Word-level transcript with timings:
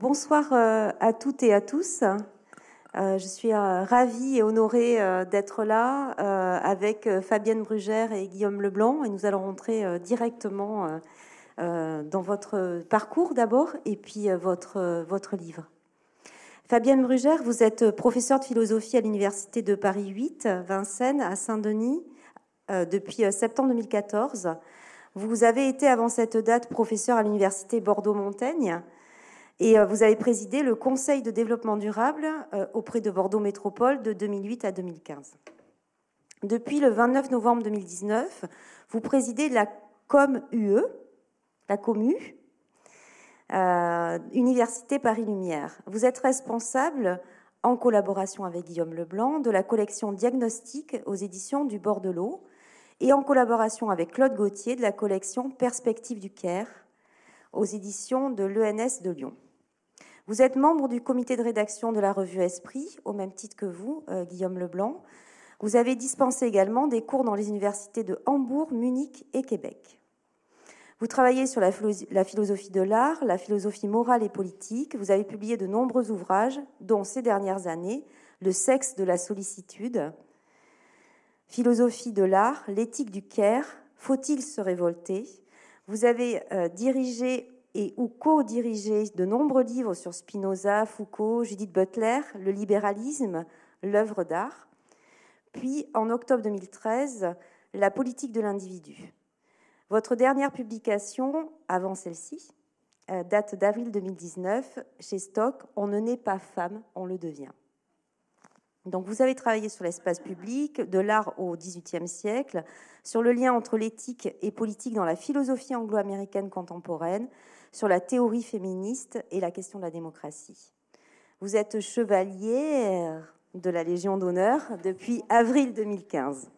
Bonsoir 0.00 0.52
euh, 0.52 0.92
à 1.00 1.12
toutes 1.12 1.42
et 1.42 1.52
à 1.52 1.60
tous. 1.60 2.04
Euh, 2.04 3.18
je 3.18 3.26
suis 3.26 3.52
euh, 3.52 3.82
ravie 3.82 4.38
et 4.38 4.44
honorée 4.44 4.96
d'être 5.28 5.64
là 5.64 6.10
avec 6.60 7.08
Fabienne 7.22 7.64
Brugère 7.64 8.12
et 8.12 8.28
Guillaume 8.28 8.62
Leblanc 8.62 9.02
et 9.02 9.08
nous 9.08 9.26
allons 9.26 9.40
rentrer 9.40 9.98
directement 9.98 11.00
dans 11.56 12.22
votre 12.22 12.82
parcours 12.88 13.34
d'abord 13.34 13.70
et 13.86 13.96
puis 13.96 14.28
votre, 14.40 15.36
livre. 15.36 15.64
Fabienne 16.68 17.02
Brugère, 17.02 17.42
vous 17.42 17.64
êtes 17.64 17.90
professeure 17.90 18.38
de 18.38 18.44
philosophie 18.44 18.96
à 18.96 19.00
l'Université 19.00 19.62
de 19.62 19.74
Paris 19.74 20.06
8, 20.06 20.48
Vincennes, 20.64 21.22
à 21.22 21.34
Saint-Denis, 21.34 22.04
depuis 22.68 23.32
septembre 23.32 23.70
2014. 23.70 24.50
Vous 25.16 25.42
avez 25.42 25.68
été 25.68 25.88
avant 25.88 26.08
cette 26.08 26.36
date 26.36 26.68
professeur 26.68 27.16
à 27.16 27.24
l'Université 27.24 27.80
Bordeaux-Montaigne 27.80 28.80
et 29.60 29.78
euh, 29.78 29.84
vous 29.84 30.02
avez 30.02 30.16
présidé 30.16 30.62
le 30.62 30.74
Conseil 30.74 31.22
de 31.22 31.30
développement 31.30 31.76
durable 31.76 32.26
euh, 32.54 32.66
auprès 32.74 33.00
de 33.00 33.10
Bordeaux 33.10 33.40
Métropole 33.40 34.02
de 34.02 34.12
2008 34.12 34.64
à 34.64 34.72
2015. 34.72 35.34
Depuis 36.44 36.78
le 36.78 36.90
29 36.90 37.30
novembre 37.30 37.62
2019, 37.64 38.44
vous 38.90 39.00
présidez 39.00 39.48
la 39.48 39.66
COM-UE, 40.06 40.82
la 41.68 41.76
COMU, 41.76 42.14
euh, 43.52 44.18
Université 44.32 44.98
Paris-Lumière. 44.98 45.80
Vous 45.86 46.04
êtes 46.04 46.18
responsable, 46.18 47.20
en 47.64 47.76
collaboration 47.76 48.44
avec 48.44 48.66
Guillaume 48.66 48.94
Leblanc, 48.94 49.40
de 49.40 49.50
la 49.50 49.64
collection 49.64 50.12
Diagnostic 50.12 50.98
aux 51.06 51.16
éditions 51.16 51.64
du 51.64 51.80
Bord 51.80 52.00
de 52.00 52.10
l'eau 52.10 52.44
et 53.00 53.12
en 53.12 53.24
collaboration 53.24 53.90
avec 53.90 54.12
Claude 54.12 54.36
Gauthier 54.36 54.76
de 54.76 54.82
la 54.82 54.92
collection 54.92 55.50
Perspective 55.50 56.20
du 56.20 56.30
Caire 56.30 56.68
aux 57.52 57.64
éditions 57.64 58.30
de 58.30 58.44
l'ENS 58.44 59.02
de 59.02 59.10
Lyon. 59.10 59.34
Vous 60.28 60.42
êtes 60.42 60.56
membre 60.56 60.88
du 60.88 61.00
comité 61.00 61.38
de 61.38 61.42
rédaction 61.42 61.90
de 61.90 62.00
la 62.00 62.12
revue 62.12 62.42
Esprit, 62.42 62.98
au 63.06 63.14
même 63.14 63.32
titre 63.32 63.56
que 63.56 63.64
vous, 63.64 64.04
euh, 64.10 64.26
Guillaume 64.26 64.58
Leblanc. 64.58 65.02
Vous 65.60 65.74
avez 65.74 65.96
dispensé 65.96 66.44
également 66.44 66.86
des 66.86 67.00
cours 67.00 67.24
dans 67.24 67.34
les 67.34 67.48
universités 67.48 68.04
de 68.04 68.18
Hambourg, 68.26 68.70
Munich 68.70 69.24
et 69.32 69.40
Québec. 69.42 69.98
Vous 71.00 71.06
travaillez 71.06 71.46
sur 71.46 71.62
la, 71.62 71.72
philosophie 71.72 72.68
de 72.68 72.82
l'art, 72.82 73.24
la 73.24 73.38
philosophie 73.38 73.88
morale 73.88 74.22
et 74.22 74.28
politique. 74.28 74.96
Vous 74.96 75.10
avez 75.10 75.24
publié 75.24 75.56
de 75.56 75.66
nombreux 75.66 76.10
ouvrages, 76.10 76.60
dont 76.82 77.04
ces 77.04 77.22
dernières 77.22 77.66
années 77.66 78.04
Le 78.42 78.52
sexe 78.52 78.96
de 78.96 79.04
la 79.04 79.16
sollicitude, 79.16 80.12
Philosophie 81.46 82.12
de 82.12 82.24
l'art, 82.24 82.64
l'éthique 82.68 83.10
du 83.10 83.22
Caire, 83.22 83.78
Faut-il 83.96 84.42
se 84.42 84.60
révolter? 84.60 85.26
Vous 85.86 86.04
avez 86.04 86.42
euh, 86.52 86.68
dirigé 86.68 87.48
et 87.78 87.94
ou 87.96 88.08
co-dirigé 88.08 89.04
de 89.14 89.24
nombreux 89.24 89.62
livres 89.62 89.94
sur 89.94 90.12
Spinoza, 90.12 90.84
Foucault, 90.84 91.44
Judith 91.44 91.72
Butler, 91.72 92.22
le 92.34 92.50
libéralisme, 92.50 93.46
l'œuvre 93.84 94.24
d'art. 94.24 94.68
Puis, 95.52 95.86
en 95.94 96.10
octobre 96.10 96.42
2013, 96.42 97.36
La 97.74 97.90
politique 97.92 98.32
de 98.32 98.40
l'individu. 98.40 99.14
Votre 99.90 100.16
dernière 100.16 100.50
publication, 100.50 101.52
avant 101.68 101.94
celle-ci, 101.94 102.50
euh, 103.10 103.22
date 103.22 103.54
d'avril 103.54 103.92
2019, 103.92 104.80
chez 104.98 105.18
Stock, 105.18 105.62
On 105.76 105.86
ne 105.86 106.00
naît 106.00 106.16
pas 106.16 106.38
femme, 106.38 106.82
on 106.96 107.04
le 107.04 107.18
devient. 107.18 107.52
Donc 108.86 109.06
vous 109.06 109.22
avez 109.22 109.34
travaillé 109.34 109.68
sur 109.68 109.84
l'espace 109.84 110.18
public, 110.18 110.80
de 110.80 110.98
l'art 110.98 111.38
au 111.38 111.56
XVIIIe 111.56 112.08
siècle, 112.08 112.64
sur 113.04 113.22
le 113.22 113.32
lien 113.32 113.52
entre 113.52 113.76
l'éthique 113.76 114.34
et 114.40 114.50
politique 114.50 114.94
dans 114.94 115.04
la 115.04 115.16
philosophie 115.16 115.74
anglo-américaine 115.74 116.48
contemporaine, 116.48 117.28
sur 117.72 117.88
la 117.88 118.00
théorie 118.00 118.42
féministe 118.42 119.24
et 119.30 119.40
la 119.40 119.50
question 119.50 119.78
de 119.78 119.84
la 119.84 119.90
démocratie. 119.90 120.72
Vous 121.40 121.56
êtes 121.56 121.80
chevalier 121.80 123.10
de 123.54 123.70
la 123.70 123.84
Légion 123.84 124.16
d'honneur 124.16 124.60
depuis 124.82 125.22
avril 125.28 125.72
2015. 125.72 126.50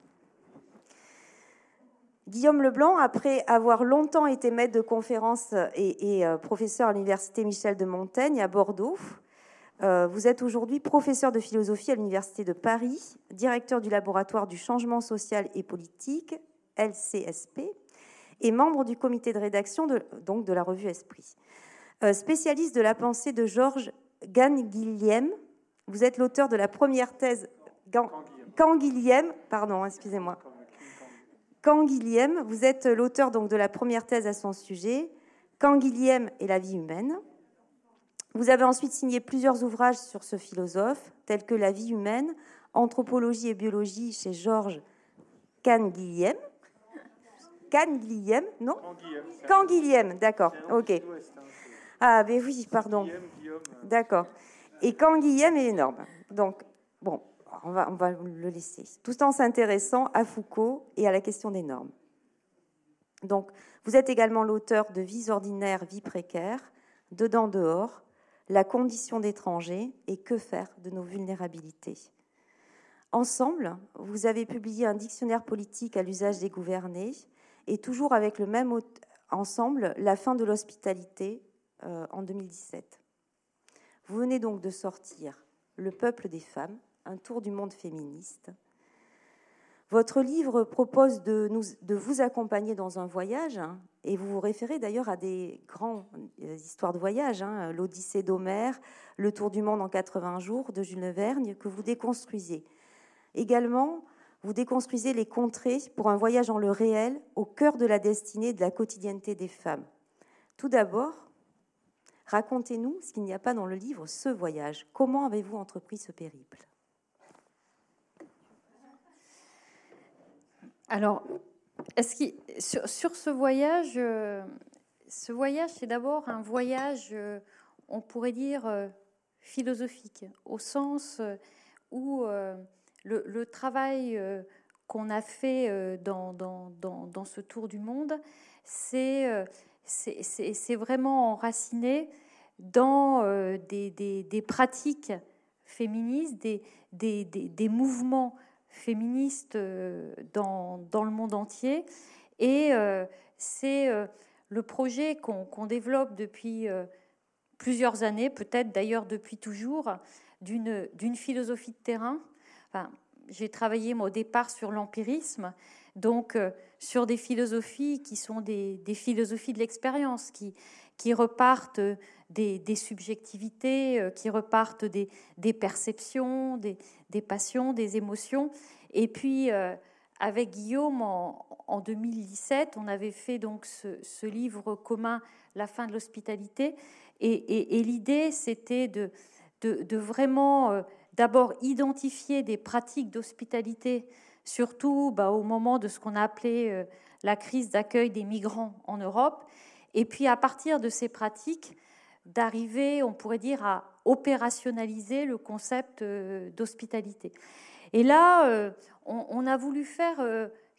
Guillaume 2.28 2.62
Leblanc, 2.62 2.97
après 2.97 3.44
avoir 3.49 3.82
longtemps 3.82 4.26
été 4.26 4.53
maître 4.53 4.72
de 4.72 4.81
conférences 4.81 5.53
et, 5.75 6.25
euh, 6.25 6.38
professeur 6.38 6.88
à 6.88 6.93
l'université 6.93 7.44
Michel 7.44 7.76
de 7.76 7.84
Montaigne 7.84 8.41
à 8.41 8.47
Bordeaux, 8.47 8.97
euh, 9.82 10.06
vous 10.06 10.28
êtes 10.28 10.43
aujourd'hui 10.43 10.78
professeur 10.78 11.32
de 11.32 11.41
philosophie 11.41 11.91
à 11.91 11.97
l'université 11.97 12.44
de 12.44 12.53
Paris, 12.53 13.16
directeur 13.32 13.81
du 13.81 13.91
laboratoire 13.91 14.47
du 14.47 14.56
changement 14.56 15.00
social 15.00 15.49
et 15.54 15.65
politique, 15.65 16.34
LCSP, 16.76 17.62
et 18.40 18.52
membre 18.52 18.84
du 18.84 18.96
comité 18.96 19.32
de 19.32 19.38
rédaction 19.38 19.86
de, 19.86 20.02
donc 20.24 20.44
de 20.44 20.52
la 20.52 20.62
revue 20.62 20.88
Esprit. 20.88 21.34
Euh, 22.02 22.12
spécialiste 22.12 22.74
de 22.74 22.80
la 22.80 22.94
pensée 22.94 23.32
de 23.32 23.46
Georges 23.46 23.92
Canguilhem, 24.34 25.30
vous 25.86 26.04
êtes 26.04 26.18
l'auteur 26.18 26.48
de 26.48 26.56
la 26.56 26.68
première 26.68 27.16
thèse 27.16 27.48
Canguilhem, 28.56 29.32
pardon, 29.48 29.84
excusez-moi. 29.84 30.38
Canguilhem, 31.62 32.42
vous 32.46 32.64
êtes 32.64 32.86
l'auteur 32.86 33.30
donc 33.30 33.48
de 33.48 33.56
la 33.56 33.68
première 33.68 34.06
thèse 34.06 34.26
à 34.26 34.32
son 34.32 34.52
sujet, 34.52 35.10
Canguilhem 35.58 36.30
et 36.40 36.46
la 36.46 36.58
vie 36.58 36.76
humaine. 36.76 37.18
Vous 38.34 38.48
avez 38.48 38.64
ensuite 38.64 38.92
signé 38.92 39.20
plusieurs 39.20 39.62
ouvrages 39.64 39.98
sur 39.98 40.22
ce 40.22 40.36
philosophe, 40.36 41.12
tels 41.26 41.44
que 41.44 41.54
La 41.54 41.72
vie 41.72 41.90
humaine, 41.90 42.34
Anthropologie 42.72 43.48
et 43.48 43.54
biologie 43.54 44.12
chez 44.12 44.32
Georges 44.32 44.80
Canguilhem, 45.64 46.36
Canguilhem, 47.70 48.44
non 48.60 48.76
Canguilhem, 49.48 50.19
d'accord, 50.19 50.53
ok. 50.70 50.91
Hein, 50.91 51.00
ah, 52.00 52.25
ben 52.25 52.42
oui, 52.44 52.66
pardon. 52.70 53.06
D'accord. 53.82 54.26
Et 54.81 54.94
Canguilhem 54.94 55.56
est 55.56 55.66
énorme. 55.66 56.06
Donc, 56.31 56.62
bon, 57.03 57.20
on 57.62 57.72
va, 57.72 57.91
on 57.91 57.94
va 57.94 58.10
le 58.12 58.48
laisser. 58.48 58.84
Tout 59.03 59.22
en 59.22 59.32
s'intéressant 59.32 60.06
à 60.14 60.25
Foucault 60.25 60.86
et 60.97 61.06
à 61.06 61.12
la 61.12 61.20
question 61.20 61.50
des 61.50 61.62
normes. 61.62 61.91
Donc, 63.22 63.50
vous 63.84 63.97
êtes 63.97 64.08
également 64.08 64.44
l'auteur 64.44 64.91
de 64.92 65.02
Vies 65.02 65.31
ordinaires, 65.31 65.84
vie 65.84 66.00
précaire, 66.00 66.60
Dedans, 67.12 67.48
dehors, 67.48 68.02
La 68.48 68.64
condition 68.64 69.20
d'étranger 69.20 69.92
et 70.06 70.16
Que 70.16 70.38
faire 70.38 70.69
de 70.78 70.91
nos 70.91 71.02
vulnérabilités. 71.02 71.98
Ensemble, 73.12 73.76
vous 73.94 74.26
avez 74.26 74.47
publié 74.47 74.87
un 74.87 74.94
dictionnaire 74.94 75.44
politique 75.44 75.97
à 75.97 76.02
l'usage 76.02 76.38
des 76.38 76.48
gouvernés 76.48 77.12
et 77.70 77.78
toujours 77.78 78.12
avec 78.12 78.38
le 78.38 78.47
même 78.47 78.76
ensemble, 79.31 79.94
La 79.97 80.16
fin 80.16 80.34
de 80.34 80.44
l'hospitalité 80.44 81.41
euh, 81.84 82.04
en 82.10 82.22
2017. 82.22 83.00
Vous 84.06 84.16
venez 84.16 84.41
donc 84.41 84.60
de 84.60 84.70
sortir 84.70 85.47
Le 85.76 85.92
peuple 85.92 86.28
des 86.28 86.41
femmes, 86.41 86.76
un 87.04 87.16
tour 87.16 87.41
du 87.41 87.53
monde 87.53 87.72
féministe. 87.72 88.50
Votre 89.91 90.20
livre 90.22 90.64
propose 90.64 91.22
de, 91.22 91.48
vous 91.94 92.20
accompagner 92.20 92.75
dans 92.75 92.98
un 92.98 93.06
voyage, 93.06 93.58
hein, 93.58 93.78
et 94.02 94.16
vous 94.16 94.28
vous 94.28 94.41
référez 94.41 94.81
d'ailleurs 94.81 95.08
à 95.08 95.16
des 95.16 95.62
grandes 95.69 96.04
euh, 96.42 96.54
histoires 96.56 96.92
de 96.92 96.98
voyage, 96.98 97.41
hein, 97.41 97.72
l'Odyssée 97.72 98.25
d'Homère, 98.25 98.81
Le 99.16 99.31
Tour 99.31 99.52
du 99.52 99.62
monde 99.62 99.81
en 99.81 99.88
80 99.88 100.41
jours 100.41 100.72
de 100.72 100.82
Jules 100.82 101.10
Vergne, 101.10 101.54
que 101.54 101.69
vous 101.69 101.84
déconstruisez. 101.84 102.64
Également, 103.37 104.04
vous 104.42 104.52
déconstruisez 104.52 105.12
les 105.12 105.26
contrées 105.26 105.78
pour 105.96 106.08
un 106.08 106.16
voyage 106.16 106.48
en 106.50 106.58
le 106.58 106.70
réel, 106.70 107.20
au 107.36 107.44
cœur 107.44 107.76
de 107.76 107.86
la 107.86 107.98
destinée 107.98 108.52
de 108.52 108.60
la 108.60 108.70
quotidienneté 108.70 109.34
des 109.34 109.48
femmes. 109.48 109.84
Tout 110.56 110.68
d'abord, 110.68 111.30
racontez-nous 112.26 113.00
ce 113.02 113.12
qu'il 113.12 113.24
n'y 113.24 113.34
a 113.34 113.38
pas 113.38 113.54
dans 113.54 113.66
le 113.66 113.76
livre, 113.76 114.06
ce 114.06 114.28
voyage. 114.28 114.86
Comment 114.92 115.26
avez-vous 115.26 115.56
entrepris 115.56 115.98
ce 115.98 116.12
périple? 116.12 116.66
Alors, 120.88 121.22
est-ce 121.96 122.24
sur, 122.58 123.14
ce 123.14 123.30
voyage, 123.30 123.92
euh, 123.96 124.42
ce 125.08 125.32
voyage, 125.32 125.70
c'est 125.70 125.86
d'abord 125.86 126.28
un 126.28 126.42
voyage, 126.42 127.10
euh, 127.12 127.38
on 127.88 128.00
pourrait 128.00 128.32
dire, 128.32 128.66
euh, 128.66 128.88
philosophique, 129.40 130.25
au 130.44 130.58
sens 130.58 131.22
où 131.90 132.25
le, 133.05 133.47
travail 133.47 134.17
euh, 134.17 134.43
qu'on 134.87 135.11
a 135.11 135.20
fait 135.20 135.69
euh, 135.69 135.97
dans, 135.97 137.25
ce 137.25 137.41
tour 137.41 137.69
du 137.69 137.79
monde, 137.79 138.14
euh, 138.94 139.44
c'est 139.85 140.76
vraiment 140.76 141.32
enraciné 141.32 142.08
dans 142.58 143.23
des, 143.69 144.44
pratiques 144.47 145.12
féministes, 145.64 146.47
des, 146.93 147.69
mouvements 147.69 148.37
féministes 148.69 149.56
dans, 150.32 150.81
le 150.93 151.11
monde 151.11 151.35
entier. 151.35 151.85
Et 152.38 152.70
c'est 153.38 153.91
le 154.50 154.62
projet 154.62 155.17
qu'on 155.17 155.67
développe 155.67 156.14
depuis 156.14 156.69
plusieurs 157.56 158.03
années, 158.03 158.29
peut-être 158.29 158.73
d'ailleurs 158.73 159.06
depuis 159.06 159.38
toujours, 159.38 159.91
d'une 160.43 161.17
philosophie 161.17 161.73
de 161.73 161.82
terrain 161.82 162.20
j'ai 163.28 163.49
travaillé 163.49 163.94
au 163.94 164.11
départ 164.11 164.50
sur 164.50 164.72
l'empirisme, 164.72 165.52
donc 165.96 166.37
euh, 166.37 166.50
sur 166.78 167.06
des 167.06 167.17
philosophies 167.17 168.02
qui 168.02 168.17
sont 168.17 168.40
des, 168.40 168.81
philosophies 168.94 169.52
de 169.52 169.58
l'expérience, 169.58 170.31
qui, 170.31 171.14
repartent 171.14 171.81
des, 172.31 172.76
subjectivités, 172.76 174.11
qui 174.17 174.31
repartent 174.31 174.84
des, 174.84 175.52
perceptions, 175.52 176.56
des, 176.56 177.20
passions, 177.20 177.72
des 177.72 177.96
émotions. 177.96 178.50
Et 178.93 179.08
puis, 179.08 179.50
avec 180.20 180.50
Guillaume, 180.50 181.02
en, 181.02 181.81
2017, 181.81 182.76
on 182.76 182.87
avait 182.88 183.11
fait 183.11 183.38
donc 183.38 183.64
ce, 183.67 184.26
livre 184.26 184.75
commun, 184.75 185.22
La 185.55 185.67
fin 185.67 185.87
de 185.87 185.93
l'hospitalité. 185.93 186.75
Et, 187.20 187.82
l'idée, 187.82 188.31
c'était 188.31 188.88
de, 188.88 189.11
vraiment 189.96 190.84
d'abord 191.20 191.52
identifier 191.61 192.43
des 192.43 192.56
pratiques 192.56 193.11
d'hospitalité, 193.11 194.06
surtout 194.43 195.12
bah, 195.14 195.32
au 195.32 195.43
moment 195.43 195.78
de 195.78 195.87
ce 195.87 196.00
qu'on 196.00 196.17
a 196.17 196.22
appelé 196.22 196.70
euh, 196.70 196.84
la 197.22 197.37
crise 197.37 197.69
d'accueil 197.69 198.08
des 198.08 198.25
migrants 198.25 198.72
en 198.87 198.96
Europe, 198.96 199.44
et 199.93 200.06
puis 200.06 200.26
à 200.26 200.38
partir 200.38 200.81
de 200.81 200.88
ces 200.88 201.11
pratiques, 201.11 201.76
d'arriver, 202.25 203.02
on 203.02 203.12
pourrait 203.12 203.37
dire, 203.37 203.62
à 203.62 203.84
opérationnaliser 204.06 205.26
le 205.26 205.37
concept 205.37 206.00
euh, 206.00 206.49
d'hospitalité. 206.56 207.32
Et 207.93 208.02
là, 208.02 208.49
euh, 208.49 208.70
on, 209.05 209.46
a 209.46 209.58
voulu 209.58 209.84
faire 209.84 210.26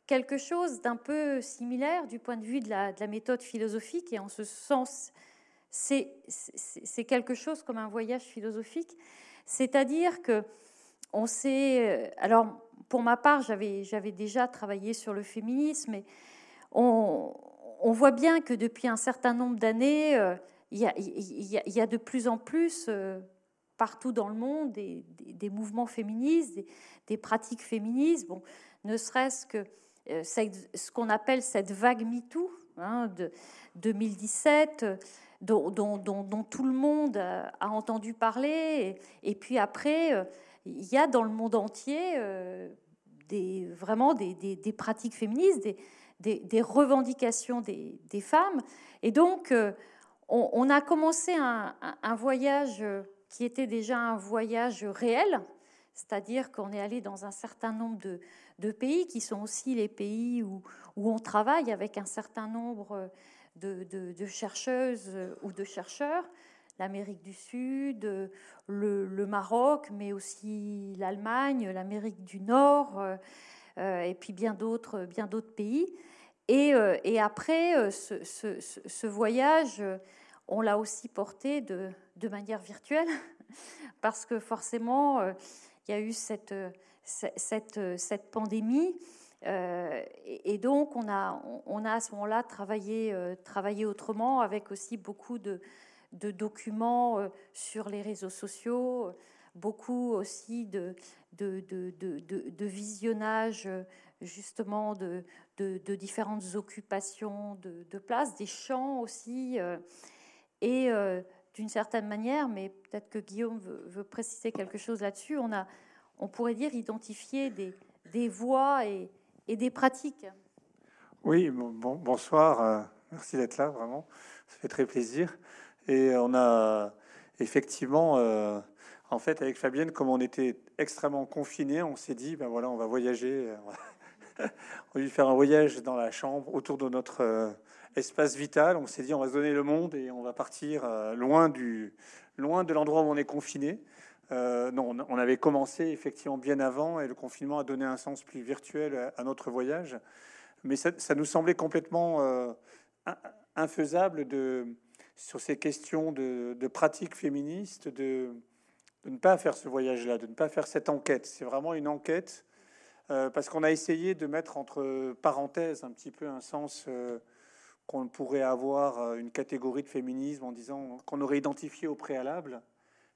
quelque 0.08 0.40
chose 0.40 0.82
d'un 0.82 0.96
peu 0.96 1.40
similaire 1.42 2.08
du 2.08 2.18
point 2.18 2.38
de 2.38 2.46
vue 2.46 2.62
de 2.62 2.70
la, 2.70 2.94
de 2.94 3.00
la 3.00 3.08
méthode 3.08 3.44
philosophique, 3.44 4.12
et 4.12 4.18
en 4.18 4.28
ce 4.28 4.44
sens, 4.44 5.14
c'est 5.70 7.06
quelque 7.06 7.36
chose 7.36 7.62
comme 7.62 7.78
un 7.78 7.90
voyage 7.90 8.24
philosophique, 8.24 8.98
c'est-à-dire 9.52 10.22
que 10.22 10.46
on 11.12 11.26
sait. 11.26 12.06
Euh, 12.06 12.10
alors, 12.18 12.48
pour 12.88 13.02
ma 13.02 13.18
part, 13.18 13.42
j'avais, 13.42 14.12
déjà 14.14 14.48
travaillé 14.48 14.94
sur 14.94 15.14
le 15.14 15.24
féminisme, 15.24 15.96
et 15.96 16.06
on, 16.72 17.34
voit 17.84 18.12
bien 18.12 18.40
que 18.40 18.54
depuis 18.54 18.88
un 18.88 18.96
certain 18.96 19.34
nombre 19.34 19.60
d'années, 19.60 20.16
euh, 20.16 20.36
il 20.72 20.80
y, 20.80 21.82
a, 21.82 21.88
de 21.88 21.98
plus 21.98 22.30
en 22.30 22.38
plus, 22.38 22.86
euh, 22.88 23.20
partout 23.78 24.14
dans 24.14 24.30
le 24.30 24.36
monde, 24.36 24.72
des, 24.72 25.50
mouvements 25.50 25.86
féministes, 25.86 26.58
des, 27.08 27.18
pratiques 27.18 27.62
féministes. 27.62 28.30
Ne 28.86 28.96
serait-ce 28.96 29.46
que 29.46 29.66
ce 30.08 30.92
qu'on 30.92 31.10
appelle 31.10 31.42
cette 31.42 31.72
vague 31.72 32.06
MeToo 32.06 32.50
hein, 32.78 33.08
de 33.08 33.32
2017 33.76 34.86
dont, 35.42 36.44
tout 36.50 36.64
le 36.64 36.74
monde 36.74 37.18
a 37.18 37.70
entendu 37.70 38.14
parler. 38.14 38.96
Et, 39.24 39.36
puis 39.36 39.58
après, 39.58 40.14
euh, 40.14 40.24
il 40.66 40.86
y 40.86 40.98
a 40.98 41.08
dans 41.08 41.24
le 41.24 41.30
monde 41.30 41.56
entier 41.56 42.14
euh, 42.16 42.70
des, 43.28 43.68
vraiment 43.74 44.14
des, 44.14 44.76
pratiques 44.78 45.16
féministes, 45.16 45.68
des, 46.20 46.62
revendications 46.62 47.62
des, 47.62 48.22
femmes. 48.22 48.62
Et 49.02 49.12
donc, 49.12 49.52
euh, 49.52 49.72
on, 50.30 50.70
a 50.70 50.80
commencé 50.82 51.34
un, 51.34 51.76
voyage 52.16 52.84
qui 53.30 53.44
était 53.44 53.68
déjà 53.68 53.98
un 53.98 54.18
voyage 54.18 54.86
réel, 54.86 55.42
c'est-à-dire 55.94 56.52
qu'on 56.52 56.72
est 56.72 56.80
allé 56.80 57.02
dans 57.02 57.26
un 57.26 57.32
certain 57.32 57.74
nombre 57.74 57.98
de, 58.60 58.72
pays 58.72 59.08
qui 59.08 59.22
sont 59.22 59.42
aussi 59.42 59.74
les 59.74 59.88
pays 59.88 60.44
où, 60.44 60.62
où, 60.96 61.12
on 61.12 61.20
travaille 61.20 61.72
avec 61.72 61.98
un 61.98 62.06
certain 62.06 62.48
nombre 62.48 63.10
de, 63.56 64.26
chercheuses 64.26 65.10
euh, 65.10 65.36
ou 65.42 65.52
de 65.52 65.64
chercheurs, 65.64 66.24
l'Amérique 66.80 67.22
du 67.22 67.34
Sud, 67.34 68.32
le, 68.68 69.26
Maroc, 69.26 69.90
mais 69.92 70.14
aussi 70.14 70.96
l'Allemagne, 70.98 71.70
l'Amérique 71.70 72.24
du 72.24 72.40
Nord, 72.40 73.00
euh, 73.00 73.18
euh, 73.78 74.02
et 74.02 74.16
puis 74.16 74.34
bien 74.34 74.54
d'autres, 74.54 75.06
bien 75.06 75.28
d'autres 75.28 75.54
pays. 75.54 75.94
Et, 76.48 76.74
et 77.06 77.22
après, 77.22 77.92
ce, 77.92 79.08
voyage, 79.08 79.82
on 80.50 80.60
l'a 80.60 80.78
aussi 80.78 81.08
porté 81.08 81.62
de, 81.62 81.90
de, 82.18 82.28
manière 82.28 82.60
virtuelle, 82.60 83.08
parce 84.02 84.26
que 84.26 84.38
forcément, 84.38 85.22
il 85.22 85.92
y 85.92 85.94
a 85.94 86.00
eu 86.00 86.12
cette, 86.12 86.54
cette, 87.04 87.80
cette 87.98 88.32
pandémie. 88.32 89.00
Euh, 89.46 90.04
et, 90.26 90.58
donc, 90.58 90.96
on 90.96 91.08
a, 91.10 91.42
on 91.66 91.84
a 91.86 91.94
à 91.94 92.00
ce 92.00 92.12
moment-là 92.12 92.44
travaillé, 92.44 93.12
euh, 93.14 93.36
travaillé 93.44 93.86
autrement, 93.86 94.42
avec 94.42 94.72
aussi 94.72 94.98
beaucoup 94.98 95.40
de, 95.40 95.62
documents 96.12 97.20
euh, 97.20 97.30
sur 97.54 97.90
les 97.90 98.02
réseaux 98.02 98.30
sociaux, 98.30 99.14
beaucoup 99.56 100.12
aussi 100.12 100.66
de, 100.66 100.96
de, 101.34 101.62
de, 101.62 101.94
de 102.30 102.66
visionnage 102.66 103.68
justement 104.22 104.94
de, 104.94 105.24
différentes 105.96 106.56
occupations 106.56 107.56
de, 107.56 107.98
place, 107.98 108.36
des 108.36 108.46
champs 108.46 109.00
aussi. 109.00 109.58
et 110.62 110.92
d'une 111.54 111.70
certaine 111.70 112.08
manière, 112.08 112.48
mais 112.48 112.70
peut-être 112.70 113.10
que 113.10 113.20
Guillaume 113.20 113.58
veut, 113.58 113.84
veut 113.88 114.04
préciser 114.04 114.52
quelque 114.52 114.78
chose 114.78 115.02
là-dessus, 115.02 115.38
on, 115.38 115.52
a, 115.52 115.68
on 116.20 116.28
pourrait 116.28 116.56
dire 116.56 116.74
identifier 116.74 117.50
des, 117.50 117.74
des 118.14 118.30
voies 118.30 118.86
et, 118.86 119.10
et 119.48 119.56
des 119.56 119.70
pratiques. 119.70 120.26
Oui, 121.24 121.50
bon, 121.50 121.96
bonsoir, 121.96 122.62
euh, 122.62 122.82
merci 123.12 123.38
d'être 123.38 123.58
là, 123.58 123.70
vraiment, 123.70 124.08
ça 124.48 124.58
fait 124.58 124.68
très 124.68 124.86
plaisir. 124.86 125.38
Et 125.88 126.16
on 126.16 126.34
a 126.34 126.94
effectivement, 127.40 128.18
euh, 128.18 128.60
en 129.10 129.20
fait, 129.20 129.42
avec 129.42 129.58
Fabienne, 129.58 129.92
comme 129.92 130.10
on 130.10 130.20
était 130.20 130.60
extrêmement 130.78 131.26
confinés, 131.26 131.84
on 131.84 131.96
s'est 131.96 132.16
dit, 132.16 132.36
ben 132.36 132.48
voilà, 132.48 132.70
on 132.70 132.78
va 132.78 132.88
voyager, 132.88 133.54
on 134.96 135.00
va 135.00 135.08
faire 135.10 135.28
un 135.28 135.36
voyage 135.36 135.84
dans 135.84 135.96
la 135.96 136.12
chambre 136.12 136.54
autour 136.54 136.78
de 136.78 136.90
notre 136.90 137.22
euh, 137.22 137.52
espace 137.96 138.36
vital. 138.36 138.78
On 138.78 138.88
s'est 138.88 139.04
dit, 139.04 139.14
on 139.14 139.20
va 139.20 139.28
se 139.28 139.34
donner 139.34 139.54
le 139.54 139.64
monde 139.64 139.94
et 139.94 140.10
on 140.10 140.24
va 140.24 140.34
partir 140.34 140.88
loin 141.16 141.50
du, 141.50 141.94
loin 142.38 142.64
de 142.64 142.74
l'endroit 142.74 143.02
où 143.02 143.06
on 143.06 143.18
est 143.18 143.26
confiné. 143.26 143.80
Euh, 144.32 144.72
non, 144.72 144.96
on 145.10 145.18
avait 145.18 145.38
commencé 145.38 145.88
effectivement 145.88 146.38
bien 146.38 146.60
avant 146.60 147.00
et 147.00 147.08
le 147.08 147.16
confinement 147.16 147.60
a 147.60 147.64
donné 147.64 147.84
un 147.84 147.98
sens 147.98 148.24
plus 148.24 148.42
virtuel 148.42 149.12
à 149.18 149.24
notre 149.24 149.52
voyage. 149.52 150.00
Mais 150.64 150.76
ça, 150.76 151.16
nous 151.16 151.26
semblait 151.26 151.56
complètement 151.56 152.22
euh, 152.22 152.54
infaisable 153.56 154.28
de, 154.28 154.68
sur 155.16 155.42
ces 155.42 155.58
questions 155.58 156.12
de, 156.12 156.68
pratiques 156.68 157.16
féministes 157.16 157.88
de, 157.88 158.34
ne 159.06 159.18
pas 159.18 159.38
faire 159.38 159.56
ce 159.56 159.68
voyage-là, 159.68 160.18
de 160.18 160.28
ne 160.28 160.34
pas 160.34 160.48
faire 160.48 160.68
cette 160.68 160.88
enquête. 160.88 161.26
C'est 161.26 161.46
vraiment 161.46 161.74
une 161.74 161.88
enquête 161.88 162.46
euh, 163.10 163.30
parce 163.30 163.50
qu'on 163.50 163.64
a 163.64 163.72
essayé 163.72 164.16
de 164.16 164.28
mettre 164.28 164.56
entre 164.56 165.14
parenthèses 165.22 165.84
un 165.84 165.92
petit 165.92 166.12
peu 166.12 166.30
un 166.30 166.42
sens 166.42 166.88
qu'on 167.86 168.08
pourrait 168.08 168.44
avoir 168.44 169.16
une 169.16 169.32
catégorie 169.32 169.84
de 169.84 169.90
féminisme 169.90 170.46
en 170.46 170.52
disant 170.54 171.00
qu'on 171.06 171.20
aurait 171.20 171.40
identifié 171.40 171.90
au 171.90 171.96
préalable 171.96 172.62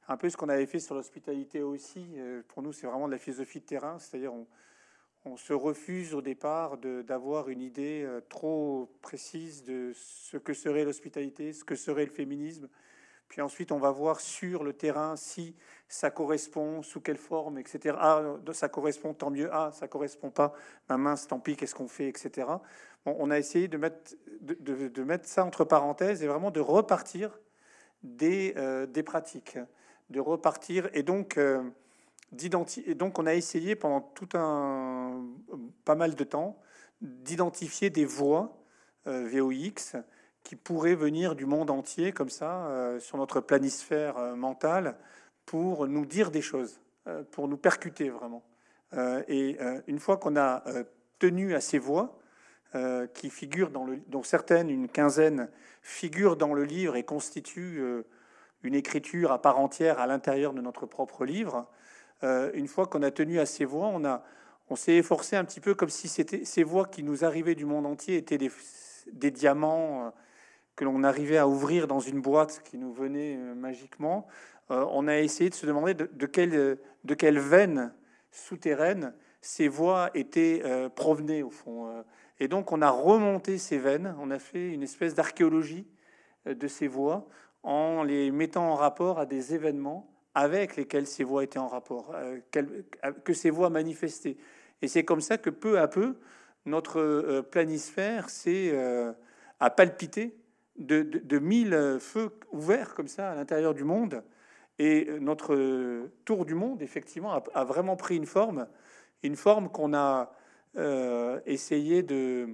un 0.07 0.17
peu 0.17 0.29
ce 0.29 0.37
qu'on 0.37 0.49
avait 0.49 0.65
fait 0.65 0.79
sur 0.79 0.95
l'hospitalité 0.95 1.61
aussi. 1.61 2.07
Euh, 2.17 2.41
pour 2.47 2.61
nous, 2.61 2.73
c'est 2.73 2.87
vraiment 2.87 3.07
de 3.07 3.13
la 3.13 3.17
philosophie 3.17 3.59
de 3.59 3.65
terrain, 3.65 3.97
c'est-à-dire 3.99 4.33
on, 4.33 4.45
se 5.37 5.53
refuse 5.53 6.13
au 6.13 6.21
départ 6.21 6.77
d'avoir 6.77 7.49
une 7.49 7.61
idée 7.61 8.03
euh, 8.05 8.21
trop 8.29 8.91
précise 9.01 9.63
de 9.63 9.91
ce 9.95 10.37
que 10.37 10.53
serait 10.53 10.85
l'hospitalité, 10.85 11.51
ce 11.51 11.63
que 11.63 11.75
serait 11.75 12.05
le 12.05 12.11
féminisme. 12.11 12.69
Puis 13.27 13.41
ensuite, 13.41 13.71
on 13.71 13.79
va 13.79 13.89
voir 13.89 14.19
sur 14.19 14.63
le 14.63 14.73
terrain 14.73 15.15
si 15.15 15.55
ça 15.87 16.11
correspond, 16.11 16.83
sous 16.83 17.01
quelle 17.01 17.17
forme, 17.17 17.57
etc. 17.57 17.97
Ah, 17.99 18.37
ça 18.53 18.69
correspond, 18.69 19.15
tant 19.15 19.31
mieux. 19.31 19.49
Ah, 19.51 19.71
ça 19.73 19.87
correspond 19.87 20.29
pas. 20.29 20.53
Ma 20.89 20.97
mince, 20.97 21.27
tant 21.27 21.39
pis, 21.39 21.55
qu'est-ce 21.55 21.73
qu'on 21.73 21.87
fait, 21.87 22.07
etc. 22.07 22.47
On 23.05 23.31
a 23.31 23.39
essayé 23.39 23.67
de 23.67 23.77
mettre, 23.77 25.27
ça 25.27 25.43
entre 25.43 25.63
parenthèses 25.63 26.21
et 26.21 26.27
vraiment 26.27 26.51
de 26.51 26.59
repartir 26.59 27.39
des, 28.03 28.53
euh, 28.57 28.85
des 28.85 29.01
pratiques 29.01 29.57
de 30.09 30.19
repartir 30.19 30.89
et 30.93 31.03
donc 31.03 31.37
euh, 31.37 31.61
donc 32.95 33.19
on 33.19 33.25
a 33.25 33.33
essayé 33.33 33.75
pendant 33.75 34.01
tout 34.01 34.29
un 34.33 35.23
pas 35.85 35.95
mal 35.95 36.15
de 36.15 36.23
temps 36.23 36.59
d'identifier 37.01 37.89
des 37.89 38.05
voix 38.05 38.57
euh, 39.07 39.27
VOX 39.31 39.95
qui 40.43 40.55
pourraient 40.55 40.95
venir 40.95 41.35
du 41.35 41.45
monde 41.45 41.69
entier 41.69 42.11
comme 42.11 42.29
ça 42.29 42.67
euh, 42.67 42.99
sur 42.99 43.17
notre 43.17 43.39
planisphère 43.39 44.17
euh, 44.17 44.35
mentale 44.35 44.97
pour 45.45 45.87
nous 45.87 46.05
dire 46.05 46.31
des 46.31 46.41
choses, 46.41 46.81
pour 47.29 47.47
nous 47.47 47.57
percuter 47.57 48.09
vraiment. 48.09 48.43
et 49.27 49.59
une 49.85 49.99
fois 49.99 50.17
qu'on 50.17 50.35
a 50.35 50.63
tenu 51.19 51.53
à 51.53 51.61
ces 51.61 51.77
voix 51.77 52.17
qui 53.13 53.29
figurent 53.29 53.69
dans 53.69 53.85
le, 53.85 53.97
dont 54.07 54.23
certaines, 54.23 54.71
une 54.71 54.89
quinzaine, 54.89 55.51
figurent 55.83 56.35
dans 56.35 56.55
le 56.55 56.63
livre 56.63 56.95
et 56.95 57.03
constituent 57.03 58.03
une 58.65 58.75
écriture 58.75 59.31
à 59.31 59.41
part 59.41 59.59
entière 59.59 59.99
à 59.99 60.07
l'intérieur 60.07 60.53
de 60.53 60.61
notre 60.61 60.85
propre 60.85 61.25
livre. 61.25 61.67
Euh, 62.23 62.51
une 62.53 62.67
fois 62.67 62.87
qu'on 62.87 63.03
a 63.03 63.11
tenu 63.11 63.39
à 63.39 63.45
ces 63.45 63.65
voix, 63.65 63.87
on, 63.87 64.03
a, 64.05 64.23
on 64.69 64.75
s'est 64.75 64.95
efforcé 64.95 65.35
un 65.35 65.45
petit 65.45 65.59
peu 65.59 65.75
comme 65.75 65.89
si 65.89 66.07
c'était 66.07 66.45
ces 66.45 66.63
voix 66.63 66.87
qui 66.87 67.03
nous 67.03 67.23
arrivaient 67.23 67.55
du 67.55 67.65
monde 67.65 67.85
entier 67.85 68.17
étaient 68.17 68.37
des, 68.37 69.31
diamants 69.31 70.07
euh, 70.07 70.09
que 70.75 70.83
l'on 70.83 71.03
arrivait 71.03 71.37
à 71.37 71.47
ouvrir 71.47 71.87
dans 71.87 71.99
une 71.99 72.21
boîte 72.21 72.61
qui 72.63 72.77
nous 72.77 72.91
venait 72.91 73.37
euh, 73.37 73.53
magiquement. 73.53 74.27
on 74.69 75.07
a 75.07 75.19
essayé 75.19 75.49
de 75.49 75.55
se 75.55 75.65
demander 75.65 75.93
de, 75.93 76.25
quelle, 76.25 76.79
de 77.03 77.13
quelle 77.13 77.39
veine 77.39 77.93
souterraine 78.31 79.13
ces 79.41 79.67
voix 79.67 80.09
étaient 80.15 80.63
provenées 80.95 81.43
au 81.43 81.51
fond. 81.51 82.03
Et 82.39 82.47
donc 82.47 82.71
on 82.71 82.81
a 82.81 82.89
remonté 82.89 83.59
ces 83.59 83.77
veines, 83.77 84.15
on 84.19 84.31
a 84.31 84.39
fait 84.39 84.69
une 84.69 84.81
espèce 84.81 85.13
d'archéologie 85.13 85.85
de 86.47 86.67
ces 86.67 86.87
voix 86.87 87.27
en 87.65 88.03
les 88.03 88.31
mettant 88.31 88.71
en 88.71 88.75
rapport 88.75 89.19
à 89.19 89.25
des 89.25 89.55
événements 89.55 90.07
avec 90.35 90.75
lesquels 90.75 91.07
ces 91.07 91.23
voix 91.23 91.43
étaient 91.43 91.59
en 91.59 91.67
rapport, 91.67 92.13
euh, 92.13 92.39
que 93.23 93.33
ces 93.33 93.49
voix 93.49 93.69
manifestaient. 93.69 94.37
Et 94.81 94.87
c'est 94.87 95.03
comme 95.03 95.21
ça 95.21 95.37
que 95.37 95.49
peu 95.49 95.79
à 95.79 95.87
peu, 95.87 96.15
notre 96.65 96.99
euh, 96.99 97.41
planisphère 97.41 98.29
s'est 98.29 98.69
euh, 98.71 99.11
a 99.59 99.69
palpité 99.69 100.37
de, 100.77 101.01
de, 101.01 101.39
mille 101.39 101.97
feux 101.99 102.29
ouverts 102.51 102.93
comme 102.93 103.07
ça 103.07 103.31
à 103.31 103.35
l'intérieur 103.35 103.73
du 103.73 103.83
monde. 103.83 104.23
Et 104.77 105.07
notre 105.21 106.09
tour 106.25 106.45
du 106.45 106.53
monde, 106.53 106.81
effectivement, 106.81 107.41
a, 107.53 107.63
vraiment 107.63 107.95
pris 107.95 108.17
une 108.17 108.25
forme, 108.25 108.67
une 109.23 109.37
forme 109.37 109.69
qu'on 109.69 109.93
a 109.93 110.33
essayé 111.45 112.03
de, 112.03 112.49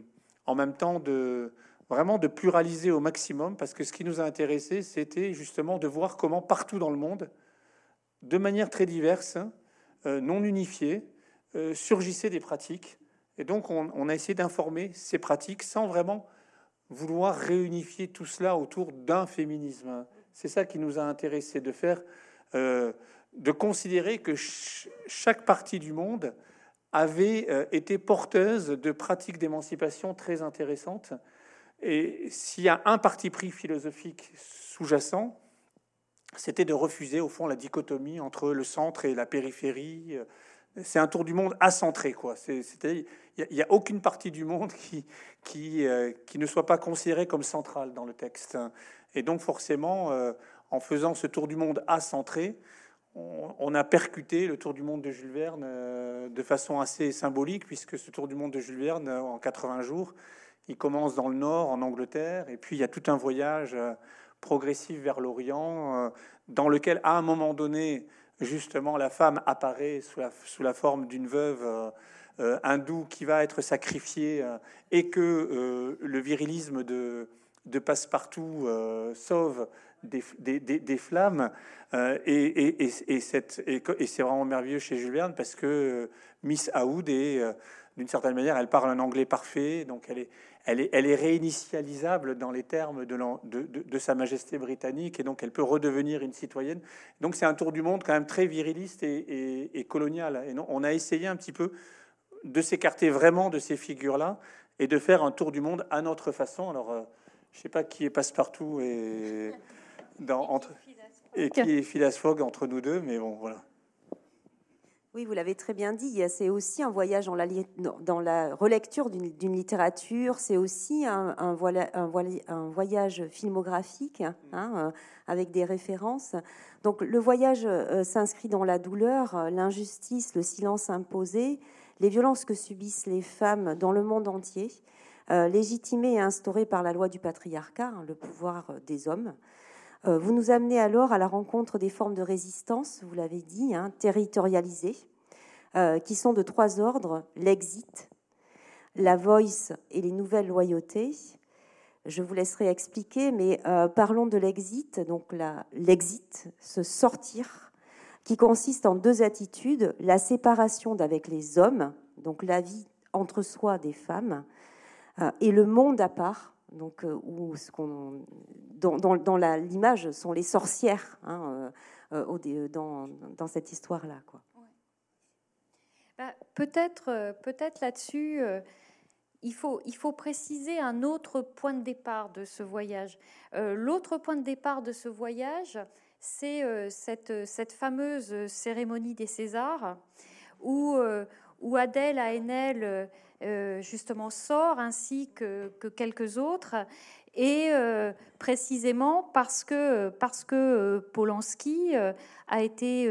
en 0.46 0.53
même 0.53 0.75
temps, 0.75 1.00
de 1.00 1.51
vraiment 1.96 2.18
de 2.18 2.28
pluraliser 2.28 2.92
au 2.92 3.00
maximum, 3.00 3.56
parce 3.56 3.74
que 3.74 3.84
ce 3.84 3.94
qui 3.94 4.04
nous 4.04 4.20
a 4.20 4.24
intéressé, 4.24 4.82
c'était 4.82 5.34
justement 5.34 5.78
de 5.78 5.88
voir 5.88 6.18
comment 6.18 6.42
partout 6.42 6.80
dans 6.80 6.90
le 6.90 6.98
monde, 6.98 7.30
de 8.22 8.38
manière 8.38 8.70
très 8.70 8.86
diverse, 8.86 9.38
non 10.06 10.44
unifiée, 10.44 11.04
euh, 11.54 11.74
surgissaient 11.74 12.30
des 12.30 12.40
pratiques. 12.40 12.98
Et 13.38 13.44
donc, 13.44 13.70
on, 13.70 14.08
a 14.08 14.16
essayé 14.16 14.34
d'informer 14.34 14.92
ces 14.94 15.18
pratiques 15.18 15.64
sans 15.64 15.86
vraiment 15.86 16.26
vouloir 16.90 17.36
réunifier 17.36 18.08
tout 18.08 18.26
cela 18.26 18.56
autour 18.56 18.94
d'un 18.94 19.26
féminisme. 19.26 20.06
C'est 20.32 20.48
ça 20.48 20.64
qui 20.64 20.80
nous 20.80 20.98
a 20.98 21.04
intéressé 21.04 21.60
de 21.60 21.74
faire, 21.74 22.02
euh, 22.56 22.94
de 23.34 23.52
considérer 23.52 24.20
que 24.20 24.34
chaque 24.36 25.44
partie 25.44 25.80
du 25.80 25.92
monde 25.92 26.34
avait 26.94 27.48
euh, 27.50 27.66
été 27.74 27.98
porteuse 27.98 28.68
de 28.68 28.92
pratiques 28.94 29.38
d'émancipation 29.38 30.14
très 30.14 30.42
intéressantes. 30.42 31.12
Et 31.82 32.30
s'il 32.30 32.64
y 32.64 32.70
a 32.70 32.82
un 32.86 32.98
parti 32.98 33.30
pris 33.30 33.52
philosophique 33.52 34.32
sous-jacent, 34.36 35.38
c'était 36.38 36.66
de 36.66 36.74
refuser 36.74 37.20
au 37.20 37.30
fond 37.30 37.48
la 37.48 37.56
dichotomie 37.56 38.20
entre 38.20 38.52
le 38.52 38.64
centre 38.64 39.06
et 39.06 39.16
la 39.16 39.26
périphérie, 39.26 40.18
c'est 40.84 41.00
un 41.00 41.08
tour 41.08 41.26
du 41.26 41.34
monde 41.34 41.56
acentré, 41.60 42.14
quoi. 42.14 42.36
C'est-à-dire, 42.36 43.04
il 43.38 43.56
n'y 43.56 43.62
a, 43.62 43.72
aucune 43.72 44.02
partie 44.02 44.32
du 44.32 44.46
monde 44.46 44.72
euh, 45.56 46.14
qui, 46.26 46.38
ne 46.38 46.46
soit 46.46 46.66
pas 46.66 46.78
considérée 46.78 47.28
comme 47.28 47.44
centrale 47.44 47.94
dans 47.94 48.06
le 48.06 48.14
texte. 48.14 48.58
Et 49.14 49.24
donc, 49.24 49.42
forcément, 49.42 50.12
euh, 50.12 50.32
en 50.70 50.80
faisant 50.80 51.14
ce 51.14 51.28
tour 51.28 51.48
du 51.48 51.56
monde 51.56 51.84
acentré, 51.88 52.58
on, 53.16 53.54
on, 53.60 53.76
a 53.76 53.84
percuté 53.84 54.48
le 54.48 54.56
tour 54.56 54.74
du 54.74 54.84
monde 54.84 55.02
de 55.02 55.12
Jules 55.12 55.32
Verne 55.32 55.64
euh, 55.66 56.30
de 56.30 56.44
façon 56.44 56.80
assez 56.80 57.12
symbolique, 57.12 57.66
puisque 57.66 58.00
ce 58.00 58.10
tour 58.10 58.28
du 58.28 58.36
monde 58.36 58.54
de 58.54 58.60
Jules 58.62 58.80
Verne, 58.80 59.10
en 59.10 59.40
80 59.40 59.82
jours, 59.82 60.14
il 60.72 60.78
commence 60.78 61.16
dans 61.16 61.30
le 61.30 61.36
nord, 61.36 61.70
en 61.70 61.82
Angleterre, 61.82 62.50
et 62.50 62.58
puis 62.58 62.78
il 62.78 62.80
y 62.80 62.84
a 62.84 62.88
tout 62.88 63.04
un 63.08 63.18
voyage 63.18 63.75
progressif 64.40 65.00
vers 65.00 65.20
l'Orient, 65.20 66.12
dans 66.48 66.70
lequel, 66.70 67.00
à 67.04 67.18
un 67.18 67.22
moment 67.22 67.54
donné, 67.54 68.08
justement, 68.40 68.98
la 68.98 69.10
femme 69.10 69.42
apparaît 69.46 70.01
sous 70.01 70.20
la, 70.20 70.32
sous 70.46 70.63
la 70.63 70.74
forme 70.74 71.08
d'une 71.08 71.28
veuve 71.28 71.63
euh, 71.63 71.92
euh, 72.40 72.60
hindoue 72.63 73.06
qui 73.10 73.25
va 73.25 73.44
être 73.44 73.62
sacrifiée 73.62 74.42
euh, 74.42 74.58
et 74.92 75.10
que 75.10 75.98
le 76.00 76.20
virilisme 76.20 76.84
de, 76.84 77.30
de 77.66 77.80
Passepartout 77.80 78.68
sauve 79.13 79.68
des, 80.04 80.24
des, 80.40 80.60
des, 80.60 80.98
flammes. 80.98 81.51
et, 81.94 82.06
et, 82.25 82.84
et, 82.84 82.92
et 83.08 83.20
c'est 83.20 84.22
vraiment 84.22 84.46
merveilleux 84.46 84.80
chez 84.80 84.98
Jules 84.98 85.13
Verne 85.13 85.34
parce 85.36 85.56
que 85.56 86.10
Miss 86.44 86.70
Aoud 86.74 87.08
est, 87.08 87.42
d'une 87.96 88.08
certaine 88.08 88.34
manière, 88.34 88.58
elle 88.58 88.68
parle 88.68 88.90
un 88.90 89.00
anglais 89.00 89.25
parfait, 89.25 89.86
donc 89.86 90.06
elle 90.10 90.20
est, 90.20 90.30
elle 90.65 90.80
est, 90.80 90.89
elle 90.94 91.06
est 91.06 91.15
réinitialisable 91.15 92.38
dans 92.38 92.51
les 92.51 92.63
termes 92.63 93.06
de, 93.06 93.18
de, 93.44 93.84
de, 93.84 94.00
Sa 94.00 94.15
Majesté 94.15 94.58
britannique, 94.58 95.20
et 95.20 95.24
donc 95.24 95.44
elle 95.44 95.51
peut 95.51 95.63
redevenir 95.63 96.22
une 96.22 96.34
citoyenne. 96.34 96.82
Donc 97.20 97.36
c'est 97.36 97.46
un 97.46 97.53
tour 97.53 97.72
du 97.72 97.82
monde 97.82 98.03
quand 98.03 98.13
même 98.13 98.27
très 98.27 98.46
viriliste 98.46 99.03
et, 99.03 99.77
et, 99.77 99.84
colonial. 99.86 100.44
Et 100.48 100.53
non, 100.53 100.65
on 100.70 100.84
a 100.84 100.94
essayé 100.94 101.27
un 101.27 101.36
petit 101.36 101.51
peu 101.51 101.72
de 102.44 102.62
s'écarter 102.62 103.10
vraiment 103.10 103.50
de 103.50 103.60
ces 103.60 103.77
figures-là 103.77 104.39
et 104.80 104.88
de 104.88 105.00
faire 105.00 105.24
un 105.24 105.32
tour 105.32 105.51
du 105.51 105.62
monde 105.62 105.86
à 105.89 106.01
notre 106.01 106.32
façon. 106.32 106.70
Alors, 106.70 106.91
euh, 106.91 107.01
je 107.51 107.60
sais 107.60 107.70
pas 107.70 107.84
qui 107.84 108.06
est 108.06 108.10
passe-partout 108.10 108.80
et, 108.82 109.53
dans, 110.20 110.41
entre, 110.50 110.74
et 111.36 111.50
qui 111.50 111.62
est 111.62 111.82
Phileas 111.82 112.18
Fogg 112.20 112.41
entre 112.41 112.68
nous 112.68 112.82
deux, 112.82 113.01
mais 113.01 113.18
bon, 113.18 113.36
voilà. 113.36 113.63
Oui, 115.13 115.25
vous 115.25 115.34
l'avez 115.34 115.56
très 115.56 115.74
bien 115.74 115.91
dit. 115.91 116.24
C'est 116.30 116.50
aussi 116.50 116.84
un 116.84 116.89
voyage 116.89 117.25
dans 117.25 118.20
la, 118.22 118.56
relecture 118.56 119.10
d'une 119.10 119.51
littérature. 119.51 120.39
C'est 120.39 120.56
aussi 120.56 121.06
un, 121.06 121.53
voyage 121.53 123.27
filmographique 123.30 124.24
hein, 124.53 124.72
euh, 124.77 124.91
avec 125.27 125.51
des 125.51 125.65
références. 125.65 126.38
Donc 126.84 127.01
le 127.01 127.20
voyage 127.20 127.65
euh, 127.65 128.06
s'inscrit 128.06 128.48
dans 128.48 128.63
la 128.63 128.80
douleur, 128.80 129.36
euh, 129.36 129.50
l'injustice, 129.50 130.34
le 130.34 130.44
silence 130.44 130.89
imposé, 130.89 131.60
les 132.00 132.08
violences 132.08 132.46
que 132.46 132.53
subissent 132.53 133.06
les 133.06 133.22
femmes 133.22 133.75
dans 133.75 133.91
le 133.91 134.03
monde 134.03 134.30
entier, 134.30 134.72
légitimées 135.30 136.13
et 136.13 136.20
instaurées 136.22 136.65
par 136.65 136.84
la 136.84 136.94
loi 136.94 137.10
du 137.10 137.20
patriarcat, 137.20 137.88
hein, 137.88 138.06
le 138.08 138.15
pouvoir 138.15 138.68
des 138.88 139.10
hommes. 139.10 139.34
Euh, 140.08 140.17
vous 140.17 140.34
nous 140.34 140.50
amenez 140.50 140.79
alors 140.79 141.12
à 141.12 141.20
la 141.20 141.27
rencontre 141.27 141.77
des 141.77 141.89
formes 141.89 142.15
de 142.15 142.24
résistance, 142.24 143.03
vous 143.03 143.13
l'avez 143.13 143.43
dit, 143.43 143.75
hein, 143.75 143.91
territorialisées, 144.00 144.96
euh, 145.75 146.00
qui 146.00 146.15
sont 146.15 146.34
de 146.34 146.41
trois 146.41 146.79
ordres 146.79 147.24
l'exit, 147.36 148.10
la 148.96 149.15
voice 149.15 149.74
et 149.91 150.01
les 150.01 150.12
nouvelles 150.12 150.48
loyautés. 150.48 151.12
Je 152.08 152.24
vous 152.24 152.34
laisserai 152.34 152.67
expliquer, 152.67 153.31
mais 153.31 153.62
euh, 153.67 153.88
parlons 153.88 154.25
de 154.25 154.38
l'exit. 154.38 155.00
Donc 155.01 155.36
l'exit, 155.72 156.48
se 156.60 156.81
sortir, 156.81 157.72
qui 158.24 158.38
consiste 158.38 158.88
en 158.88 158.96
deux 158.96 159.22
attitudes 159.22 159.96
la 160.00 160.17
séparation 160.17 160.96
d'avec 160.96 161.27
les 161.27 161.60
hommes, 161.60 161.93
donc 162.17 162.41
la 162.41 162.62
vie 162.62 162.88
entre 163.13 163.43
soi 163.43 163.77
des 163.77 163.93
femmes, 163.93 164.43
et 165.41 165.51
le 165.51 165.65
monde 165.65 166.01
à 166.01 166.10
part, 166.10 166.53
donc 166.72 167.06
où 167.24 167.56
ce 167.56 167.72
qu'on 167.72 168.25
dans, 168.82 169.38
l'image 169.38 170.12
sont 170.12 170.32
les 170.32 170.44
sorcières 170.44 171.20
hein, 171.24 171.72
euh, 172.13 172.25
euh, 172.46 172.68
dans, 172.68 173.48
cette 173.48 173.72
histoire-là. 173.72 174.22
Quoi. 174.25 174.42
Bah, 176.18 176.34
peut-être, 176.56 177.10
euh, 177.10 177.34
peut-être 177.34 177.82
là-dessus, 177.82 178.42
il, 179.42 179.54
faut, 179.54 179.82
il 179.86 179.96
faut 179.96 180.12
préciser 180.12 180.80
un 180.80 181.04
autre 181.04 181.42
point 181.42 181.74
de 181.74 181.84
départ 181.84 182.30
de 182.30 182.46
ce 182.46 182.63
voyage. 182.63 183.18
l'autre 183.54 184.18
point 184.18 184.36
de 184.36 184.44
départ 184.44 184.82
de 184.82 184.92
ce 184.92 185.10
voyage, 185.10 185.80
c'est 186.20 186.90
cette, 186.90 187.46
cette 187.46 187.72
fameuse 187.72 188.48
cérémonie 188.48 189.16
des 189.16 189.28
Césars, 189.28 189.98
où, 190.60 191.00
où 191.62 191.75
Adèle 191.75 192.20
Haenel 192.20 193.10
justement 193.82 194.30
sort, 194.30 194.80
ainsi 194.80 195.30
que, 195.34 195.72
que 195.80 195.88
quelques 195.88 196.38
autres, 196.38 196.76
et 197.34 197.70
euh, 197.72 198.12
précisément 198.40 199.30
parce 199.34 199.64
que, 199.64 200.10
parce 200.10 200.44
que 200.44 200.56
euh, 200.56 201.00
Polanski 201.14 201.96
euh, 201.96 202.12
a 202.48 202.62
été 202.62 203.10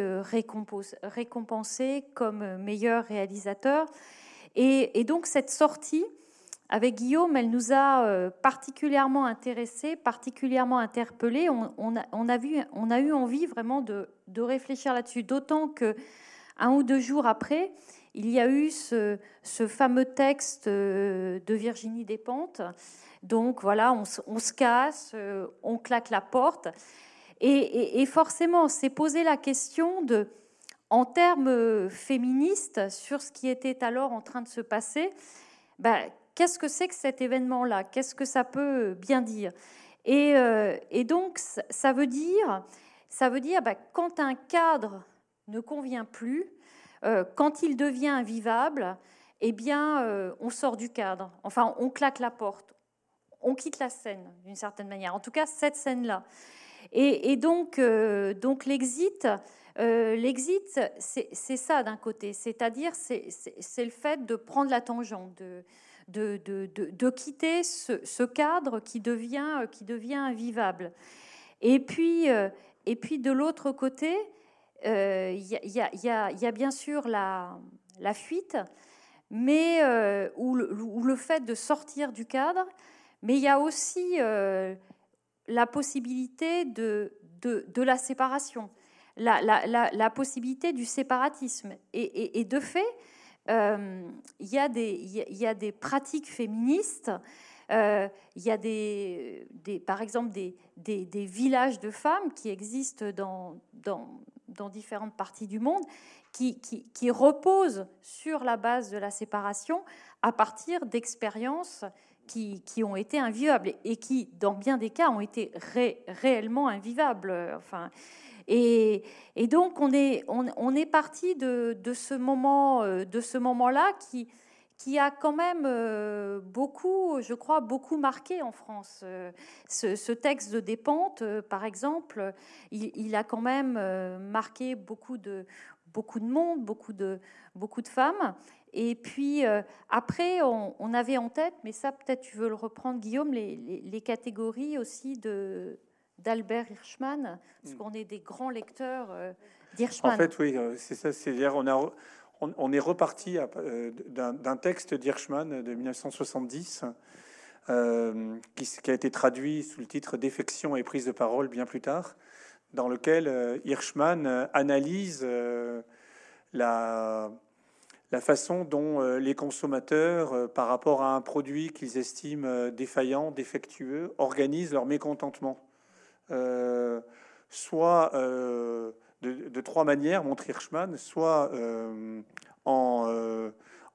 récompensé 1.02 2.04
comme 2.14 2.58
meilleur 2.58 3.04
réalisateur. 3.06 3.86
Et, 4.56 5.04
donc 5.04 5.26
cette 5.26 5.48
sortie 5.48 6.04
avec 6.68 6.96
Guillaume, 6.96 7.36
elle 7.36 7.50
nous 7.50 7.72
a 7.72 8.30
particulièrement 8.42 9.24
intéressés, 9.24 9.96
particulièrement 9.96 10.78
interpellés. 10.78 11.48
On 11.48 12.28
a 12.28 13.00
eu 13.00 13.12
envie 13.12 13.46
vraiment 13.46 13.80
de, 13.80 14.08
de 14.28 14.42
réfléchir 14.42 14.92
là-dessus, 14.92 15.22
d'autant 15.22 15.68
que 15.68 15.96
un 16.58 16.72
ou 16.72 16.82
deux 16.82 17.00
jours 17.00 17.26
après, 17.26 17.72
il 18.14 18.28
y 18.28 18.40
a 18.40 18.48
eu 18.48 18.70
ce, 18.70 19.18
fameux 19.42 20.04
texte 20.04 20.68
de 20.68 21.40
Virginie 21.48 22.04
Despentes. 22.04 22.62
Donc 23.22 23.62
voilà, 23.62 23.92
on, 23.92 24.04
se 24.04 24.52
casse, 24.52 25.12
euh, 25.14 25.46
on 25.62 25.76
claque 25.76 26.10
la 26.10 26.20
porte. 26.20 26.68
Et, 27.42 28.04
forcément, 28.06 28.68
c'est 28.68 28.90
poser 28.90 29.24
la 29.24 29.38
question 29.38 30.02
de, 30.02 30.28
en 30.90 31.06
termes 31.06 31.88
féministes, 31.88 32.90
sur 32.90 33.22
ce 33.22 33.32
qui 33.32 33.48
était 33.48 33.82
alors 33.82 34.12
en 34.12 34.20
train 34.20 34.42
de 34.42 34.48
se 34.48 34.60
passer, 34.60 35.10
bah, 35.78 36.00
qu'est-ce 36.34 36.58
que 36.58 36.68
c'est 36.68 36.88
que 36.88 36.94
cet 36.94 37.22
événement-là? 37.22 37.84
Qu'est-ce 37.84 38.14
que 38.14 38.26
ça 38.26 38.44
peut 38.44 38.94
bien 38.94 39.22
dire? 39.22 39.52
Euh, 40.08 40.76
et, 40.90 41.04
donc, 41.04 41.38
ça 41.38 41.92
veut 41.92 42.06
dire, 42.06 42.64
ça 43.08 43.30
veut 43.30 43.40
dire 43.40 43.62
bah, 43.62 43.74
quand 43.92 44.20
un 44.20 44.34
cadre 44.34 45.02
ne 45.48 45.60
convient 45.60 46.04
plus, 46.04 46.44
euh, 46.44 46.46
quand 47.34 47.62
il 47.62 47.76
devient 47.76 48.08
invivable, 48.08 48.96
eh 49.40 49.52
bien, 49.52 50.34
on 50.40 50.50
sort 50.50 50.76
du 50.76 50.90
cadre. 50.90 51.30
Enfin, 51.42 51.74
on 51.78 51.88
claque 51.88 52.18
la 52.18 52.30
porte, 52.30 52.74
on 53.42 53.54
quitte 53.54 53.78
la 53.78 53.88
scène 53.88 54.30
d'une 54.44 54.56
certaine 54.56 54.88
manière. 54.88 55.14
En 55.14 55.20
tout 55.20 55.30
cas, 55.30 55.46
cette 55.46 55.76
scène-là. 55.76 56.24
Et, 56.92 57.36
donc, 57.36 57.78
euh, 57.78 58.34
donc 58.34 58.66
l'exit, 58.66 59.28
euh, 59.78 60.16
l'exit, 60.16 60.80
c'est 60.98 61.56
ça 61.56 61.82
d'un 61.82 61.96
côté, 61.96 62.32
c'est-à-dire 62.32 62.92
c'est 62.94 63.84
le 63.84 63.90
fait 63.90 64.26
de 64.26 64.34
prendre 64.34 64.70
la 64.70 64.80
tangente, 64.80 65.38
de, 65.38 65.62
de, 66.08 66.40
de, 66.44 66.66
de 66.90 67.10
quitter 67.10 67.62
ce, 67.62 68.24
cadre 68.24 68.80
qui 68.80 69.00
devient, 69.00 69.66
qui 69.70 69.84
devient 69.84 70.16
invivable. 70.16 70.92
Et 71.60 71.78
puis, 71.78 72.26
et 72.86 72.96
puis 72.96 73.18
de 73.18 73.30
l'autre 73.30 73.70
côté, 73.70 74.16
il 74.84 75.46
y, 75.46 76.46
a 76.46 76.52
bien 76.52 76.70
sûr 76.70 77.06
la, 77.08 77.58
la 77.98 78.14
fuite, 78.14 78.56
mais 79.30 79.82
ou 80.36 80.54
le, 80.54 81.16
fait 81.16 81.44
de 81.44 81.54
sortir 81.54 82.12
du 82.12 82.26
cadre, 82.26 82.66
mais 83.22 83.36
il 83.36 83.42
y 83.42 83.48
a 83.48 83.58
aussi 83.58 84.16
la 85.50 85.66
possibilité 85.66 86.64
de, 86.64 87.12
de, 87.42 87.82
la 87.82 87.96
séparation, 87.96 88.70
la, 89.16 89.40
la, 89.66 90.10
possibilité 90.10 90.72
du 90.72 90.84
séparatisme. 90.84 91.74
Et, 91.92 92.44
de 92.44 92.60
fait, 92.60 92.86
euh, 93.48 94.08
il 94.38 94.48
y, 94.48 94.58
a 95.46 95.54
des 95.54 95.72
pratiques 95.72 96.30
féministes. 96.30 97.10
Euh, 97.70 98.08
il 98.34 98.42
y 98.42 98.50
a 98.50 98.56
des, 98.56 99.46
des, 99.52 99.78
par 99.78 100.02
exemple 100.02 100.30
des, 100.30 100.56
des, 100.76 101.04
des, 101.04 101.24
villages 101.24 101.78
de 101.78 101.92
femmes 101.92 102.32
qui 102.34 102.48
existent 102.48 103.12
dans, 103.12 103.60
dans, 103.72 104.20
dans 104.50 104.68
différentes 104.68 105.16
parties 105.16 105.46
du 105.46 105.58
monde, 105.58 105.82
qui, 106.32 106.60
qui, 106.60 106.84
qui, 106.94 107.10
reposent 107.10 107.86
sur 108.02 108.44
la 108.44 108.56
base 108.56 108.90
de 108.90 108.98
la 108.98 109.10
séparation 109.10 109.82
à 110.22 110.32
partir 110.32 110.86
d'expériences 110.86 111.84
qui, 112.26 112.84
ont 112.84 112.94
été 112.94 113.18
invivables 113.18 113.74
et 113.84 113.96
qui, 113.96 114.28
dans 114.38 114.54
bien 114.54 114.78
des 114.78 114.90
cas, 114.90 115.10
ont 115.10 115.20
été 115.20 115.50
réellement 116.06 116.68
invivables. 116.68 117.34
Enfin, 117.56 117.90
et, 118.46 119.02
donc, 119.48 119.80
on 119.80 119.92
est, 119.92 120.24
on, 120.28 120.74
est 120.74 120.86
parti 120.86 121.34
de, 121.34 121.76
ce 121.94 122.14
moment, 122.14 122.82
euh, 122.82 123.04
de 123.04 123.20
ce 123.20 123.38
moment-là 123.38 123.92
qui, 124.10 124.28
qui 124.80 124.98
a 124.98 125.10
quand 125.10 125.34
même 125.34 125.64
euh, 125.66 126.40
beaucoup, 126.40 127.20
je 127.20 127.34
crois, 127.34 127.60
beaucoup 127.60 127.98
marqué 127.98 128.40
en 128.40 128.52
France. 128.52 129.00
Euh, 129.02 129.30
ce, 129.68 130.12
texte 130.12 130.52
de 130.52 130.60
Despentes, 130.60 131.22
par 131.50 131.64
exemple, 131.64 132.32
il, 132.70 132.90
il, 132.94 133.14
a 133.14 133.22
quand 133.22 133.42
même 133.42 133.74
marqué 134.18 134.74
beaucoup 134.76 135.18
de, 135.18 135.44
beaucoup 135.92 136.20
de 136.20 136.24
monde, 136.24 136.64
beaucoup 136.64 136.92
de, 136.92 137.20
beaucoup 137.54 137.82
de 137.82 137.88
femmes. 137.88 138.34
Et 138.72 138.94
puis 138.94 139.44
euh, 139.44 139.62
après, 139.88 140.42
on, 140.42 140.94
avait 140.94 141.18
en 141.18 141.28
tête, 141.28 141.54
mais 141.64 141.72
ça 141.72 141.92
peut-être 141.92 142.20
tu 142.20 142.36
veux 142.36 142.48
le 142.48 142.54
reprendre, 142.54 143.00
Guillaume, 143.00 143.32
les, 143.32 144.02
catégories 144.04 144.78
aussi 144.78 145.18
de 145.18 145.78
d'Albert 146.18 146.70
Hirschman, 146.70 147.38
parce 147.62 147.74
mm. 147.74 147.78
qu'on 147.78 147.92
est 147.92 148.04
des 148.04 148.20
grands 148.20 148.50
lecteurs 148.50 149.08
euh, 149.10 149.32
d'Hirschman. 149.74 150.12
En 150.12 150.16
fait, 150.18 150.38
oui, 150.38 150.54
euh, 150.54 150.74
c'est 150.76 150.94
ça. 150.94 151.12
C'est-à-dire, 151.12 151.56
on, 151.56 151.66
a, 151.66 151.92
on, 152.40 152.72
est 152.72 152.78
reparti 152.78 153.38
d'un 154.08 154.56
texte 154.56 154.94
d'Hirschman 154.94 155.62
de 155.62 155.74
1970. 155.74 156.84
qui, 157.66 158.66
qui, 158.82 158.90
a 158.90 158.94
été 158.94 159.10
traduit 159.10 159.62
sous 159.62 159.80
le 159.80 159.86
titre 159.86 160.16
Défection 160.16 160.76
et 160.76 160.82
prise 160.82 161.06
de 161.06 161.12
parole 161.12 161.48
bien 161.48 161.66
plus 161.66 161.80
tard, 161.80 162.16
dans 162.72 162.88
lequel 162.88 163.60
Hirschman 163.64 164.48
analyse 164.52 165.24
la, 166.52 167.30
façon 168.20 168.64
dont 168.64 169.00
euh, 169.00 169.18
les 169.18 169.34
consommateurs, 169.34 170.32
euh, 170.32 170.48
par 170.48 170.68
rapport 170.68 171.02
à 171.02 171.14
un 171.14 171.20
produit 171.20 171.70
qu'ils 171.70 171.98
estiment 171.98 172.46
euh, 172.46 172.70
défaillant, 172.70 173.30
défectueux, 173.30 174.14
organisent 174.18 174.72
leur 174.72 174.86
mécontentement. 174.86 175.58
soit 177.52 178.12
de, 179.22 179.60
trois 179.60 179.84
manières, 179.84 180.24
montre 180.24 180.48
Hirschman, 180.48 180.96
soit 180.96 181.50
en, 182.64 183.12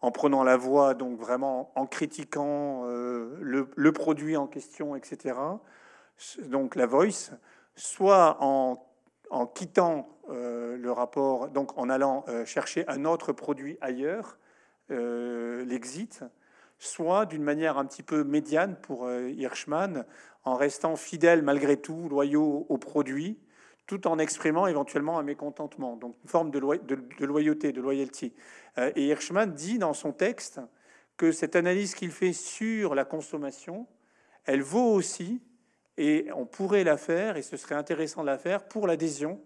en, 0.02 0.12
prenant 0.12 0.44
la 0.44 0.58
voix, 0.58 0.94
donc 0.94 1.20
vraiment 1.20 1.72
en 1.76 1.88
critiquant 1.88 2.86
le, 2.86 3.68
le, 3.76 3.92
produit 3.92 4.38
en 4.38 4.48
question, 4.48 4.96
etc. 4.96 5.36
Donc 6.44 6.76
la 6.76 6.86
voice, 6.86 7.32
soit 7.76 8.38
en 8.40 8.86
en 9.30 9.48
quittant 9.48 10.08
euh, 10.30 10.78
le 10.78 10.92
rapport, 10.92 11.50
donc 11.50 11.78
en 11.78 11.90
allant 11.90 12.26
euh, 12.28 12.46
chercher 12.46 12.88
un 12.88 13.06
autre 13.06 13.34
produit 13.34 13.78
ailleurs, 13.82 14.38
euh, 14.92 15.64
l'exit, 15.66 16.24
soit 16.80 17.26
d'une 17.26 17.44
manière 17.44 17.78
un 17.78 17.86
petit 17.86 18.04
peu 18.04 18.24
médiane 18.24 18.76
pour 18.76 19.10
Hirschman, 19.12 20.06
en 20.44 20.56
restant 20.56 20.96
fidèle 20.96 21.42
malgré 21.42 21.78
tout, 21.78 22.08
loyaux 22.10 22.66
au 22.70 22.78
produit, 22.78 23.40
tout 23.88 24.08
en 24.08 24.18
exprimant 24.20 24.68
éventuellement 24.68 25.20
un 25.20 25.24
mécontentement, 25.24 25.96
donc 25.96 26.16
une 26.24 26.30
forme 26.30 26.52
de, 26.52 26.60
de, 26.60 27.26
loyauté, 27.26 27.72
de 27.72 27.82
loyalty. 27.82 28.34
et 28.78 29.08
Hirschman 29.08 29.54
dit 29.54 29.78
dans 29.78 29.94
son 29.94 30.12
texte 30.12 30.60
que 31.18 31.32
cette 31.32 31.56
analyse 31.56 31.96
qu'il 31.96 32.12
fait 32.12 32.34
sur 32.34 32.96
la 32.96 33.06
consommation, 33.06 33.88
elle 34.46 34.62
vaut 34.62 34.92
aussi 34.92 35.42
et 35.98 36.28
on 36.36 36.46
pourrait 36.46 36.84
la 36.84 36.98
faire, 36.98 37.38
et 37.38 37.42
ce 37.42 37.58
serait 37.58 37.76
intéressant 37.76 38.22
de 38.22 38.28
la 38.28 38.38
faire, 38.38 38.68
pour 38.68 38.88
l'adhésion 38.88 39.42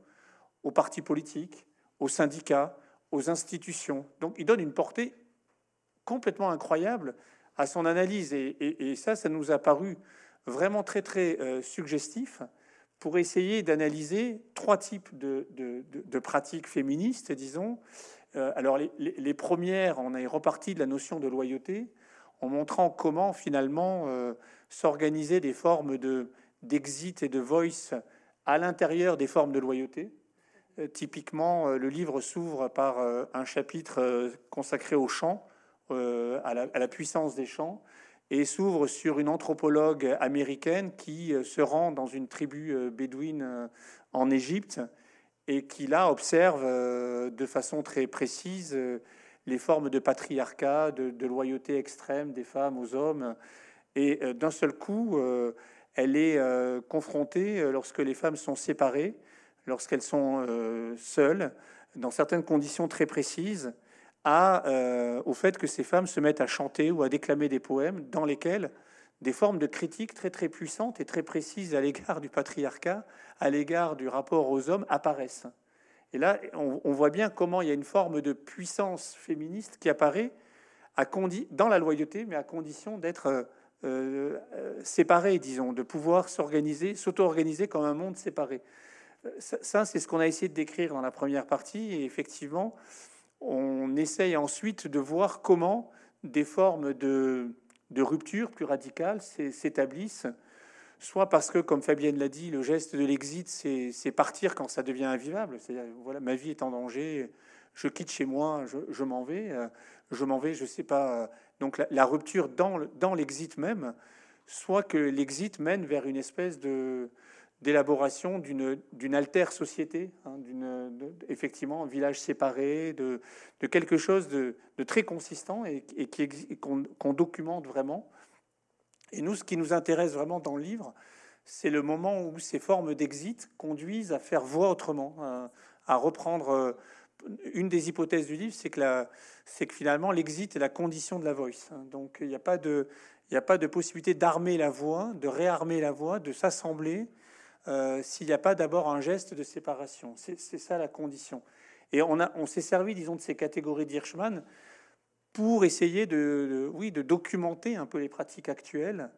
aux 0.63 0.71
partis 0.71 1.01
politiques, 1.01 1.65
aux 1.99 2.07
syndicats, 2.07 2.77
aux 3.11 3.29
institutions. 3.29 4.05
Donc 4.19 4.35
il 4.37 4.45
donne 4.45 4.59
une 4.59 4.73
portée 4.73 5.13
complètement 6.05 6.49
incroyable 6.49 7.15
à 7.55 7.67
son 7.67 7.85
analyse. 7.85 8.33
Et, 8.33 8.95
ça, 8.95 9.15
ça 9.15 9.29
nous 9.29 9.51
a 9.51 9.59
paru 9.59 9.97
vraiment 10.47 10.83
très, 10.83 11.01
très 11.01 11.39
euh, 11.39 11.61
suggestif 11.61 12.41
pour 12.99 13.17
essayer 13.17 13.63
d'analyser 13.63 14.41
trois 14.53 14.77
types 14.77 15.09
de, 15.17 16.19
pratiques 16.19 16.67
féministes, 16.67 17.31
disons. 17.31 17.79
Euh, 18.35 18.51
alors 18.55 18.77
les, 18.77 19.33
premières, 19.33 19.99
on 19.99 20.13
est 20.13 20.27
reparti 20.27 20.73
de 20.73 20.79
la 20.79 20.85
notion 20.85 21.19
de 21.19 21.27
loyauté 21.27 21.87
en 22.41 22.49
montrant 22.49 22.89
comment 22.89 23.33
finalement 23.33 24.05
euh, 24.07 24.33
s'organiser 24.69 25.39
des 25.39 25.53
formes 25.53 25.97
de 25.97 26.29
d'exit 26.61 27.23
et 27.23 27.29
de 27.29 27.39
voice 27.39 27.93
à 28.45 28.57
l'intérieur 28.57 29.15
des 29.15 29.27
formes 29.27 29.53
de 29.53 29.59
loyauté. 29.59 30.11
Euh, 30.77 30.87
typiquement, 30.87 31.69
le 31.69 31.87
livre 31.87 32.19
s'ouvre 32.19 32.67
par 32.67 32.99
un 33.33 33.45
chapitre 33.45 34.33
consacré 34.49 34.97
au 34.97 35.07
chant, 35.07 35.47
à 35.89 36.53
la, 36.53 36.87
puissance 36.87 37.33
des 37.33 37.45
chants, 37.45 37.81
et 38.31 38.45
s'ouvre 38.45 38.87
sur 38.87 39.19
une 39.19 39.29
anthropologue 39.29 40.15
américaine 40.19 40.91
qui 40.95 41.33
se 41.43 41.61
rend 41.61 41.91
dans 41.91 42.07
une 42.07 42.27
tribu 42.27 42.91
bédouine 42.91 43.69
en 44.13 44.29
Égypte 44.29 44.81
et 45.47 45.65
qui 45.65 45.87
là 45.87 46.11
observe 46.11 46.63
de 46.63 47.45
façon 47.45 47.81
très 47.81 48.05
précise 48.05 48.77
les 49.47 49.57
formes 49.57 49.89
de 49.89 49.97
patriarcat, 49.97 50.91
de, 50.91 51.25
loyauté 51.25 51.77
extrême 51.77 52.31
des 52.31 52.43
femmes 52.43 52.77
aux 52.77 52.93
hommes. 52.93 53.35
Et 53.95 54.19
d'un 54.35 54.51
seul 54.51 54.73
coup, 54.73 55.17
elle 55.99 56.15
est 56.15 56.37
euh, 56.37 56.79
confrontée, 56.87 57.59
euh, 57.59 57.71
lorsque 57.71 57.99
les 57.99 58.13
femmes 58.13 58.37
sont 58.37 58.55
séparées, 58.55 59.15
lorsqu'elles 59.65 60.01
sont 60.01 60.45
euh, 60.47 60.95
seules, 60.97 61.51
dans 61.95 62.11
certaines 62.11 62.43
conditions 62.43 62.87
très 62.87 63.05
précises, 63.05 63.73
à, 64.25 64.63
au 65.25 65.33
fait 65.33 65.57
que 65.57 65.67
ces 65.67 65.83
femmes 65.83 66.07
se 66.07 66.19
mettent 66.19 66.41
à 66.41 66.47
chanter 66.47 66.91
ou 66.91 67.03
à 67.03 67.09
déclamer 67.09 67.49
des 67.49 67.59
poèmes 67.59 68.01
dans 68.09 68.25
lesquels 68.25 68.69
des 69.21 69.33
formes 69.33 69.59
de 69.59 69.67
critique 69.67 70.13
très 70.13 70.29
très 70.29 70.49
puissantes 70.49 70.99
et 70.99 71.05
très 71.05 71.23
précises 71.23 71.75
à 71.75 71.81
l'égard 71.81 72.21
du 72.21 72.29
patriarcat, 72.29 73.05
à 73.39 73.49
l'égard 73.49 73.95
du 73.95 74.07
rapport 74.07 74.49
aux 74.49 74.69
hommes 74.69 74.85
apparaissent. 74.89 75.47
Et 76.13 76.17
là, 76.17 76.39
on, 76.53 76.91
voit 76.91 77.11
bien 77.11 77.29
comment 77.29 77.61
il 77.61 77.67
y 77.67 77.71
a 77.71 77.75
une 77.75 77.83
forme 77.83 78.21
de 78.21 78.33
puissance 78.33 79.13
féministe 79.13 79.77
qui 79.79 79.89
apparaît 79.89 80.31
à 80.97 81.05
dans 81.51 81.67
la 81.67 81.77
loyauté, 81.77 82.25
mais 82.25 82.35
à 82.35 82.43
condition 82.43 82.97
d'être 82.97 83.27
euh, 83.27 83.43
euh, 84.53 84.81
séparés, 84.83 85.37
disons, 85.37 85.71
de 85.71 85.83
pouvoir 85.83 86.27
s'organiser, 86.27 86.95
s'auto-organiser 86.95 87.67
comme 87.67 87.85
un 87.85 87.93
monde 87.93 88.17
séparé. 88.17 88.61
Euh, 89.25 89.29
ça, 89.39 89.85
c'est 89.85 89.99
ce 89.99 90.07
qu'on 90.07 90.19
a 90.19 90.25
essayé 90.25 90.49
de 90.49 90.53
décrire 90.55 90.95
dans 90.95 91.01
la 91.01 91.11
première 91.11 91.45
partie, 91.45 91.93
et 91.93 92.05
effectivement, 92.05 92.75
on 93.41 93.95
essaye 93.95 94.35
ensuite 94.35 94.87
de 94.87 94.99
voir 94.99 95.41
comment 95.41 95.89
des 96.23 96.43
formes 96.43 96.93
de, 96.93 97.53
de 97.91 98.01
rupture 98.01 98.51
plus 98.51 98.65
radicales 98.65 99.21
s'établissent, 99.21 100.27
soit 100.99 101.29
parce 101.29 101.49
que, 101.49 101.59
comme 101.59 101.81
Fabienne 101.81 102.17
l'a 102.17 102.27
dit, 102.27 102.51
le 102.51 102.61
geste 102.61 102.95
de 102.95 103.05
l'exit, 103.05 103.47
c'est 103.47 104.11
partir 104.11 104.55
quand 104.55 104.69
ça 104.69 104.83
devient 104.83 105.05
invivable. 105.05 105.59
C'est-à-dire, 105.59 105.91
voilà, 106.03 106.19
ma 106.19 106.35
vie 106.35 106.51
est 106.51 106.61
en 106.61 106.71
danger, 106.71 107.31
je 107.73 107.87
quitte 107.87 108.11
chez 108.11 108.25
moi, 108.25 108.65
je, 108.89 109.03
m'en 109.03 109.23
vais, 109.23 109.53
je 110.11 110.25
m'en 110.25 110.39
vais, 110.39 110.53
je 110.53 110.65
sais 110.65 110.83
pas 110.83 111.29
donc 111.59 111.81
la, 111.89 112.05
rupture 112.05 112.49
dans, 112.49 113.13
l'exit 113.15 113.57
même, 113.57 113.93
soit 114.47 114.83
que 114.83 114.97
l'exit 114.97 115.59
mène 115.59 115.85
vers 115.85 116.05
une 116.05 116.17
espèce 116.17 116.59
de 116.59 117.09
d'élaboration 117.61 118.39
d'une 118.39 119.15
altère 119.15 119.51
société, 119.51 120.11
hein, 120.25 120.37
effectivement 121.27 121.83
un 121.83 121.87
village 121.87 122.19
séparé, 122.19 122.93
de, 122.93 123.19
quelque 123.67 123.97
chose 123.97 124.27
de, 124.29 124.55
très 124.85 125.03
consistant 125.03 125.65
et, 125.65 125.83
et 125.97 126.07
qu'on 126.57 127.13
documente 127.13 127.67
vraiment. 127.67 128.09
Et 129.11 129.21
nous, 129.21 129.35
ce 129.35 129.43
qui 129.43 129.57
nous 129.57 129.73
intéresse 129.73 130.13
vraiment 130.13 130.39
dans 130.39 130.55
le 130.55 130.63
livre, 130.63 130.93
c'est 131.43 131.69
le 131.69 131.81
moment 131.81 132.21
où 132.21 132.39
ces 132.39 132.59
formes 132.59 132.93
d'exit 132.93 133.49
conduisent 133.57 134.13
à 134.13 134.19
faire 134.19 134.43
voix 134.43 134.69
autrement, 134.69 135.15
à 135.87 135.95
reprendre 135.95 136.77
une 137.53 137.69
des 137.69 137.89
hypothèses 137.89 138.27
du 138.27 138.35
livre, 138.35 138.53
c'est 138.53 138.69
que, 138.69 139.05
que 139.59 139.73
finalement 139.73 140.11
l'exit 140.11 140.55
est 140.55 140.59
la 140.59 140.69
condition 140.69 141.19
de 141.19 141.25
la 141.25 141.33
voice. 141.33 141.69
Hein. 141.71 141.85
Donc 141.91 142.17
il 142.21 142.27
n'y 142.27 142.35
a 142.35 142.57
de, 142.57 142.87
il 143.29 143.37
a 143.37 143.41
pas 143.41 143.57
de 143.57 143.67
possibilité 143.67 144.13
d'armer 144.13 144.57
la 144.57 144.69
voix, 144.69 145.11
de 145.15 145.27
réarmer 145.27 145.81
la 145.81 145.91
voix, 145.91 146.19
de 146.19 146.31
s'assembler 146.31 147.07
s'il 148.01 148.27
n'y 148.27 148.33
a 148.33 148.37
pas 148.37 148.55
d'abord 148.55 148.89
un 148.89 149.01
geste 149.01 149.33
de 149.33 149.43
séparation. 149.43 150.13
C'est 150.15 150.37
ça 150.57 150.77
la 150.77 150.87
condition. 150.87 151.41
Et 151.91 152.01
on, 152.01 152.45
s'est 152.45 152.61
servi, 152.61 152.93
disons, 152.93 153.15
de 153.15 153.21
ces 153.21 153.35
catégories 153.35 153.85
d'Hirschman 153.85 154.43
pour 155.33 155.65
essayer 155.65 156.05
de, 156.05 156.69
oui, 156.73 156.91
de 156.91 157.01
documenter 157.01 157.75
un 157.75 157.85
peu 157.85 157.99
les 157.99 158.09
pratiques 158.09 158.49
actuelles. 158.49 159.09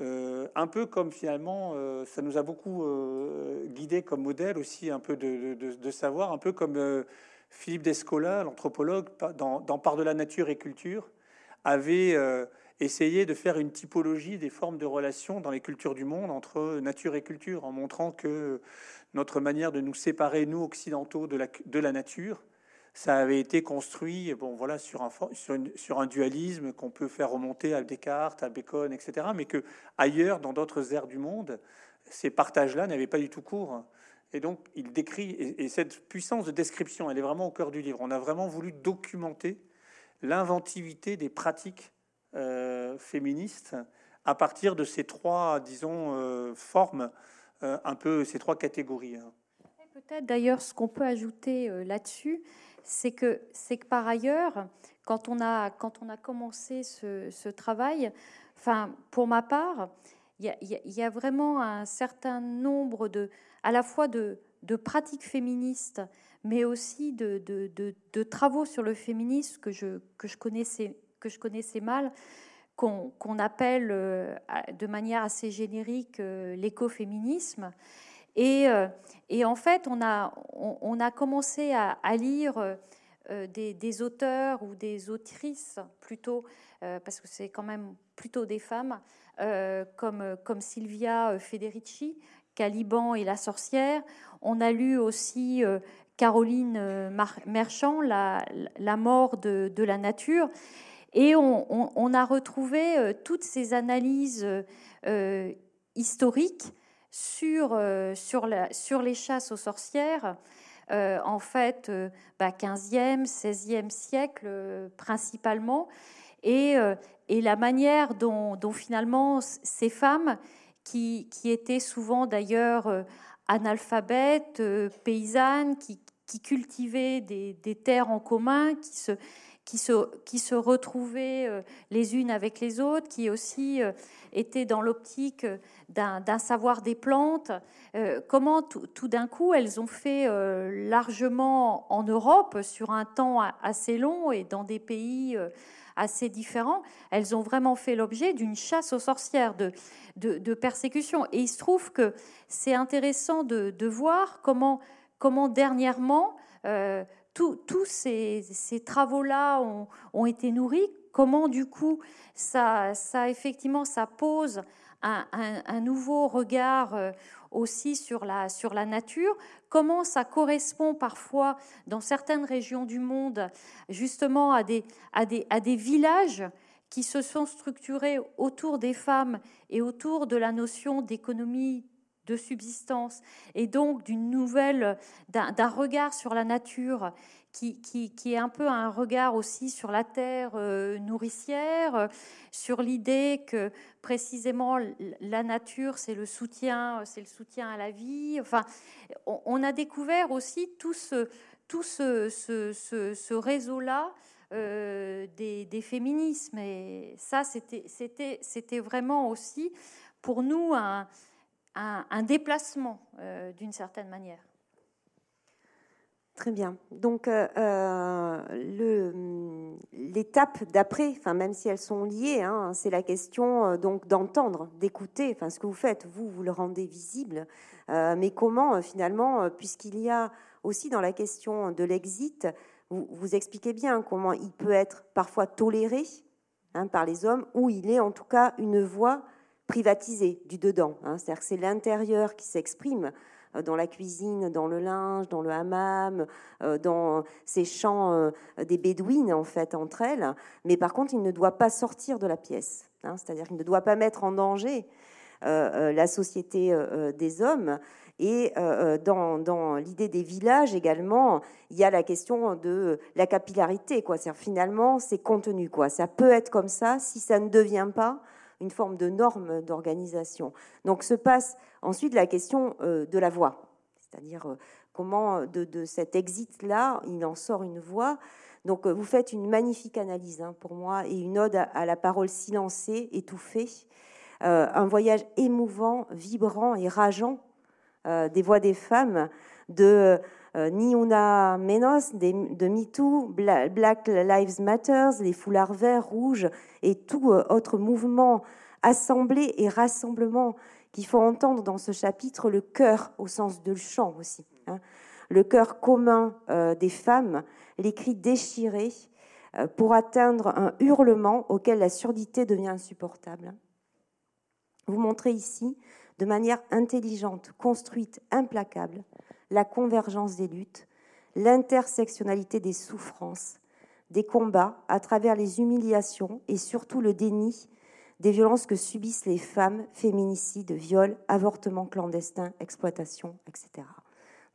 Euh, 0.00 0.48
un 0.54 0.66
peu 0.66 0.86
comme 0.86 1.12
finalement, 1.12 1.72
euh, 1.74 2.04
ça 2.04 2.20
nous 2.20 2.36
a 2.36 2.42
beaucoup 2.42 2.84
euh, 2.84 3.64
guidé 3.68 4.02
comme 4.02 4.22
modèle 4.22 4.58
aussi, 4.58 4.90
un 4.90 4.98
peu 4.98 5.16
de, 5.16 5.90
savoir, 5.90 6.32
un 6.32 6.38
peu 6.38 6.52
comme 6.52 7.04
Philippe 7.48 7.82
Descola, 7.82 8.42
l'anthropologue, 8.42 9.08
dans, 9.36 9.60
dans 9.60 9.78
Par 9.78 9.96
de 9.96 10.02
la 10.02 10.14
nature 10.14 10.50
et 10.50 10.56
culture, 10.56 11.10
avait 11.62 12.16
essayé 12.80 13.26
de 13.26 13.34
faire 13.34 13.58
une 13.58 13.70
typologie 13.70 14.38
des 14.38 14.50
formes 14.50 14.78
de 14.78 14.86
relations 14.86 15.40
dans 15.40 15.50
les 15.50 15.60
cultures 15.60 15.94
du 15.94 16.04
monde 16.04 16.30
entre 16.30 16.80
nature 16.80 17.14
et 17.14 17.22
culture, 17.22 17.64
en 17.64 17.72
montrant 17.72 18.12
que 18.12 18.60
notre 19.14 19.40
manière 19.40 19.72
de 19.72 19.80
nous 19.80 19.94
séparer, 19.94 20.46
nous 20.46 20.62
occidentaux, 20.62 21.26
de 21.26 21.36
la, 21.36 21.48
de 21.66 21.78
la 21.78 21.92
nature, 21.92 22.42
ça 22.94 23.16
avait 23.16 23.40
été 23.40 23.62
construit 23.62 24.32
bon, 24.34 24.54
voilà, 24.54 24.78
sur, 24.78 25.02
un, 25.02 25.10
sur, 25.32 25.58
sur 25.74 26.00
un 26.00 26.06
dualisme 26.06 26.72
qu'on 26.72 26.90
peut 26.90 27.08
faire 27.08 27.30
remonter 27.30 27.74
à 27.74 27.82
Descartes, 27.82 28.42
à 28.42 28.48
Bacon, 28.48 28.92
etc., 28.92 29.28
mais 29.34 29.46
que 29.46 29.64
ailleurs, 29.98 30.40
dans 30.40 30.52
d'autres 30.52 30.94
aires 30.94 31.08
du 31.08 31.18
monde, 31.18 31.60
ces 32.04 32.30
partages-là 32.30 32.86
n'avaient 32.86 33.06
pas 33.08 33.18
du 33.18 33.28
tout 33.28 33.42
cours. 33.42 33.84
Et 34.32 34.40
donc, 34.40 34.66
il 34.74 34.92
décrit, 34.92 35.30
et, 35.30 35.68
cette 35.68 36.08
puissance 36.08 36.44
de 36.44 36.50
description, 36.50 37.10
elle 37.10 37.18
est 37.18 37.22
vraiment 37.22 37.46
au 37.46 37.50
cœur 37.50 37.70
du 37.70 37.82
livre. 37.82 37.98
On 38.00 38.10
a 38.10 38.18
vraiment 38.18 38.46
voulu 38.46 38.72
documenter 38.72 39.60
l'inventivité 40.22 41.16
des 41.16 41.28
pratiques 41.28 41.92
euh, 42.34 42.98
féministes 42.98 43.76
à 44.24 44.34
partir 44.34 44.74
de 44.74 44.84
ces 44.84 45.04
trois, 45.04 45.60
disons, 45.60 46.14
euh, 46.14 46.54
formes, 46.54 47.10
euh, 47.62 47.78
un 47.84 47.94
peu 47.94 48.24
ces 48.24 48.38
trois 48.38 48.56
catégories. 48.56 49.16
Hein. 49.16 49.32
Peut-être 49.92 50.26
d'ailleurs 50.26 50.60
ce 50.60 50.74
qu'on 50.74 50.88
peut 50.88 51.04
ajouter 51.04 51.68
là-dessus, 51.84 52.42
c'est 52.82 53.12
que, 53.12 53.40
c'est 53.52 53.76
que 53.76 53.86
par 53.86 54.08
ailleurs, 54.08 54.66
quand 55.04 55.28
on 55.28 55.40
a, 55.40 55.70
quand 55.70 56.02
on 56.02 56.08
a 56.08 56.16
commencé 56.16 56.82
ce, 56.82 57.48
travail, 57.48 58.12
enfin, 58.56 58.94
pour 59.12 59.28
ma 59.28 59.42
part, 59.42 59.90
il 60.40 60.52
y, 60.60 61.02
a, 61.02 61.10
vraiment 61.10 61.62
un 61.62 61.84
certain 61.84 62.40
nombre 62.40 63.06
de, 63.06 63.30
à 63.62 63.70
la 63.70 63.84
fois 63.84 64.08
de, 64.08 64.40
de 64.64 64.74
pratiques 64.74 65.22
féministes, 65.22 66.02
mais 66.42 66.64
aussi 66.64 67.12
de, 67.12 67.38
de, 67.38 68.22
travaux 68.22 68.64
sur 68.64 68.82
le 68.82 68.94
féminisme 68.94 69.60
que 69.60 69.70
je, 69.70 70.00
que 70.18 70.28
je, 70.28 70.36
connaissais, 70.36 70.96
que 71.24 71.30
je 71.30 71.38
connaissais 71.38 71.80
mal, 71.80 72.12
qu'on 72.76 73.38
appelle 73.38 73.88
euh, 73.90 74.34
de 74.78 74.86
manière 74.86 75.22
assez 75.22 75.50
générique 75.50 76.20
euh, 76.20 76.54
l'écoféminisme. 76.56 77.72
Et, 78.36 78.68
euh, 78.68 78.88
et, 79.30 79.46
en 79.46 79.54
fait, 79.54 79.88
on 79.88 80.02
a, 80.02 81.10
commencé 81.12 81.72
à, 81.72 82.16
lire 82.16 82.76
des, 83.30 84.02
auteurs 84.02 84.62
ou 84.62 84.74
des 84.74 85.08
autrices 85.08 85.78
plutôt, 86.00 86.44
parce 86.80 87.20
que 87.20 87.28
c'est 87.28 87.48
quand 87.48 87.62
même 87.62 87.94
plutôt 88.16 88.44
des 88.44 88.58
femmes, 88.58 89.00
comme, 89.96 90.60
Silvia 90.60 91.38
Federici, 91.38 92.18
Caliban 92.56 93.14
et 93.14 93.22
la 93.22 93.36
sorcière. 93.36 94.02
On 94.42 94.60
a 94.60 94.72
lu 94.72 94.98
aussi 94.98 95.62
Caroline 96.16 97.10
Merchant, 97.46 98.00
la, 98.00 98.96
mort 98.96 99.36
de, 99.36 99.72
la 99.78 99.96
nature. 99.96 100.48
Et 101.14 101.34
on, 101.36 102.14
a 102.14 102.24
retrouvé 102.24 103.14
toutes 103.24 103.44
ces 103.44 103.72
analyses 103.72 104.46
historiques 105.94 106.74
sur, 107.14 107.74
euh, 107.74 108.16
sur, 108.16 108.48
la, 108.48 108.72
sur 108.72 109.00
les 109.00 109.14
chasses 109.14 109.52
aux 109.52 109.56
sorcières, 109.56 110.36
euh, 110.90 111.20
en 111.24 111.38
fait, 111.38 111.88
15e, 111.88 111.90
euh, 111.90 113.24
16e 113.24 113.82
bah, 113.82 113.88
siècle 113.88 114.90
principalement, 114.96 115.86
et, 116.42 116.76
la 117.28 117.56
manière 117.56 118.14
dont, 118.14 118.58
finalement 118.72 119.40
ces 119.40 119.88
femmes, 119.90 120.38
qui, 120.82 121.28
étaient 121.44 121.80
souvent 121.80 122.26
d'ailleurs 122.26 123.04
analphabètes, 123.46 124.60
paysannes, 125.04 125.76
qui, 125.76 126.00
cultivaient 126.42 127.20
des, 127.20 127.80
terres 127.82 128.10
en 128.10 128.18
commun, 128.18 128.74
qui 128.74 128.90
se, 128.90 129.12
qui 129.64 129.78
se, 129.78 130.54
retrouvaient 130.54 131.46
euh, 131.48 131.62
les 131.90 132.16
unes 132.16 132.30
avec 132.30 132.60
les 132.60 132.80
autres, 132.80 133.08
qui 133.08 133.30
aussi 133.30 133.82
euh, 133.82 133.92
étaient 134.32 134.66
dans 134.66 134.82
l'optique 134.82 135.46
d'un 135.88 136.38
savoir 136.38 136.82
des 136.82 136.94
plantes. 136.94 137.50
Euh, 137.94 138.20
comment 138.28 138.62
tout, 138.62 139.08
d'un 139.08 139.26
coup 139.26 139.54
elles 139.54 139.80
ont 139.80 139.86
fait 139.86 140.26
largement 140.88 141.92
en 141.92 142.02
Europe 142.02 142.58
sur 142.62 142.90
un 142.90 143.04
temps 143.04 143.40
assez 143.62 143.96
long 143.98 144.32
et 144.32 144.44
dans 144.44 144.64
des 144.64 144.78
pays 144.78 145.38
assez 145.96 146.28
différents, 146.28 146.82
elles 147.12 147.36
ont 147.36 147.42
vraiment 147.42 147.76
fait 147.76 147.94
l'objet 147.94 148.32
d'une 148.32 148.56
chasse 148.56 148.92
aux 148.92 148.98
sorcières, 148.98 149.54
de, 149.54 149.72
de, 150.16 150.54
persécution. 150.54 151.26
Et 151.26 151.38
il 151.38 151.48
se 151.48 151.58
trouve 151.58 151.92
que 151.92 152.14
c'est 152.48 152.74
intéressant 152.74 153.44
de, 153.44 153.70
de, 153.70 153.86
voir 153.86 154.40
comment, 154.42 154.80
comment 155.18 155.48
dernièrement 155.48 156.34
tous 157.34 157.84
ces, 157.84 158.82
travaux-là 158.84 159.60
ont, 160.12 160.26
été 160.26 160.52
nourris. 160.52 160.88
Comment, 161.12 161.48
du 161.48 161.66
coup, 161.66 162.00
ça, 162.34 162.92
effectivement, 163.28 163.84
ça 163.84 164.06
pose 164.06 164.62
un, 165.02 165.80
nouveau 165.80 166.28
regard 166.28 166.94
euh, 166.94 167.12
aussi 167.50 167.94
sur 167.94 168.24
la, 168.24 168.48
sur 168.48 168.72
la 168.72 168.86
nature, 168.86 169.36
comment 169.68 170.02
ça 170.02 170.24
correspond 170.24 170.94
parfois 170.94 171.56
dans 171.86 172.00
certaines 172.00 172.44
régions 172.44 172.86
du 172.86 172.98
monde 172.98 173.50
justement 173.90 174.52
à 174.52 174.62
des, 174.62 174.82
à 175.12 175.26
des, 175.26 175.46
à 175.50 175.60
des 175.60 175.76
villages 175.76 176.44
qui 176.88 177.02
se 177.02 177.22
sont 177.22 177.44
structurés 177.44 178.18
autour 178.38 178.78
des 178.78 178.94
femmes 178.94 179.40
et 179.68 179.82
autour 179.82 180.26
de 180.26 180.36
la 180.36 180.52
notion 180.52 181.02
d'économie 181.02 181.84
de 182.26 182.36
subsistance 182.36 183.20
et 183.54 183.66
donc 183.66 184.04
d'une 184.04 184.30
nouvelle, 184.30 184.98
d'un 185.28 185.68
regard 185.68 186.14
sur 186.14 186.34
la 186.34 186.44
nature 186.44 187.12
qui, 187.54 187.80
qui, 187.80 188.34
est 188.34 188.36
un 188.36 188.48
peu 188.48 188.66
un 188.66 188.90
regard 188.90 189.36
aussi 189.36 189.70
sur 189.70 189.92
la 189.92 190.02
terre 190.02 190.52
euh, 190.54 190.98
nourricière, 190.98 192.08
sur 192.50 192.82
l'idée 192.82 193.44
que 193.46 193.70
précisément 194.02 194.78
la 195.20 195.44
nature 195.44 195.96
c'est 195.96 196.16
le 196.16 196.26
soutien, 196.26 197.04
c'est 197.04 197.20
le 197.20 197.26
soutien 197.26 197.70
à 197.70 197.76
la 197.76 197.92
vie. 197.92 198.38
Enfin, 198.40 198.64
on, 199.26 199.62
a 199.62 199.72
découvert 199.72 200.32
aussi 200.32 200.68
tout 200.80 200.92
ce, 200.92 201.28
tout 201.68 201.84
ce, 201.84 202.28
ce, 202.28 203.34
réseau-là. 203.34 204.12
Euh, 204.52 205.26
des, 205.38 205.64
des, 205.64 205.80
féminismes 205.80 206.58
et 206.58 207.14
ça 207.16 207.42
c'était 207.44 208.78
vraiment 208.78 209.30
aussi 209.30 209.72
pour 210.20 210.42
nous 210.42 210.74
un, 210.74 211.08
un, 211.74 212.22
déplacement 212.22 212.98
euh, 213.18 213.52
d'une 213.52 213.72
certaine 213.72 214.08
manière. 214.08 214.38
Très 216.34 216.50
bien. 216.50 216.76
Donc, 216.90 217.28
euh, 217.28 217.46
euh, 217.56 219.76
l'étape 219.92 220.64
d'après, 220.72 221.10
enfin, 221.10 221.32
même 221.32 221.54
si 221.54 221.68
elles 221.68 221.78
sont 221.78 222.04
liées, 222.04 222.42
hein, 222.42 222.72
c'est 222.74 222.90
la 222.90 223.04
question 223.04 223.76
donc 223.76 224.08
d'entendre, 224.08 224.68
d'écouter. 224.80 225.32
Enfin, 225.34 225.48
ce 225.48 225.60
que 225.60 225.66
vous 225.66 225.72
faites, 225.72 226.06
vous, 226.06 226.28
vous 226.28 226.42
le 226.42 226.50
rendez 226.50 226.86
visible. 226.86 227.46
mais 227.88 228.32
comment, 228.32 228.82
finalement, 228.82 229.48
puisqu'il 229.50 229.98
y 229.98 230.10
a 230.10 230.32
aussi 230.64 230.90
dans 230.90 231.00
la 231.00 231.12
question 231.12 231.70
de 231.70 231.84
l'exit, 231.84 232.48
vous, 232.90 233.06
vous, 233.12 233.36
expliquez 233.36 233.72
bien 233.72 234.02
comment 234.02 234.32
il 234.32 234.50
peut 234.50 234.72
être 234.72 235.04
parfois 235.14 235.46
toléré 235.46 236.02
hein, 236.74 236.88
par 236.88 237.04
les 237.04 237.24
hommes, 237.24 237.46
ou 237.54 237.70
il 237.70 237.90
est 237.90 238.00
en 238.00 238.10
tout 238.10 238.24
cas 238.24 238.54
une 238.58 238.82
voix 238.82 239.22
privatisé 239.66 240.40
du 240.46 240.58
dedans. 240.58 240.96
Hein. 241.04 241.18
C'est-à-dire 241.18 241.40
que 241.40 241.46
c'est 241.46 241.56
l'intérieur 241.56 242.36
qui 242.36 242.46
s'exprime 242.46 243.12
euh, 243.56 243.62
dans 243.62 243.76
la 243.76 243.86
cuisine, 243.86 244.50
dans 244.50 244.66
le 244.66 244.78
linge, 244.78 245.28
dans 245.28 245.42
le 245.42 245.50
hammam, 245.50 246.26
euh, 246.62 246.78
dans 246.78 247.24
ces 247.44 247.64
champs 247.64 248.12
euh, 248.12 248.30
des 248.64 248.78
bédouines 248.78 249.32
en 249.32 249.44
fait 249.44 249.74
entre 249.74 250.02
elles. 250.02 250.34
Mais 250.64 250.76
par 250.76 250.92
contre, 250.92 251.14
il 251.14 251.22
ne 251.22 251.30
doit 251.30 251.58
pas 251.58 251.70
sortir 251.70 252.18
de 252.18 252.26
la 252.26 252.36
pièce. 252.36 252.90
Hein. 253.02 253.16
C'est-à-dire 253.16 253.46
qu'il 253.46 253.56
ne 253.56 253.62
doit 253.62 253.82
pas 253.82 253.96
mettre 253.96 254.24
en 254.24 254.32
danger 254.32 254.86
la 255.46 256.06
société 256.06 256.74
des 257.18 257.42
hommes. 257.42 257.78
Et 258.18 258.54
dans, 259.04 259.38
dans 259.38 259.76
l'idée 259.76 260.08
des 260.08 260.22
villages 260.22 260.74
également, 260.74 261.42
il 261.68 261.76
y 261.76 261.84
a 261.84 261.90
la 261.90 262.02
question 262.02 262.54
de 262.54 262.98
la 263.14 263.26
capillarité. 263.26 264.00
Quoi. 264.00 264.16
Finalement, 264.32 264.98
c'est 264.98 265.18
contenu. 265.18 265.68
Quoi. 265.68 265.90
Ça 265.90 266.06
peut 266.06 266.30
être 266.30 266.48
comme 266.48 266.68
ça 266.68 266.98
si 266.98 267.20
ça 267.20 267.40
ne 267.40 267.50
devient 267.50 267.88
pas 267.94 268.22
une 268.64 268.70
forme 268.70 268.96
de 268.96 269.10
norme 269.10 269.60
d'organisation. 269.60 270.52
Donc 270.84 271.02
se 271.02 271.14
passe 271.14 271.56
ensuite 271.82 272.14
la 272.14 272.26
question 272.26 272.74
euh, 272.80 273.04
de 273.04 273.18
la 273.18 273.28
voix, 273.28 273.68
c'est-à-dire 274.00 274.46
euh, 274.46 274.58
comment 274.94 275.44
de, 275.44 275.84
cet 275.84 276.16
exit-là, 276.16 277.02
il 277.06 277.24
en 277.26 277.34
sort 277.34 277.62
une 277.62 277.78
voix. 277.78 278.18
Donc 278.64 278.86
euh, 278.86 278.92
vous 278.92 279.04
faites 279.04 279.34
une 279.34 279.48
magnifique 279.48 279.98
analyse 279.98 280.40
hein, 280.40 280.54
pour 280.60 280.74
moi 280.74 281.06
et 281.06 281.20
une 281.20 281.38
ode 281.38 281.56
à, 281.56 281.84
la 281.84 281.96
parole 281.96 282.30
silencée, 282.30 283.10
étouffée, 283.12 283.68
un 284.40 284.86
voyage 284.86 285.24
émouvant, 285.38 286.06
vibrant 286.10 286.74
et 286.74 286.88
rageant 286.88 287.38
des 288.04 288.42
voix 288.42 288.60
des 288.60 288.74
femmes, 288.74 289.30
de 289.70 290.20
Ni 290.54 290.94
Una 290.94 291.58
Menos, 291.58 292.14
de 292.14 292.68
MeToo, 292.68 293.28
Black 293.28 294.06
Lives 294.06 294.60
Matter, 294.60 295.10
les 295.20 295.32
foulards 295.32 295.74
verts, 295.74 296.06
rouges 296.06 296.48
et 296.82 296.94
tout 296.94 297.32
autre 297.32 297.78
mouvement, 297.78 298.42
assemblée 298.82 299.54
et 299.58 299.68
rassemblement 299.68 300.54
qu'il 300.92 301.06
faut 301.06 301.20
entendre 301.20 301.62
dans 301.62 301.78
ce 301.78 301.90
chapitre 301.92 302.50
le 302.50 302.60
cœur 302.60 303.12
au 303.18 303.26
sens 303.26 303.62
de 303.62 303.74
chant 303.74 304.14
aussi. 304.18 304.46
Hein. 304.68 304.78
Le 305.28 305.42
cœur 305.42 305.80
commun 305.80 306.36
des 306.78 306.88
femmes, 306.88 307.42
les 307.78 307.92
cris 307.92 308.14
déchirés, 308.14 308.92
euh, 309.56 309.68
pour 309.68 309.94
atteindre 309.94 310.48
un 310.48 310.74
hurlement 310.80 311.46
auquel 311.50 311.78
la 311.78 311.88
surdité 311.88 312.44
devient 312.44 312.68
insupportable. 312.68 313.54
Vous 314.86 314.98
montrez 314.98 315.30
ici, 315.30 315.78
de 316.18 316.26
manière 316.26 316.60
intelligente, 316.70 317.52
construite, 317.56 318.20
implacable, 318.30 319.04
la 319.54 319.64
convergence 319.64 320.36
des 320.36 320.48
luttes, 320.48 320.86
l'intersectionnalité 321.36 322.60
des 322.60 322.72
souffrances, 322.72 323.60
des 324.10 324.24
combats 324.24 324.76
à 324.88 325.00
travers 325.00 325.36
les 325.36 325.60
humiliations 325.60 326.42
et 326.48 326.58
surtout 326.58 327.00
le 327.00 327.14
déni 327.14 327.68
des 328.20 328.32
violences 328.32 328.66
que 328.66 328.76
subissent 328.76 329.26
les 329.26 329.38
femmes, 329.38 329.86
féminicides, 329.92 330.72
viols, 330.72 331.16
avortements 331.28 331.86
clandestins, 331.86 332.52
exploitation, 332.60 333.36
etc. 333.48 333.86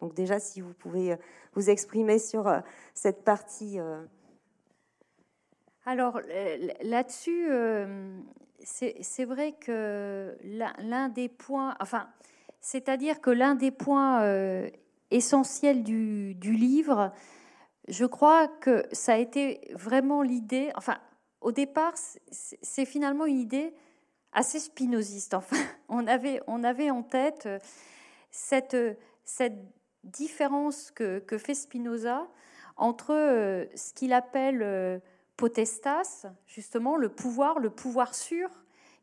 Donc 0.02 0.14
déjà, 0.14 0.40
si 0.40 0.62
vous 0.62 0.74
pouvez 0.74 1.14
euh, 1.14 1.18
vous 1.54 1.70
exprimer 1.70 2.20
sur 2.20 2.48
euh, 2.48 2.60
cette 2.94 3.24
partie 3.24 3.80
alors 5.86 6.22
là-dessus, 6.84 7.48
euh, 7.50 8.20
c'est 8.62 9.26
vrai 9.26 9.54
que 9.54 10.38
l'un 10.44 11.10
des 11.10 11.30
points, 11.30 11.76
enfin, 11.80 12.08
c'est-à-dire 12.62 13.22
que 13.22 13.32
l'un 13.32 13.56
des 13.56 13.72
points 13.72 14.22
euh, 15.12 15.15
essentiels 15.15 15.84
du, 15.84 16.36
livre, 16.41 17.12
je 17.88 18.06
crois 18.06 18.48
que 18.48 18.86
ça 18.91 19.13
a 19.13 19.17
été 19.17 19.62
vraiment 19.74 20.22
l'idée, 20.22 20.72
enfin, 20.76 20.98
au 21.41 21.52
départ, 21.52 21.93
c'est 22.32 22.86
finalement 22.86 23.26
une 23.26 23.39
idée 23.39 23.74
assez 24.34 24.60
spinoziste. 24.60 25.34
Enfin, 25.34 25.58
on 25.89 26.08
avait, 26.08 26.41
on 26.48 26.63
avait 26.63 26.91
en 26.91 27.04
tête 27.04 27.45
euh, 27.45 27.60
cette, 28.32 28.78
cette 29.24 29.58
différence 30.04 30.91
que, 30.91 31.19
que 31.19 31.38
fait 31.38 31.56
Spinoza 31.56 32.28
entre 32.78 33.12
ce 33.76 33.93
qu'il 33.93 34.13
appelle 34.13 35.02
potestas, 35.36 36.28
justement, 36.48 36.95
le 36.95 37.10
pouvoir, 37.10 37.60
le 37.60 37.69
pouvoir 37.69 38.15
sûr, 38.15 38.50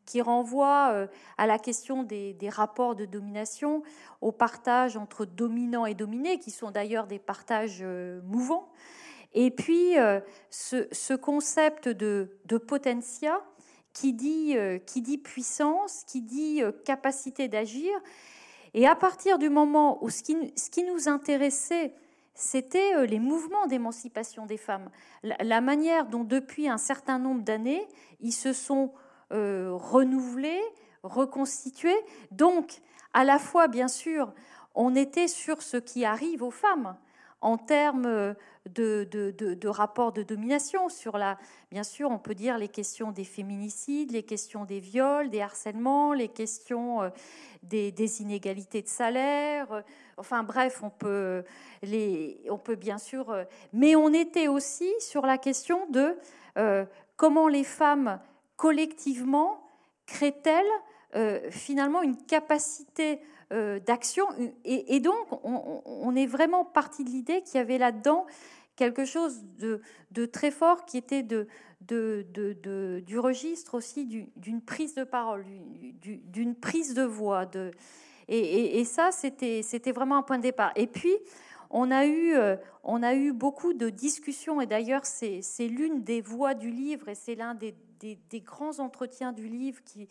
qui 0.07 0.21
renvoie 0.21 0.91
euh, 0.93 1.07
à 1.37 1.45
la 1.45 1.59
question 1.59 2.01
des, 2.01 2.35
rapports 2.49 2.95
de 2.95 3.05
domination, 3.05 3.83
au 4.21 4.31
partage 4.31 4.97
entre 4.97 5.25
dominant 5.25 5.85
et 5.85 5.93
dominé, 5.93 6.39
qui 6.39 6.49
sont 6.49 6.71
d'ailleurs 6.71 7.05
des 7.05 7.19
partages 7.19 7.81
euh, 7.81 8.21
mouvants. 8.23 8.69
Et 9.33 9.51
puis, 9.51 9.99
euh, 9.99 10.19
ce, 10.49 11.13
concept 11.13 11.89
de, 11.89 12.39
potentia, 12.57 13.43
qui 13.93 14.13
dit, 14.13 15.17
puissance, 15.23 16.03
qui 16.07 16.21
dit 16.21 16.61
capacité 16.85 17.47
d'agir. 17.47 17.91
Et 18.73 18.87
à 18.87 18.95
partir 18.95 19.37
du 19.37 19.49
moment 19.49 20.03
où 20.03 20.09
ce 20.09 20.23
qui, 20.23 20.83
nous 20.83 21.09
intéressait, 21.09 21.93
c'était 22.33 23.05
les 23.05 23.19
mouvements 23.19 23.67
d'émancipation 23.67 24.45
des 24.45 24.57
femmes. 24.57 24.89
La, 25.23 25.61
manière 25.61 26.05
dont, 26.05 26.23
depuis 26.23 26.69
un 26.69 26.77
certain 26.77 27.19
nombre 27.19 27.41
d'années, 27.41 27.85
ils 28.21 28.33
se 28.33 28.53
sont 28.53 28.93
euh, 29.31 29.71
renouvelés, 29.73 30.61
reconstitués. 31.03 31.97
Donc, 32.31 32.81
à 33.13 33.23
la 33.23 33.39
fois, 33.39 33.67
bien 33.67 33.87
sûr, 33.87 34.33
on 34.75 34.95
était 34.95 35.27
sur 35.27 35.61
ce 35.61 35.77
qui 35.77 36.05
arrive 36.05 36.43
aux 36.43 36.51
femmes 36.51 36.95
en 37.41 37.57
termes 37.57 38.05
euh, 38.05 38.33
de, 38.73 39.07
de, 39.11 39.31
de, 39.31 39.67
rapports 39.67 40.11
de 40.11 40.23
domination 40.23 40.89
sur 40.89 41.17
la, 41.17 41.37
bien 41.71 41.83
sûr, 41.83 42.11
on 42.11 42.19
peut 42.19 42.35
dire 42.35 42.57
les 42.57 42.67
questions 42.67 43.11
des 43.11 43.23
féminicides, 43.23 44.11
les 44.11 44.23
questions 44.23 44.65
des 44.65 44.79
viols, 44.79 45.29
des 45.29 45.41
harcèlements, 45.41 46.13
les 46.13 46.27
questions 46.27 47.11
des, 47.63 47.91
des 47.91 48.21
inégalités 48.21 48.81
de 48.81 48.87
salaire, 48.87 49.83
Enfin 50.17 50.41
bref, 50.41 50.81
on 50.81 50.89
peut, 50.89 51.43
les, 51.83 52.41
on 52.49 52.57
peut 52.57 52.75
bien 52.75 52.97
sûr... 52.97 53.29
Euh, 53.29 53.43
mais 53.71 53.95
on 53.95 54.11
était 54.11 54.47
aussi 54.47 54.91
sur 54.99 55.25
la 55.27 55.37
question 55.37 55.87
de 55.91 56.17
euh, 56.57 56.85
comment 57.17 57.47
les 57.47 57.63
femmes 57.63 58.19
collectivement 58.57 59.63
créent-elles 60.05 60.65
euh, 61.15 61.49
finalement 61.51 62.01
une 62.01 62.17
capacité 62.17 63.19
d'action. 63.85 64.25
Et, 64.65 64.99
donc, 64.99 65.15
on, 65.45 66.13
est 66.17 66.25
vraiment 66.25 66.65
parti 66.65 67.05
de 67.05 67.09
l'idée 67.09 67.41
qu'il 67.43 67.55
y 67.55 67.61
avait 67.61 67.77
là-dedans 67.77 68.25
quelque 68.75 69.05
chose 69.05 69.41
de, 69.57 70.25
très 70.25 70.51
fort 70.51 70.85
qui 70.85 70.97
était 70.97 71.23
de, 71.23 71.47
du 72.99 73.19
registre 73.19 73.75
aussi 73.75 74.05
d'une 74.35 74.61
prise 74.61 74.95
de 74.95 75.05
parole, 75.05 75.45
d'une 76.01 76.55
prise 76.55 76.93
de 76.93 77.03
voix. 77.03 77.45
De, 77.45 77.71
et, 78.29 78.83
ça, 78.85 79.11
c'était 79.11 79.91
vraiment 79.91 80.17
un 80.17 80.23
point 80.23 80.37
de 80.37 80.43
départ. 80.43 80.71
Et 80.75 80.87
puis, 80.87 81.15
on 81.69 81.91
a 81.91 82.05
eu, 82.05 82.33
euh, 82.33 82.55
on 82.83 83.03
a 83.03 83.13
eu 83.13 83.33
beaucoup 83.33 83.73
de 83.73 83.89
discussions, 83.89 84.61
et 84.61 84.65
d'ailleurs, 84.65 85.05
c'est 85.05 85.67
l'une 85.67 86.03
des 86.03 86.21
voix 86.21 86.53
du 86.53 86.69
livre, 86.69 87.09
et 87.09 87.15
c'est 87.15 87.35
l'un 87.35 87.55
des, 87.55 87.75
des, 87.99 88.41
grands 88.41 88.79
entretiens 88.79 89.31
du 89.31 89.47
livre 89.47 89.81
qui, 89.83 90.07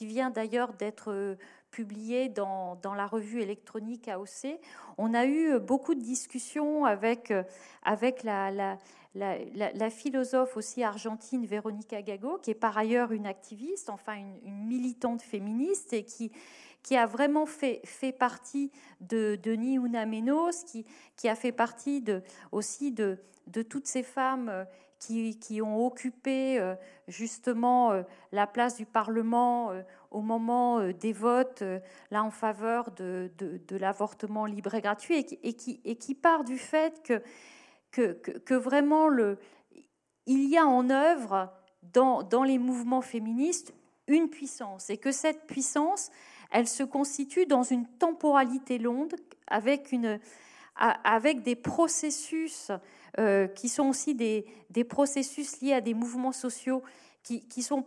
vient 0.00 0.30
d'ailleurs 0.30 0.74
d'être 0.74 1.10
euh, 1.10 1.36
publié 1.70 2.28
dans, 2.28 2.78
la 2.96 3.06
revue 3.06 3.40
électronique 3.40 4.08
AOC. 4.08 4.58
On 4.98 5.14
a 5.14 5.26
eu 5.26 5.58
beaucoup 5.58 5.94
de 5.94 6.02
discussions 6.02 6.84
avec, 6.84 7.30
euh, 7.30 7.42
la, 9.14 9.90
philosophe 9.90 10.56
aussi 10.56 10.82
argentine 10.82 11.46
Véronica 11.46 12.02
Gago, 12.02 12.38
qui 12.38 12.50
est 12.50 12.54
par 12.54 12.76
ailleurs 12.76 13.12
une 13.12 13.26
activiste, 13.26 13.90
enfin 13.90 14.14
une, 14.14 14.66
militante 14.66 15.22
féministe, 15.22 15.92
et 15.92 16.04
qui, 16.04 16.30
a 16.96 17.06
vraiment 17.06 17.46
fait, 17.46 17.82
partie 18.18 18.70
de, 19.00 19.38
de 19.42 19.52
Ni 19.52 19.74
Una 19.74 20.06
Menos, 20.06 20.64
qui, 21.16 21.28
a 21.28 21.34
fait 21.34 21.52
partie 21.52 22.04
aussi 22.52 22.92
de, 22.92 23.18
de 23.46 23.62
toutes 23.62 23.86
ces 23.86 24.02
femmes 24.02 24.48
euh, 24.48 24.64
qui, 24.98 25.60
ont 25.62 25.86
occupé 25.86 26.58
euh, 26.58 26.74
justement 27.08 27.92
euh, 27.92 28.02
la 28.32 28.46
place 28.46 28.76
du 28.76 28.86
Parlement 28.86 29.70
au 30.10 30.20
moment 30.20 30.80
des 30.92 31.12
votes, 31.12 31.62
là 32.10 32.24
en 32.24 32.30
faveur 32.30 32.90
de, 32.92 33.30
l'avortement 33.70 34.46
libre 34.46 34.74
et 34.74 34.80
gratuit, 34.80 35.26
et 35.42 35.54
qui, 35.54 36.14
part 36.14 36.44
du 36.44 36.58
fait 36.58 37.02
que, 37.90 38.12
que, 38.12 38.54
vraiment 38.54 39.08
il 40.26 40.48
y 40.48 40.56
a 40.56 40.66
en 40.66 40.88
œuvre 40.90 41.52
dans, 41.82 42.22
dans 42.22 42.44
les 42.44 42.58
mouvements 42.58 43.02
féministes 43.02 43.74
une 44.08 44.28
puissance, 44.28 44.90
et 44.90 44.98
que 44.98 45.12
cette 45.12 45.46
puissance, 45.46 46.10
elle 46.50 46.68
se 46.68 46.82
constitue 46.82 47.46
dans 47.46 47.62
une 47.62 47.86
temporalité 47.86 48.78
longue 48.78 49.14
avec, 49.46 49.92
une, 49.92 50.20
avec 50.76 51.42
des 51.42 51.56
processus 51.56 52.70
euh, 53.18 53.46
qui 53.48 53.68
sont 53.68 53.88
aussi 53.88 54.14
des, 54.14 54.44
des, 54.70 54.84
processus 54.84 55.60
liés 55.60 55.72
à 55.72 55.80
des 55.80 55.94
mouvements 55.94 56.32
sociaux 56.32 56.82
qui 57.22 57.46
ne 57.56 57.62
sont, 57.62 57.84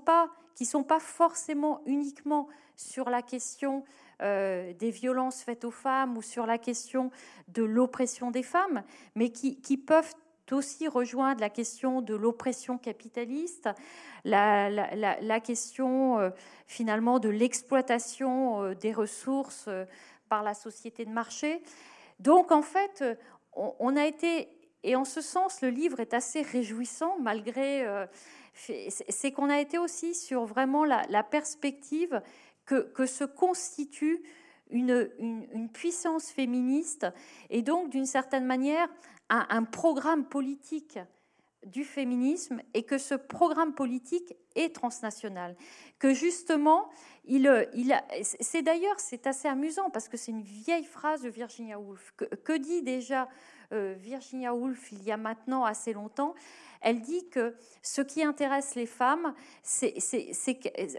qui 0.56 0.66
sont 0.66 0.84
pas 0.84 1.00
forcément 1.00 1.82
uniquement 1.86 2.48
sur 2.76 3.10
la 3.10 3.22
question 3.22 3.84
euh, 4.22 4.74
des 4.74 4.90
violences 4.90 5.44
faites 5.44 5.66
aux 5.66 5.72
femmes 5.72 6.18
ou 6.18 6.22
sur 6.22 6.46
la 6.46 6.58
question 6.58 7.12
de 7.48 7.64
l'oppression 7.64 8.32
des 8.32 8.44
femmes, 8.44 8.84
mais 9.16 9.30
qui, 9.30 9.62
qui 9.62 9.78
peuvent 9.78 10.14
aussi 10.52 10.88
rejoindre 10.88 11.42
la 11.42 11.50
question 11.52 12.02
de 12.02 12.16
l'oppression 12.16 12.80
capitaliste, 12.80 13.70
la, 14.26 14.70
la, 14.72 15.40
question 15.40 16.18
euh, 16.18 16.32
finalement 16.66 17.20
de 17.20 17.30
l'exploitation 17.30 18.74
des 18.74 18.94
ressources 18.94 19.70
par 20.28 20.42
la 20.42 20.56
société 20.56 21.06
de 21.06 21.12
marché. 21.12 21.62
Donc 22.20 22.52
en 22.52 22.64
fait, 22.64 23.04
on, 23.54 23.96
a 23.96 24.06
été, 24.06 24.50
et 24.84 24.96
en 24.96 25.06
ce 25.06 25.22
sens, 25.22 25.62
le 25.62 25.70
livre 25.70 26.00
est 26.00 26.14
assez 26.14 26.42
réjouissant 26.42 27.18
malgré, 27.20 27.86
c'est 28.54 29.32
qu'on 29.32 29.50
a 29.50 29.60
été 29.60 29.78
aussi 29.78 30.16
sur 30.16 30.46
vraiment 30.46 30.86
la, 30.86 31.24
perspective 31.24 32.22
que, 32.66 33.06
se 33.06 33.24
constitue 33.24 34.22
une, 34.70 35.10
une, 35.20 35.70
puissance 35.70 36.30
féministe 36.30 37.08
et 37.50 37.62
donc 37.62 37.90
d'une 37.90 38.06
certaine 38.06 38.46
manière 38.46 38.88
un, 39.30 39.64
programme 39.64 40.26
politique 40.26 41.00
du 41.66 41.84
féminisme 41.84 42.62
et 42.74 42.84
que 42.84 42.98
ce 42.98 43.16
programme 43.16 43.74
politique 43.74 44.36
est 44.56 44.74
transnational. 44.74 45.56
Que 46.00 46.14
justement, 46.14 46.90
il, 47.26 47.68
il 47.74 48.02
c'est 48.22 48.62
d'ailleurs 48.62 48.96
assez 49.26 49.48
amusant 49.48 49.90
parce 49.90 50.08
que 50.08 50.18
c'est 50.18 50.32
une 50.32 50.42
vieille 50.42 50.86
phrase 50.86 51.22
de 51.22 51.30
Virginia 51.30 51.80
Woolf. 51.80 52.14
Que, 52.16 52.58
dit 52.58 52.82
déjà 52.82 53.24
euh, 53.24 53.26
Virginia 53.72 54.54
Woolf 54.54 54.92
il 54.92 55.04
y 55.04 55.12
a 55.12 55.18
maintenant 55.18 55.64
assez 55.64 55.94
longtemps 55.94 56.34
Elle 56.82 57.02
dit 57.02 57.30
que 57.30 57.56
ce 57.82 58.02
qui 58.02 58.24
intéresse 58.24 58.76
les 58.76 58.86
femmes, 58.86 59.34
c'est 59.64 59.96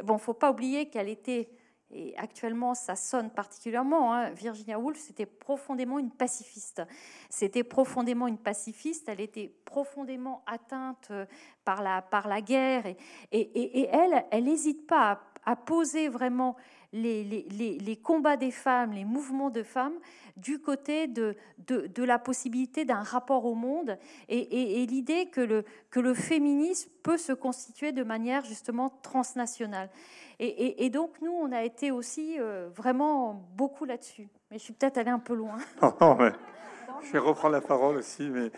bon, 0.05 0.19
faut 0.19 0.35
pas 0.35 0.51
oublier 0.51 0.89
qu'elle 0.89 1.09
était 1.09 1.51
et 1.93 2.17
actuellement 2.17 2.75
ça 2.75 2.95
sonne 2.95 3.31
particulièrement, 3.31 4.15
hein. 4.15 4.31
Virginia 4.31 4.79
Woolf, 4.79 4.99
c'était 4.99 5.27
profondément 5.27 5.99
une 5.99 6.11
pacifiste. 6.11 6.83
C'était 7.29 7.65
profondément 7.65 8.29
une 8.29 8.39
pacifiste, 8.39 9.09
elle 9.09 9.21
était 9.21 9.53
profondément 9.65 10.43
atteinte 10.47 11.09
euh, 11.11 11.27
par 11.65 11.83
la, 11.83 12.03
par 12.03 12.29
la 12.29 12.41
guerre, 12.41 12.87
et, 12.87 12.97
et, 13.33 13.89
elle, 13.89 14.25
elle 14.31 14.45
n'hésite 14.45 14.87
pas 14.87 15.21
à, 15.45 15.57
poser 15.57 16.09
vraiment 16.09 16.57
les, 16.93 18.01
combats 18.03 18.37
des 18.37 18.51
femmes, 18.51 18.93
les 18.93 19.05
mouvements 19.05 19.51
de 19.51 19.63
femmes, 19.63 19.99
du 20.37 20.59
côté 20.59 21.07
de, 21.07 21.37
de, 21.67 22.05
la 22.05 22.19
possibilité 22.19 22.85
d'un 22.85 23.03
rapport 23.03 23.45
au 23.45 23.55
monde 23.55 23.99
et, 24.29 24.87
l'idée 24.87 25.27
que 25.27 25.41
le, 25.41 25.65
que 25.91 26.01
le 26.01 26.15
féminisme 26.15 26.91
peut 27.03 27.19
se 27.19 27.33
constituer 27.33 27.93
de 27.93 28.03
manière 28.03 28.45
justement 28.45 28.91
transnationale. 29.03 29.91
Et, 30.39 30.89
donc, 30.89 31.11
nous, 31.21 31.33
on 31.33 31.53
a 31.53 31.65
été 31.65 31.91
aussi 31.91 32.37
euh, 32.39 32.71
vraiment 32.75 33.47
beaucoup 33.57 33.85
là-dessus. 33.85 34.29
Mais 34.51 34.59
je 34.59 34.65
suis 34.65 34.73
peut-être 34.73 34.97
allée 34.97 35.11
un 35.11 35.19
peu 35.19 35.35
loin. 35.35 35.59
Je 37.03 37.13
vais 37.13 37.19
reprendre 37.19 37.53
la 37.53 37.61
parole 37.61 37.97
aussi, 37.97 38.29
mais 38.29 38.51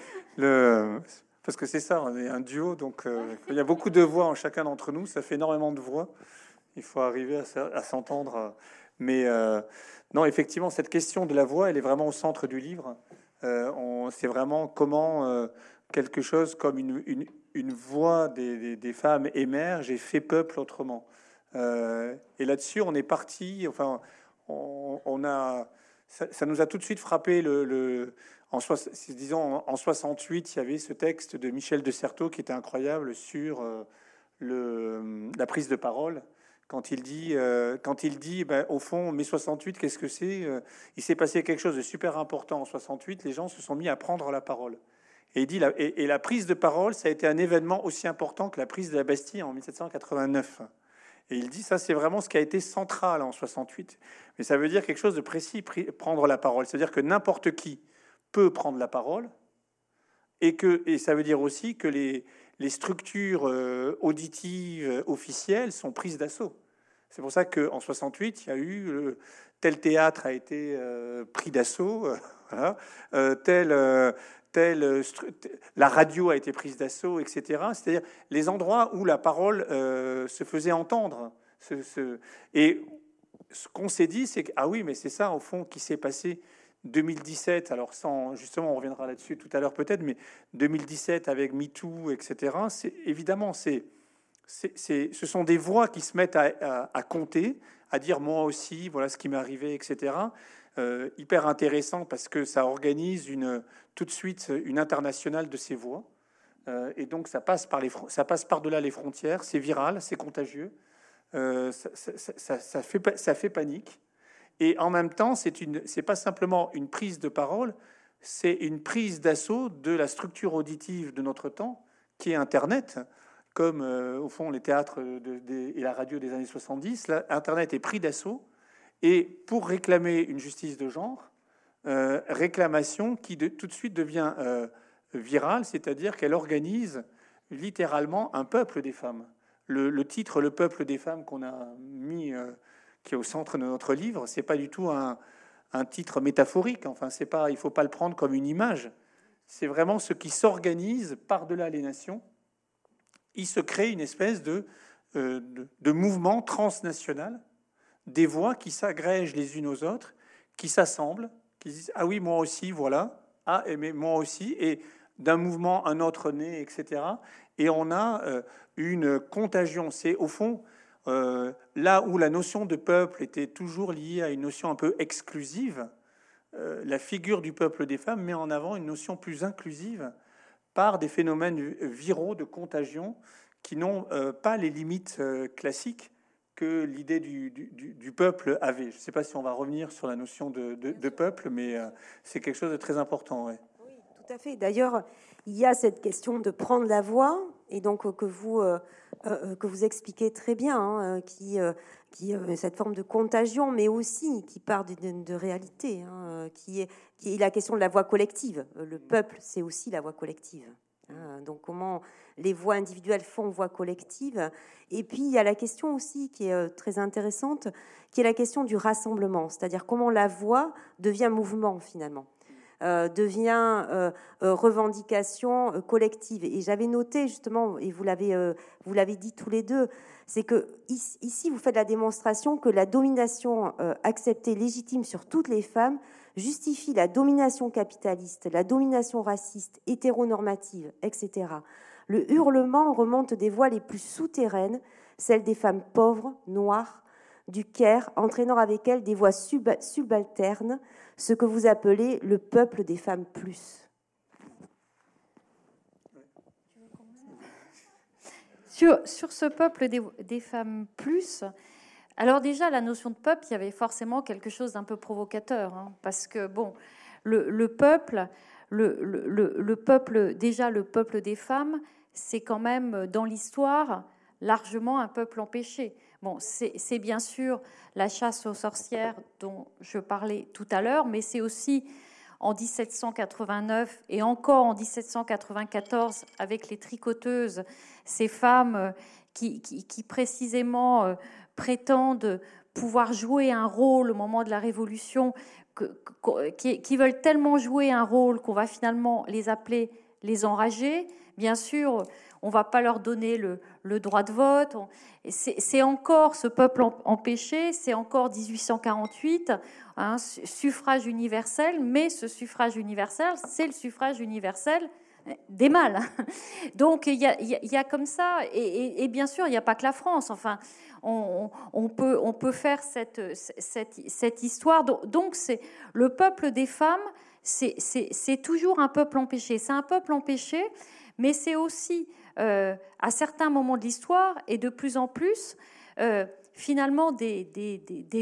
parce 1.45 1.57
que 1.57 1.67
c'est 1.67 1.81
ça, 1.81 2.03
on 2.03 2.17
est 2.17 2.29
un 2.29 2.41
duo, 2.41 2.75
donc 2.75 3.07
euh, 3.07 3.35
il 3.49 3.55
y 3.55 3.61
a 3.61 3.65
beaucoup 3.65 3.91
de 3.91 4.01
voix 4.01 4.27
en 4.27 4.35
chacun 4.35 4.65
d'entre 4.65 4.93
nous, 4.93 5.07
ça 5.07 5.23
fait 5.23 5.35
énormément 5.35 5.73
de 5.73 5.81
voix. 5.81 6.09
Il 6.77 6.83
faut 6.83 7.01
arriver 7.01 7.43
à, 7.57 7.83
s'entendre. 7.83 8.57
Mais 8.99 9.27
euh, 9.27 9.61
non, 10.15 10.25
effectivement, 10.25 10.71
cette 10.71 10.89
question 10.89 11.27
de 11.27 11.35
la 11.35 11.45
voix, 11.45 11.71
elle 11.71 11.77
est 11.77 11.83
vraiment 11.83 12.07
au 12.07 12.13
centre 12.13 12.47
du 12.47 12.61
livre. 12.61 12.97
c'est 13.43 14.27
vraiment 14.27 14.69
comment 14.69 15.49
quelque 15.93 16.23
chose 16.23 16.55
comme 16.55 16.79
une, 16.79 17.27
une, 17.55 17.73
voix 17.73 18.29
des, 18.29 18.77
des, 18.77 18.93
femmes 18.93 19.29
émerge 19.35 19.91
et 19.91 19.99
fait 19.99 20.21
peuple 20.21 20.59
autrement. 20.59 21.07
Euh, 21.55 22.17
et 22.39 22.45
là-dessus, 22.45 22.81
on 22.81 22.95
est 22.95 23.03
parti. 23.03 23.67
Enfin, 23.69 24.01
on, 24.49 25.23
a, 25.25 25.69
ça, 26.09 26.47
nous 26.47 26.61
a 26.61 26.67
tout 26.67 26.79
de 26.79 26.83
suite 26.83 26.99
frappé. 26.99 27.43
Le, 27.43 28.15
en, 28.51 28.59
disons, 29.09 29.63
en 29.67 29.77
68, 29.77 30.55
il 30.55 30.59
y 30.59 30.61
avait 30.61 30.79
ce 30.79 30.93
texte 30.93 31.37
de 31.37 31.51
Michel 31.51 31.83
de 31.83 31.91
Certeau 31.91 32.31
qui 32.31 32.41
était 32.41 32.53
incroyable 32.53 33.15
sur 33.15 33.61
euh, 33.61 33.85
le, 34.39 35.31
la 35.37 35.47
prise 35.47 35.69
de 35.69 35.77
parole. 35.77 36.23
Quand 36.73 36.91
il 36.91 37.03
dit, 37.03 37.37
euh, 37.37 37.77
quand 37.77 38.03
il 38.03 38.19
dit, 38.19 38.45
ben, 38.45 38.65
au 38.71 38.79
fond, 38.79 39.13
mai 39.13 39.25
68, 39.25 39.77
qu'est-ce 39.77 39.99
que 39.99 40.09
c'est 40.09 40.49
Il 40.97 41.03
s'est 41.03 41.15
passé 41.15 41.43
quelque 41.43 41.59
chose 41.59 41.77
de 41.77 41.83
super 41.83 42.17
important 42.17 42.63
en 42.63 42.65
68. 42.65 43.25
Les 43.25 43.33
gens 43.35 43.49
se 43.49 43.61
sont 43.61 43.75
mis 43.75 43.91
à 43.91 43.97
prendre 43.97 44.31
la 44.31 44.41
parole. 44.41 44.79
Et 45.35 45.43
il 45.43 45.47
dit, 45.47 45.59
la, 45.59 45.71
et 45.79 46.07
la 46.07 46.19
prise 46.19 46.47
de 46.47 46.55
parole, 46.55 46.95
ça 46.95 47.09
a 47.09 47.11
été 47.11 47.27
un 47.27 47.37
événement 47.37 47.85
aussi 47.85 48.09
important 48.09 48.49
que 48.49 48.59
la 48.59 48.65
prise 48.65 48.91
de 48.91 48.97
la 48.97 49.05
Bastille 49.05 49.43
en 49.43 49.53
1789. 49.53 50.63
Et 51.29 51.37
il 51.37 51.51
dit 51.51 51.63
ça, 51.63 51.77
c'est 51.77 51.93
vraiment 51.93 52.23
ce 52.23 52.31
qui 52.31 52.39
a 52.39 52.41
été 52.41 52.59
central 52.59 53.21
en 53.21 53.33
68. 53.33 53.99
Mais 54.39 54.45
ça 54.45 54.57
veut 54.57 54.71
dire 54.71 54.85
quelque 54.87 54.97
chose 54.97 55.15
de 55.15 55.21
précis, 55.21 55.61
prendre 55.61 56.27
la 56.27 56.39
parole. 56.39 56.65
C'est-à-dire 56.65 56.91
que 56.91 57.01
n'importe 57.01 57.55
qui 57.55 57.83
peut 58.33 58.51
prendre 58.51 58.79
la 58.79 58.89
parole, 58.89 59.29
et 60.41 60.57
que 60.57 60.83
et 60.87 60.97
ça 60.97 61.15
veut 61.15 61.23
dire 61.23 61.41
aussi 61.41 61.77
que 61.77 61.87
les, 61.87 62.25
structures 62.69 63.49
euh, 63.49 63.99
auditives 64.01 64.89
euh, 64.89 65.03
officielles 65.07 65.73
sont 65.73 65.93
prises 65.93 66.17
d'assaut. 66.17 66.57
C'est 67.13 67.23
pour 67.23 67.31
ça 67.31 67.45
qu'en 67.45 67.79
68, 67.79 68.47
il 68.47 68.49
y 68.49 68.53
a 68.53 68.57
eu 68.57 68.89
euh, 68.89 69.19
tel 69.61 69.79
théâtre 69.79 70.27
a 70.27 70.33
été 70.33 70.77
pris 71.33 71.53
d'assaut, 71.53 72.09
voilà, 72.51 72.77
tel 73.45 73.71
euh, 74.57 75.03
la 75.77 75.89
radio 75.89 76.31
a 76.31 76.37
été 76.37 76.53
prise 76.53 76.77
d'assaut, 76.77 77.21
etc. 77.21 77.63
C'est-à-dire 77.73 78.07
les 78.31 78.49
endroits 78.49 78.95
où 78.95 79.05
la 79.05 79.19
parole 79.19 79.67
euh, 79.71 80.29
se 80.29 80.45
faisait 80.45 80.73
entendre. 80.73 81.33
et 82.55 82.83
ce 83.51 83.69
qu'on 83.69 83.89
s'est 83.89 84.07
dit, 84.07 84.27
c'est 84.27 84.45
que, 84.45 84.53
ah 84.57 84.69
oui, 84.69 84.83
mais 84.83 84.95
c'est 84.95 85.09
ça, 85.09 85.33
au 85.33 85.41
fond, 85.41 85.65
qui 85.65 85.79
s'est 85.79 85.97
passé 85.97 86.41
2017. 86.85 87.71
Alors, 87.71 87.95
sans, 87.95 88.35
justement, 88.35 88.73
on 88.73 88.77
reviendra 88.77 89.07
là-dessus 89.07 89.37
tout 89.37 89.49
à 89.53 89.61
l'heure 89.61 89.75
peut-être, 89.75 90.03
mais 90.03 90.17
2017 90.55 91.29
avec 91.29 91.53
MeToo, 91.53 92.11
etc. 92.11 92.57
C'est 92.69 92.95
évidemment, 93.05 93.53
c'est, 93.53 93.85
ce 94.47 95.27
sont 95.27 95.45
des 95.45 95.59
voix 95.59 95.89
qui 95.89 96.01
se 96.01 96.17
mettent 96.17 96.37
à, 96.37 97.03
compter, 97.09 97.59
à 97.91 97.99
dire 97.99 98.21
moi 98.21 98.45
aussi, 98.45 98.89
voilà 98.89 99.09
ce 99.09 99.17
qui 99.17 99.29
m'est 99.29 99.37
arrivé, 99.37 99.75
etc. 99.75 100.15
Euh, 100.79 101.11
hyper 101.19 101.47
intéressant 101.47 102.05
parce 102.05 102.29
que 102.29 102.45
ça 102.45 102.65
organise 102.65 103.31
tout 103.95 104.05
de 104.05 104.11
suite 104.11 104.51
une 104.65 104.79
internationale 104.79 105.49
de 105.49 105.57
ces 105.57 105.75
voix. 105.75 106.05
Euh, 106.69 106.93
et 106.97 107.07
donc 107.07 107.29
ça 107.29 107.41
passe 107.41 107.67
par 107.67 107.81
les, 107.81 107.91
ça 108.09 108.25
passe 108.25 108.45
par-delà 108.45 108.81
les 108.81 108.91
frontières, 108.91 109.43
c'est 109.43 109.59
viral, 109.59 110.01
c'est 110.01 110.17
contagieux, 110.17 110.73
euh, 111.35 111.73
ça, 111.73 111.91
ça, 112.59 112.83
fait, 112.83 113.19
ça 113.19 113.35
fait 113.35 113.51
panique. 113.51 114.01
Et 114.61 114.79
en 114.79 114.91
même 114.91 115.11
temps, 115.11 115.35
c'est 115.35 115.61
une, 115.61 115.83
c'est 115.87 116.03
pas 116.03 116.15
simplement 116.15 116.71
une 116.73 116.89
prise 116.89 117.19
de 117.19 117.29
parole, 117.29 117.75
c'est 118.21 118.53
une 118.53 118.81
prise 118.81 119.21
d'assaut 119.21 119.69
de 119.69 119.91
la 119.91 120.07
structure 120.07 120.55
auditive 120.55 121.13
de 121.13 121.23
notre 121.23 121.49
temps, 121.49 121.85
qui 122.19 122.31
est 122.31 122.37
Internet, 122.37 123.01
comme 123.55 123.81
au 123.83 124.29
fond 124.29 124.51
les 124.51 124.61
théâtres 124.61 125.01
et 125.49 125.81
la 125.81 125.93
radio 125.93 126.19
des 126.19 126.33
années 126.33 126.47
70. 126.47 127.09
Là, 127.09 127.27
Internet 127.29 127.75
est 127.75 127.79
pris 127.79 128.01
d'assaut 128.01 128.43
et 129.03 129.25
pour 129.47 129.69
réclamer 129.69 130.21
une 130.21 130.39
justice 130.39 130.79
de 130.79 130.89
genre, 130.89 131.33
euh, 131.87 132.21
réclamation 132.29 133.17
qui 133.17 133.37
tout 133.37 133.67
de 133.67 133.73
suite 133.73 133.93
devient 133.93 134.35
euh, 134.39 134.69
virale, 135.15 135.65
c'est-à-dire 135.65 136.17
qu'elle 136.17 136.33
organise 136.33 137.03
littéralement 137.51 138.35
un 138.37 138.45
peuple 138.45 138.83
des 138.83 138.93
femmes. 138.93 139.27
Le, 139.67 140.05
titre 140.05 140.41
"Le 140.41 140.51
peuple 140.51 140.85
des 140.85 140.99
femmes" 140.99 141.25
qu'on 141.25 141.43
a 141.43 141.75
mis, 141.81 142.33
euh, 142.33 142.53
qui 143.03 143.15
est 143.15 143.17
au 143.17 143.23
centre 143.25 143.59
de 143.59 143.65
notre 143.65 143.95
livre, 143.95 144.27
c'est 144.27 144.43
pas 144.43 144.57
du 144.57 144.69
tout 144.69 144.91
un, 144.91 145.19
titre 145.91 146.21
métaphorique. 146.21 146.87
Enfin, 146.87 147.11
c'est 147.11 147.27
pas, 147.27 147.51
il 147.51 147.57
faut 147.57 147.71
pas 147.71 147.83
le 147.83 147.89
prendre 147.89 148.15
comme 148.15 148.35
une 148.35 148.47
image. 148.47 148.93
C'est 149.47 149.67
vraiment 149.67 149.99
ce 149.99 150.13
qui 150.13 150.29
s'organise 150.31 151.17
par-delà 151.27 151.71
les 151.71 151.83
nations. 151.83 152.23
Il 153.35 153.47
se 153.47 153.61
crée 153.61 153.91
une 153.91 154.01
espèce 154.01 154.43
de, 154.43 154.67
de 155.15 155.93
mouvement 155.93 156.43
transnational 156.43 157.41
des 158.07 158.27
voix 158.27 158.55
qui 158.55 158.71
s'agrègent 158.71 159.35
les 159.35 159.59
unes 159.59 159.67
aux 159.67 159.85
autres, 159.85 160.15
qui 160.57 160.69
s'assemblent, 160.69 161.31
qui 161.59 161.71
disent 161.71 161.93
ah 161.95 162.07
oui 162.07 162.21
moi 162.21 162.39
aussi 162.39 162.73
voilà 162.73 163.21
ah 163.47 163.65
mais 163.79 163.93
moi 163.93 164.17
aussi 164.17 164.57
et 164.59 164.81
d'un 165.19 165.37
mouvement 165.37 165.87
un 165.87 166.01
autre 166.01 166.33
né 166.33 166.61
etc. 166.61 167.03
Et 167.59 167.69
on 167.69 167.91
a 167.91 168.23
euh, 168.25 168.43
une 168.77 169.21
contagion. 169.21 169.91
C'est 169.91 170.17
au 170.17 170.29
fond 170.29 170.63
euh, 171.09 171.53
là 171.75 172.03
où 172.03 172.19
la 172.19 172.31
notion 172.31 172.67
de 172.67 172.77
peuple 172.77 173.23
était 173.23 173.47
toujours 173.47 173.93
liée 173.93 174.23
à 174.23 174.31
une 174.31 174.43
notion 174.43 174.71
un 174.71 174.75
peu 174.75 174.95
exclusive. 174.99 175.89
Euh, 176.55 176.83
la 176.85 176.99
figure 176.99 177.43
du 177.43 177.53
peuple 177.53 177.87
des 177.87 177.97
femmes 177.97 178.23
met 178.23 178.35
en 178.35 178.51
avant 178.51 178.77
une 178.77 178.87
notion 178.87 179.17
plus 179.17 179.45
inclusive 179.45 180.13
par 180.75 180.99
des 180.99 181.09
phénomènes 181.09 181.75
viraux 181.81 182.35
de 182.35 182.45
contagion 182.45 183.15
qui 183.63 183.77
n'ont 183.77 184.07
pas 184.43 184.57
les 184.57 184.71
limites 184.71 185.21
classiques 185.57 186.13
que 186.55 186.85
l'idée 186.85 187.21
du, 187.21 188.13
peuple 188.13 188.59
avait. 188.61 188.91
Je 188.91 188.97
ne 188.97 189.01
sais 189.01 189.13
pas 189.13 189.25
si 189.25 189.37
on 189.37 189.43
va 189.43 189.53
revenir 189.53 189.91
sur 189.91 190.07
la 190.07 190.17
notion 190.17 190.51
de, 190.51 191.09
peuple, 191.09 191.51
mais 191.51 191.77
euh, 191.77 191.87
c'est 192.23 192.41
quelque 192.41 192.55
chose 192.55 192.71
de 192.71 192.77
très 192.77 192.99
important. 192.99 193.47
Oui, 193.47 193.57
tout 194.15 194.33
à 194.33 194.39
fait. 194.39 194.57
D'ailleurs, 194.57 195.03
il 195.47 195.57
y 195.57 195.65
a 195.65 195.75
cette 195.75 196.01
question 196.01 196.39
de 196.39 196.51
prendre 196.51 196.87
la 196.87 197.01
voix, 197.01 197.41
et 197.73 197.81
donc 197.81 198.07
euh, 198.07 198.13
que 198.13 198.25
vous, 198.25 198.61
euh, 198.61 198.79
que 199.25 199.67
vous 199.67 199.85
expliquez 199.85 200.33
très 200.33 200.55
bien, 200.55 200.79
hein, 200.79 201.21
qui, 201.23 201.59
qui 202.11 202.35
cette 202.57 202.77
forme 202.77 202.95
de 202.95 203.03
contagion, 203.03 203.71
mais 203.71 203.89
aussi 203.89 204.45
qui 204.47 204.61
part 204.61 204.85
de, 204.85 205.35
réalité, 205.35 206.03
hein, 206.03 206.49
qui, 206.55 206.83
est, 206.83 206.91
qui 207.19 207.37
la 207.39 207.51
question 207.51 207.75
de 207.75 207.81
la 207.81 207.89
voix 207.89 208.05
collective. 208.05 208.65
Le 208.77 208.99
peuple, 208.99 209.37
c'est 209.41 209.63
aussi 209.63 209.91
la 209.91 210.01
voix 210.01 210.13
collective. 210.13 210.69
Hein. 211.09 211.41
donc 211.45 211.61
comment 211.63 212.01
les 212.39 212.53
voix 212.53 212.75
individuelles 212.75 213.23
font 213.23 213.49
voix 213.49 213.69
collective. 213.69 214.51
Et 214.91 215.03
puis 215.03 215.19
il 215.19 215.31
y 215.31 215.39
a 215.39 215.43
la 215.43 215.55
question 215.55 215.95
aussi 215.95 216.31
qui 216.31 216.47
est 216.47 216.53
euh, 216.53 216.69
très 216.69 216.99
intéressante, 216.99 217.69
qui 218.11 218.21
est 218.21 218.25
la 218.25 218.35
question 218.35 218.65
du 218.65 218.77
rassemblement, 218.77 219.49
c'est-à-dire 219.49 219.87
comment 219.87 220.11
la 220.11 220.29
voix 220.29 220.73
devient 220.99 221.31
mouvement 221.31 221.81
finalement. 221.81 222.27
Euh, 222.83 223.09
devient 223.09 223.87
euh, 223.91 224.11
revendication 224.41 225.83
collective. 225.87 226.45
Et 226.45 226.61
j'avais 226.63 226.89
noté 226.89 227.29
justement, 227.29 227.79
et 227.79 227.91
vous 227.93 228.03
l'avez 228.03 228.53
vous 228.85 228.93
l'avez 228.93 229.17
dit 229.17 229.33
tous 229.33 229.51
les 229.51 229.63
deux, 229.63 229.89
c'est 230.27 230.43
que 230.43 230.67
ici 230.89 231.49
vous 231.49 231.59
faites 231.59 231.77
la 231.77 231.85
démonstration 231.85 232.57
que 232.57 232.69
la 232.69 232.87
domination 232.87 233.73
acceptée 234.03 234.57
légitime 234.57 235.05
sur 235.05 235.27
toutes 235.27 235.49
les 235.49 235.63
femmes 235.63 235.99
justifie 236.37 236.93
la 236.93 237.09
domination 237.09 237.71
capitaliste, 237.71 238.49
la 238.53 238.65
domination 238.65 239.23
raciste, 239.23 239.81
hétéronormative, 239.87 240.93
etc. 241.03 241.47
Le 242.09 242.31
hurlement 242.33 242.93
remonte 242.93 243.35
des 243.35 243.51
voies 243.51 243.69
les 243.69 243.81
plus 243.81 244.03
souterraines, 244.03 244.81
celles 245.19 245.45
des 245.45 245.55
femmes 245.55 245.83
pauvres, 245.93 246.35
noires, 246.47 247.03
du 247.49 247.65
Caire, 247.65 248.11
entraînant 248.17 248.57
avec 248.57 248.87
elles 248.89 249.03
des 249.03 249.15
voix 249.15 249.33
subalternes, 249.33 250.79
ce 251.17 251.33
que 251.33 251.45
vous 251.45 251.67
appelez 251.67 252.19
le 252.23 252.39
peuple 252.39 252.85
des 252.85 252.97
femmes 252.97 253.25
plus. 253.25 253.83
Sur, 259.05 259.31
ce 259.31 259.47
peuple 259.47 259.89
des, 259.89 260.41
femmes 260.41 260.87
plus, 260.97 261.45
Alors 262.17 262.41
déjà, 262.41 262.69
la 262.69 262.81
notion 262.81 263.11
de 263.11 263.15
peuple, 263.15 263.45
il 263.49 263.53
y 263.53 263.55
avait 263.55 263.71
forcément 263.71 264.23
quelque 264.23 264.51
chose 264.51 264.73
d'un 264.73 264.83
peu 264.83 264.97
provocateur, 264.97 265.75
hein, 265.75 265.95
parce 266.03 266.27
que 266.27 266.49
bon, 266.49 266.75
le, 267.23 267.67
peuple, 267.69 268.27
le, 268.71 268.99
le, 269.01 269.77
peuple, 269.77 270.35
déjà 270.35 270.71
le 270.71 270.83
peuple 270.83 271.21
des 271.21 271.37
femmes, 271.37 271.81
c'est 272.13 272.41
quand 272.41 272.59
même 272.59 273.07
dans 273.07 273.25
l'histoire 273.25 274.05
largement 274.41 274.99
un 274.99 275.09
peuple 275.09 275.41
empêché. 275.41 275.95
Bon, 276.23 276.37
c'est 276.39 277.01
bien 277.01 277.19
sûr 277.19 277.61
la 277.97 278.09
chasse 278.09 278.47
aux 278.47 278.55
sorcières 278.55 279.17
dont 279.41 279.67
je 279.81 279.99
parlais 279.99 280.47
tout 280.53 280.67
à 280.71 280.81
l'heure, 280.81 281.05
mais 281.05 281.21
c'est 281.21 281.41
aussi 281.41 281.85
en 282.39 282.55
1789 282.55 284.05
et 284.09 284.23
encore 284.23 284.67
en 284.67 284.75
1794 284.75 286.25
avec 286.39 286.71
les 286.71 286.77
tricoteuses, 286.77 287.65
ces 288.05 288.29
femmes 288.29 288.77
euh, 288.77 288.91
qui, 289.35 290.05
précisément 290.07 291.05
euh, 291.05 291.15
prétendent 291.57 292.41
pouvoir 292.73 293.13
jouer 293.13 293.51
un 293.51 293.67
rôle 293.67 294.13
au 294.13 294.15
moment 294.15 294.45
de 294.45 294.51
la 294.51 294.61
Révolution, 294.61 295.35
qui, 296.57 296.97
veulent 296.97 297.21
tellement 297.21 297.59
jouer 297.59 297.91
un 297.91 298.05
rôle 298.05 298.41
qu'on 298.41 298.53
va 298.53 298.69
finalement 298.69 299.25
les 299.27 299.49
appeler 299.49 299.91
les 300.23 300.45
enragés. 300.45 301.09
Bien 301.37 301.55
sûr, 301.55 302.05
on 302.43 302.51
va 302.51 302.65
pas 302.65 302.83
leur 302.83 303.01
donner 303.01 303.39
le, 303.39 303.61
droit 304.01 304.25
de 304.25 304.33
vote. 304.33 304.77
C'est 305.29 305.83
encore 305.83 306.35
ce 306.35 306.49
peuple 306.49 306.83
empêché, 307.05 307.73
c'est 307.73 307.95
encore 307.95 308.31
1848, 308.31 309.53
un 309.97 310.19
suffrage 310.19 311.07
universel, 311.07 311.81
mais 311.81 312.11
ce 312.11 312.27
suffrage 312.27 312.77
universel, 312.77 313.35
c'est 313.47 313.67
le 313.67 313.73
suffrage 313.73 314.21
universel 314.21 314.91
des 315.49 315.69
mâles. 315.69 316.01
Donc 316.75 317.07
il 317.07 317.15
y 317.15 317.77
a, 317.77 317.85
comme 317.85 318.07
ça, 318.07 318.41
et, 318.53 319.07
bien 319.09 319.29
sûr, 319.29 319.47
il 319.47 319.51
n'y 319.51 319.57
a 319.57 319.63
pas 319.63 319.77
que 319.77 319.85
la 319.85 319.93
France. 319.93 320.31
Enfin, 320.31 320.59
on, 321.05 321.89
peut, 321.89 322.19
on 322.21 322.33
peut 322.33 322.53
faire 322.53 322.83
cette, 322.83 323.21
cette, 323.37 324.43
histoire. 324.43 324.85
Donc 324.85 325.37
c'est 325.37 325.61
le 325.93 326.09
peuple 326.09 326.51
des 326.51 326.67
femmes, 326.67 327.01
c'est 327.43 328.43
toujours 328.43 328.81
un 328.81 328.89
peuple 328.89 329.19
empêché. 329.19 329.59
C'est 329.59 329.73
un 329.73 329.83
peuple 329.83 330.13
empêché, 330.13 330.61
mais 331.19 331.33
c'est 331.33 331.55
aussi 331.57 332.09
euh, 332.39 332.75
à 332.99 333.11
certains 333.11 333.51
moments 333.51 333.77
de 333.77 333.83
l'histoire 333.83 334.37
et 334.49 334.59
de 334.59 334.69
plus 334.69 334.97
en 334.97 335.09
plus, 335.09 335.57
euh, 335.99 336.25
finalement, 336.53 337.13
des, 337.13 337.47